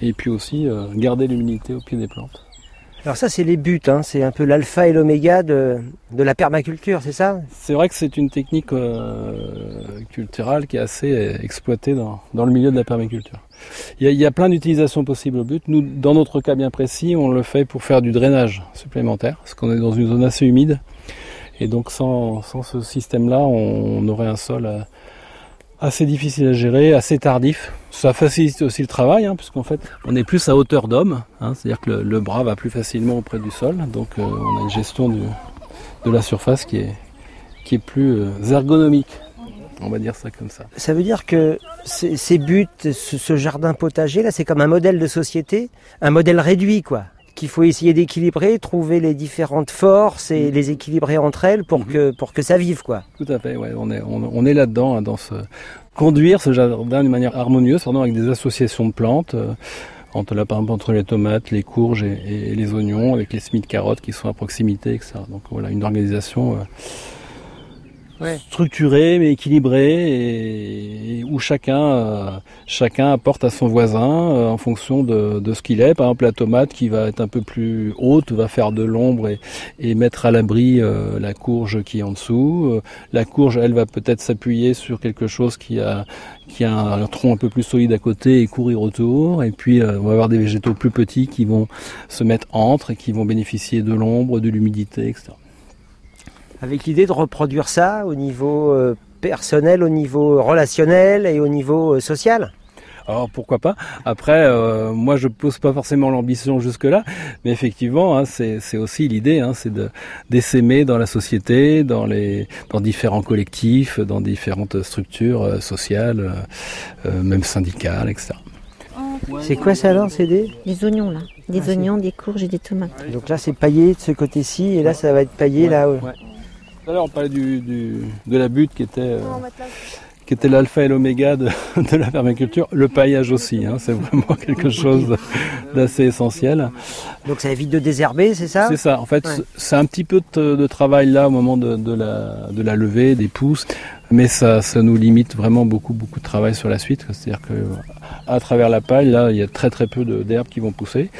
Et 0.00 0.12
puis 0.12 0.30
aussi 0.30 0.68
euh, 0.68 0.86
garder 0.94 1.26
l'humidité 1.26 1.74
au 1.74 1.80
pied 1.80 1.98
des 1.98 2.06
plantes. 2.06 2.44
Alors 3.04 3.16
ça, 3.16 3.28
c'est 3.28 3.44
les 3.44 3.56
buts, 3.56 3.80
hein. 3.86 4.02
c'est 4.02 4.24
un 4.24 4.32
peu 4.32 4.44
l'alpha 4.44 4.88
et 4.88 4.92
l'oméga 4.92 5.44
de, 5.44 5.78
de 6.10 6.22
la 6.22 6.34
permaculture, 6.34 7.00
c'est 7.00 7.12
ça? 7.12 7.40
C'est 7.50 7.72
vrai 7.72 7.88
que 7.88 7.94
c'est 7.94 8.16
une 8.16 8.28
technique 8.28 8.72
euh, 8.72 10.00
culturelle 10.10 10.66
qui 10.66 10.76
est 10.76 10.80
assez 10.80 11.36
exploitée 11.40 11.94
dans, 11.94 12.20
dans 12.34 12.44
le 12.44 12.52
milieu 12.52 12.70
de 12.72 12.76
la 12.76 12.84
permaculture. 12.84 13.38
Il 14.00 14.04
y 14.04 14.08
a, 14.08 14.10
il 14.10 14.18
y 14.18 14.26
a 14.26 14.32
plein 14.32 14.48
d'utilisations 14.48 15.04
possibles 15.04 15.38
au 15.38 15.44
but. 15.44 15.62
Nous, 15.68 15.80
dans 15.80 16.14
notre 16.14 16.40
cas 16.40 16.56
bien 16.56 16.70
précis, 16.70 17.14
on 17.16 17.28
le 17.28 17.42
fait 17.42 17.64
pour 17.64 17.84
faire 17.84 18.02
du 18.02 18.10
drainage 18.10 18.62
supplémentaire, 18.74 19.36
parce 19.38 19.54
qu'on 19.54 19.72
est 19.72 19.80
dans 19.80 19.92
une 19.92 20.08
zone 20.08 20.24
assez 20.24 20.44
humide. 20.44 20.80
Et 21.60 21.68
donc 21.68 21.90
sans, 21.90 22.42
sans 22.42 22.62
ce 22.62 22.80
système-là, 22.80 23.38
on, 23.38 24.06
aurait 24.08 24.28
un 24.28 24.36
sol 24.36 24.66
euh, 24.66 24.80
assez 25.80 26.06
difficile 26.06 26.48
à 26.48 26.52
gérer, 26.52 26.94
assez 26.94 27.18
tardif. 27.18 27.72
Ça 27.90 28.12
facilite 28.12 28.62
aussi 28.62 28.82
le 28.82 28.88
travail, 28.88 29.26
hein, 29.26 29.34
puisqu'en 29.34 29.64
fait, 29.64 29.80
on 30.04 30.14
est 30.14 30.24
plus 30.24 30.48
à 30.48 30.56
hauteur 30.56 30.86
d'homme, 30.86 31.22
hein, 31.40 31.54
c'est-à-dire 31.54 31.80
que 31.80 31.90
le, 31.90 32.20
bras 32.20 32.44
va 32.44 32.54
plus 32.54 32.70
facilement 32.70 33.18
auprès 33.18 33.38
du 33.38 33.50
sol. 33.50 33.76
Donc 33.92 34.08
euh, 34.18 34.22
on 34.22 34.58
a 34.58 34.62
une 34.62 34.70
gestion 34.70 35.08
de 35.08 36.10
la 36.10 36.22
surface 36.22 36.64
qui 36.64 36.78
est, 36.78 36.94
qui 37.64 37.74
est 37.74 37.78
plus 37.78 38.20
euh, 38.20 38.30
ergonomique. 38.50 39.20
On 39.80 39.90
va 39.90 39.98
dire 39.98 40.16
ça 40.16 40.30
comme 40.30 40.50
ça. 40.50 40.64
Ça 40.76 40.92
veut 40.92 41.04
dire 41.04 41.24
que 41.24 41.58
ces, 41.84 42.16
ces 42.16 42.38
buts, 42.38 42.66
ce, 42.80 42.92
ce 42.92 43.36
jardin 43.36 43.74
potager, 43.74 44.22
là, 44.22 44.32
c'est 44.32 44.44
comme 44.44 44.60
un 44.60 44.66
modèle 44.66 44.98
de 44.98 45.06
société, 45.06 45.70
un 46.00 46.10
modèle 46.10 46.40
réduit, 46.40 46.82
quoi. 46.82 47.04
Qu'il 47.38 47.48
faut 47.48 47.62
essayer 47.62 47.94
d'équilibrer, 47.94 48.58
trouver 48.58 48.98
les 48.98 49.14
différentes 49.14 49.70
forces 49.70 50.32
et 50.32 50.50
les 50.50 50.70
équilibrer 50.72 51.18
entre 51.18 51.44
elles 51.44 51.62
pour 51.62 51.86
que, 51.86 52.10
pour 52.10 52.32
que 52.32 52.42
ça 52.42 52.58
vive, 52.58 52.82
quoi. 52.82 53.04
Tout 53.16 53.32
à 53.32 53.38
fait, 53.38 53.54
ouais, 53.54 53.70
on 53.76 53.92
est, 53.92 54.02
on, 54.02 54.28
on 54.34 54.44
est 54.44 54.54
là-dedans, 54.54 54.96
hein, 54.96 55.02
dans 55.02 55.16
ce 55.16 55.34
conduire 55.94 56.40
ce 56.40 56.52
jardin 56.52 57.02
d'une 57.02 57.12
manière 57.12 57.36
harmonieuse, 57.36 57.84
pardon, 57.84 58.00
avec 58.00 58.12
des 58.12 58.28
associations 58.28 58.88
de 58.88 58.92
plantes, 58.92 59.34
euh, 59.34 59.52
entre 60.14 60.34
la 60.34 60.46
par 60.46 60.58
exemple, 60.58 60.72
entre 60.72 60.92
les 60.92 61.04
tomates, 61.04 61.52
les 61.52 61.62
courges 61.62 62.02
et, 62.02 62.50
et 62.50 62.54
les 62.56 62.72
oignons, 62.74 63.14
avec 63.14 63.32
les 63.32 63.38
semis 63.38 63.60
de 63.60 63.66
carottes 63.66 64.00
qui 64.00 64.12
sont 64.12 64.28
à 64.28 64.32
proximité, 64.32 64.94
etc. 64.94 65.20
Donc 65.28 65.42
voilà, 65.48 65.70
une 65.70 65.84
organisation 65.84 66.54
euh, 66.54 66.64
structurée 68.50 69.18
mais 69.18 69.32
équilibrée 69.32 70.10
et, 70.10 71.18
et 71.18 71.24
où 71.24 71.38
chacun, 71.38 71.80
euh, 71.80 72.30
chacun 72.66 73.12
apporte 73.12 73.44
à 73.44 73.50
son 73.50 73.68
voisin 73.68 74.00
euh, 74.00 74.48
en 74.48 74.56
fonction 74.56 75.02
de, 75.02 75.40
de 75.40 75.54
ce 75.54 75.62
qu'il 75.62 75.80
est. 75.80 75.94
Par 75.94 76.06
exemple, 76.06 76.24
la 76.24 76.32
tomate 76.32 76.72
qui 76.72 76.88
va 76.88 77.08
être 77.08 77.20
un 77.20 77.28
peu 77.28 77.42
plus 77.42 77.94
haute 77.98 78.32
va 78.32 78.48
faire 78.48 78.72
de 78.72 78.82
l'ombre 78.82 79.28
et, 79.28 79.40
et 79.78 79.94
mettre 79.94 80.26
à 80.26 80.30
l'abri 80.30 80.80
euh, 80.80 81.18
la 81.18 81.34
courge 81.34 81.82
qui 81.82 82.00
est 82.00 82.02
en 82.02 82.12
dessous. 82.12 82.70
Euh, 82.72 82.82
la 83.12 83.24
courge, 83.24 83.56
elle, 83.56 83.74
va 83.74 83.86
peut-être 83.86 84.20
s'appuyer 84.20 84.74
sur 84.74 85.00
quelque 85.00 85.26
chose 85.26 85.56
qui 85.56 85.80
a, 85.80 86.04
qui 86.48 86.64
a 86.64 86.72
un, 86.72 87.06
tronc 87.06 87.32
un 87.32 87.36
peu 87.36 87.48
plus 87.48 87.62
solide 87.62 87.92
à 87.92 87.98
côté 87.98 88.42
et 88.42 88.46
courir 88.46 88.82
autour. 88.82 89.44
Et 89.44 89.52
puis, 89.52 89.80
euh, 89.80 89.98
on 90.00 90.04
va 90.04 90.12
avoir 90.12 90.28
des 90.28 90.38
végétaux 90.38 90.74
plus 90.74 90.90
petits 90.90 91.26
qui 91.26 91.44
vont 91.44 91.68
se 92.08 92.24
mettre 92.24 92.46
entre 92.52 92.90
et 92.90 92.96
qui 92.96 93.12
vont 93.12 93.24
bénéficier 93.24 93.82
de 93.82 93.94
l'ombre, 93.94 94.40
de 94.40 94.48
l'humidité, 94.48 95.08
etc. 95.08 95.32
Avec 96.62 96.84
l'idée 96.84 97.06
de 97.06 97.12
reproduire 97.12 97.68
ça 97.68 98.04
au 98.06 98.14
niveau 98.14 98.72
euh, 98.72 98.96
personnel, 99.20 99.82
au 99.82 99.88
niveau 99.88 100.42
relationnel 100.42 101.26
et 101.26 101.40
au 101.40 101.48
niveau 101.48 101.94
euh, 101.94 102.00
social. 102.00 102.52
Alors 103.08 103.30
pourquoi 103.30 103.58
pas 103.58 103.74
Après, 104.04 104.44
euh, 104.44 104.92
moi 104.92 105.16
je 105.16 105.28
pose 105.28 105.58
pas 105.58 105.72
forcément 105.72 106.10
l'ambition 106.10 106.60
jusque-là, 106.60 107.04
mais 107.42 107.50
effectivement, 107.50 108.18
hein, 108.18 108.26
c'est 108.26 108.76
aussi 108.76 109.08
l'idée, 109.08 109.40
hein, 109.40 109.54
c'est 109.54 109.72
de 109.72 109.88
d'essaimer 110.28 110.84
dans 110.84 110.98
la 110.98 111.06
société, 111.06 111.84
dans 111.84 112.04
les 112.04 112.48
dans 112.70 112.82
différents 112.82 113.22
collectifs, 113.22 113.98
dans 113.98 114.20
différentes 114.20 114.82
structures 114.82 115.42
euh, 115.42 115.60
sociales, 115.60 116.34
euh, 117.06 117.22
même 117.22 117.44
syndicales, 117.44 118.10
etc. 118.10 118.34
C'est 119.40 119.56
quoi 119.56 119.74
ça 119.74 119.88
alors, 119.88 120.10
c'est 120.10 120.26
des 120.26 120.50
Des 120.66 120.84
oignons 120.84 121.10
là, 121.10 121.20
des 121.48 121.62
Ah, 121.66 121.70
oignons, 121.70 121.96
des 121.96 122.12
courges 122.12 122.42
et 122.42 122.48
des 122.48 122.58
tomates. 122.58 123.10
Donc 123.10 123.28
là, 123.30 123.38
c'est 123.38 123.54
paillé 123.54 123.94
de 123.94 124.00
ce 124.00 124.12
côté-ci, 124.12 124.76
et 124.76 124.82
là, 124.82 124.92
ça 124.92 125.12
va 125.14 125.22
être 125.22 125.30
paillé 125.30 125.68
là. 125.68 125.88
ouais. 125.90 125.98
Tout 126.88 126.92
à 126.92 126.94
l'heure, 126.94 127.04
on 127.04 127.08
parlait 127.10 127.28
du, 127.28 127.60
du- 127.60 128.00
de 128.26 128.38
la 128.38 128.48
butte 128.48 128.70
qui 128.74 128.82
était, 128.82 129.02
euh, 129.02 129.18
qui 130.24 130.32
était 130.32 130.48
l'alpha 130.48 130.82
et 130.84 130.88
l'oméga 130.88 131.36
de, 131.36 131.50
de 131.76 131.96
la 131.98 132.10
permaculture. 132.10 132.66
Le 132.72 132.88
paillage 132.88 133.30
aussi, 133.30 133.66
hein, 133.66 133.76
c'est 133.78 133.92
vraiment 133.92 134.34
quelque 134.40 134.70
chose 134.70 135.14
d'assez 135.74 136.04
essentiel. 136.04 136.70
Donc 137.26 137.40
ça 137.42 137.50
évite 137.50 137.68
de 137.68 137.78
désherber, 137.78 138.32
c'est 138.32 138.48
ça? 138.48 138.68
C'est 138.70 138.78
ça. 138.78 138.98
En 139.00 139.04
fait, 139.04 139.26
Ouais. 139.26 139.34
c'est- 139.58 139.76
un 139.76 139.84
petit 139.84 140.02
peu 140.04 140.22
de, 140.32 140.56
de 140.56 140.66
travail 140.66 141.10
là 141.10 141.26
au 141.28 141.30
moment 141.30 141.58
de, 141.58 141.76
de 141.76 141.92
la, 141.92 142.48
de 142.52 142.62
la 142.62 142.74
levée 142.74 143.14
des 143.16 143.28
pousses, 143.28 143.66
mais 144.10 144.26
ça, 144.26 144.62
ça 144.62 144.80
nous 144.80 144.96
limite 144.96 145.36
vraiment 145.36 145.66
beaucoup, 145.66 145.92
beaucoup 145.92 146.20
de 146.20 146.24
travail 146.24 146.54
sur 146.54 146.70
la 146.70 146.78
suite. 146.78 147.04
C'est-à-dire 147.12 147.42
que 147.46 147.52
à 148.26 148.40
travers 148.40 148.70
la 148.70 148.80
paille, 148.80 149.10
là, 149.10 149.30
il 149.30 149.36
y 149.36 149.42
a 149.42 149.46
très 149.46 149.68
très 149.68 149.88
peu 149.88 150.06
d'herbes 150.06 150.48
qui 150.48 150.60
vont 150.60 150.72
pousser. 150.72 151.10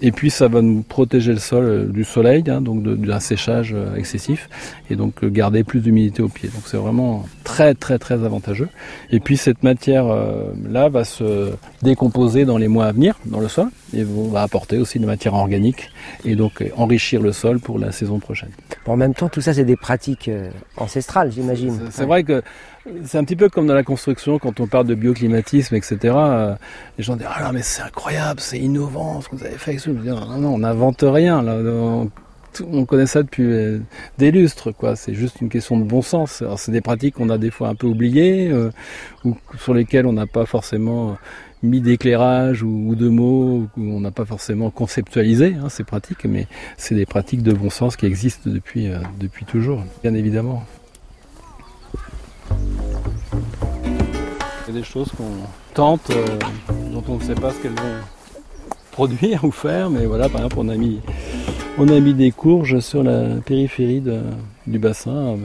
Et 0.00 0.12
puis 0.12 0.30
ça 0.30 0.46
va 0.46 0.62
nous 0.62 0.82
protéger 0.82 1.32
le 1.32 1.38
sol 1.40 1.64
euh, 1.64 1.84
du 1.86 2.04
soleil, 2.04 2.44
hein, 2.48 2.60
donc 2.60 2.84
d'un 2.84 3.18
séchage 3.18 3.72
euh, 3.74 3.96
excessif, 3.96 4.48
et 4.90 4.96
donc 4.96 5.24
euh, 5.24 5.28
garder 5.28 5.64
plus 5.64 5.80
d'humidité 5.80 6.22
au 6.22 6.28
pied. 6.28 6.48
Donc 6.50 6.62
c'est 6.66 6.76
vraiment 6.76 7.26
très 7.42 7.74
très 7.74 7.98
très 7.98 8.22
avantageux. 8.24 8.68
Et 9.10 9.18
puis 9.18 9.36
cette 9.36 9.64
matière 9.64 10.06
euh, 10.06 10.52
là 10.70 10.88
va 10.88 11.04
se 11.04 11.50
décomposer 11.82 12.44
dans 12.44 12.58
les 12.58 12.68
mois 12.68 12.86
à 12.86 12.92
venir 12.92 13.18
dans 13.24 13.40
le 13.40 13.48
sol, 13.48 13.68
et 13.92 14.04
on 14.04 14.28
va 14.28 14.42
apporter 14.42 14.78
aussi 14.78 15.00
de 15.00 15.06
matière 15.06 15.34
organique, 15.34 15.90
et 16.24 16.36
donc 16.36 16.64
enrichir 16.76 17.20
le 17.20 17.32
sol 17.32 17.58
pour 17.58 17.78
la 17.78 17.90
saison 17.90 18.20
prochaine. 18.20 18.50
En 18.86 18.96
même 18.96 19.14
temps, 19.14 19.28
tout 19.28 19.40
ça, 19.40 19.52
c'est 19.52 19.64
des 19.64 19.76
pratiques 19.76 20.30
ancestrales, 20.76 21.32
j'imagine. 21.32 21.78
C'est 21.90 22.06
vrai 22.06 22.22
que 22.22 22.42
c'est 23.04 23.18
un 23.18 23.24
petit 23.24 23.36
peu 23.36 23.48
comme 23.48 23.66
dans 23.66 23.74
la 23.74 23.82
construction, 23.82 24.38
quand 24.38 24.60
on 24.60 24.66
parle 24.66 24.86
de 24.86 24.94
bioclimatisme, 24.94 25.74
etc. 25.74 25.98
euh, 26.04 26.54
les 26.96 27.04
gens 27.04 27.16
disent 27.16 27.26
Ah 27.28 27.44
non, 27.44 27.52
mais 27.52 27.62
c'est 27.62 27.82
incroyable, 27.82 28.40
c'est 28.40 28.58
innovant 28.58 29.20
ce 29.20 29.28
que 29.28 29.36
vous 29.36 29.44
avez 29.44 29.58
fait. 29.58 29.78
Je 29.78 29.90
dis, 29.90 30.08
non, 30.08 30.38
non, 30.38 30.54
on 30.54 30.58
n'invente 30.58 31.04
rien. 31.06 31.44
On, 32.70 32.84
connaît 32.86 33.06
ça 33.06 33.22
depuis 33.22 33.44
euh, 33.44 33.78
des 34.16 34.30
lustres. 34.30 34.72
C'est 34.96 35.14
juste 35.14 35.40
une 35.40 35.48
question 35.48 35.78
de 35.78 35.84
bon 35.84 36.02
sens. 36.02 36.42
C'est 36.56 36.72
des 36.72 36.80
pratiques 36.80 37.14
qu'on 37.16 37.30
a 37.30 37.38
des 37.38 37.50
fois 37.50 37.68
un 37.68 37.74
peu 37.74 37.86
oubliées, 37.86 38.50
euh, 38.50 38.70
ou 39.24 39.36
sur 39.58 39.74
lesquelles 39.74 40.06
on 40.06 40.12
n'a 40.12 40.26
pas 40.26 40.46
forcément 40.46 41.18
mis 41.62 41.80
d'éclairage 41.80 42.62
ou, 42.62 42.94
de 42.94 43.08
mots, 43.08 43.66
ou 43.76 43.82
on 43.82 44.00
n'a 44.00 44.12
pas 44.12 44.24
forcément 44.24 44.70
conceptualisé 44.70 45.56
hein, 45.60 45.68
ces 45.68 45.82
pratiques, 45.82 46.24
mais 46.24 46.46
c'est 46.76 46.94
des 46.94 47.06
pratiques 47.06 47.42
de 47.42 47.52
bon 47.52 47.68
sens 47.68 47.96
qui 47.96 48.06
existent 48.06 48.48
depuis, 48.48 48.88
depuis 49.18 49.44
toujours, 49.44 49.82
bien 50.02 50.14
évidemment. 50.14 50.64
Des 54.72 54.84
choses 54.84 55.08
qu'on 55.16 55.24
tente, 55.72 56.10
euh, 56.10 56.24
dont 56.92 57.02
on 57.08 57.16
ne 57.16 57.22
sait 57.22 57.34
pas 57.34 57.50
ce 57.52 57.56
qu'elles 57.56 57.72
vont 57.72 58.00
produire 58.92 59.42
ou 59.44 59.50
faire, 59.50 59.88
mais 59.88 60.04
voilà, 60.04 60.28
par 60.28 60.42
exemple, 60.42 60.56
on 60.58 60.68
a 60.68 60.76
mis, 60.76 61.00
on 61.78 61.88
a 61.88 61.98
mis 61.98 62.12
des 62.12 62.30
courges 62.32 62.78
sur 62.80 63.02
la 63.02 63.36
périphérie 63.44 64.02
du 64.66 64.78
bassin, 64.78 65.10
euh, 65.10 65.36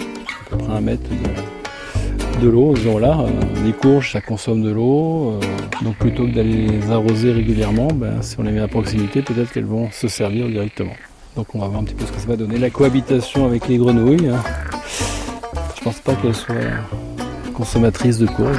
à 0.00 0.50
peu 0.50 0.56
près 0.58 0.72
un 0.72 0.80
mètre 0.80 1.08
de, 1.08 2.44
de 2.44 2.48
l'eau, 2.48 2.74
disons 2.74 2.98
là. 2.98 3.20
euh, 3.20 3.64
les 3.64 3.72
courges, 3.72 4.12
ça 4.12 4.20
consomme 4.20 4.62
de 4.62 4.70
l'eau, 4.70 5.30
euh, 5.30 5.84
donc 5.84 5.94
plutôt 5.96 6.26
que 6.26 6.32
d'aller 6.32 6.66
les 6.66 6.90
arroser 6.90 7.32
régulièrement, 7.32 7.88
ben, 7.94 8.20
si 8.20 8.38
on 8.40 8.42
les 8.42 8.50
met 8.50 8.60
à 8.60 8.68
proximité, 8.68 9.22
peut-être 9.22 9.52
qu'elles 9.52 9.64
vont 9.64 9.90
se 9.92 10.08
servir 10.08 10.48
directement. 10.48 10.96
Donc 11.36 11.54
on 11.54 11.60
va 11.60 11.68
voir 11.68 11.80
un 11.80 11.84
petit 11.84 11.94
peu 11.94 12.04
ce 12.04 12.12
que 12.12 12.18
ça 12.18 12.26
va 12.26 12.36
donner. 12.36 12.58
La 12.58 12.70
cohabitation 12.70 13.46
avec 13.46 13.68
les 13.68 13.78
grenouilles, 13.78 14.28
hein. 14.28 14.42
je 15.76 15.82
pense 15.82 16.00
pas 16.00 16.14
qu'elles 16.16 16.34
soient 16.34 16.56
consommatrices 17.52 18.18
de 18.18 18.26
courges. 18.26 18.58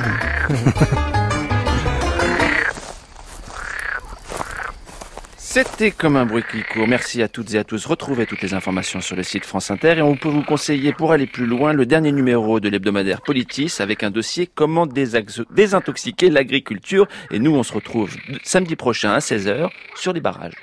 C'était 5.37 5.91
comme 5.91 6.15
un 6.15 6.25
bruit 6.25 6.43
qui 6.51 6.63
court. 6.63 6.87
Merci 6.87 7.21
à 7.21 7.27
toutes 7.27 7.53
et 7.53 7.59
à 7.59 7.63
tous. 7.63 7.85
Retrouvez 7.85 8.25
toutes 8.25 8.41
les 8.41 8.55
informations 8.55 9.01
sur 9.01 9.15
le 9.15 9.21
site 9.21 9.45
France 9.45 9.69
Inter 9.69 9.99
et 9.99 10.01
on 10.01 10.15
peut 10.15 10.29
vous 10.29 10.41
conseiller 10.41 10.93
pour 10.93 11.11
aller 11.11 11.27
plus 11.27 11.45
loin 11.45 11.73
le 11.73 11.85
dernier 11.85 12.11
numéro 12.11 12.59
de 12.59 12.69
l'hebdomadaire 12.69 13.21
Politis 13.21 13.75
avec 13.77 14.01
un 14.01 14.09
dossier 14.09 14.47
comment 14.47 14.87
désintoxiquer 14.87 16.31
l'agriculture. 16.31 17.07
Et 17.29 17.37
nous, 17.37 17.51
on 17.51 17.61
se 17.61 17.71
retrouve 17.71 18.15
samedi 18.43 18.75
prochain 18.75 19.11
à 19.11 19.19
16h 19.19 19.69
sur 19.95 20.11
les 20.11 20.21
barrages. 20.21 20.55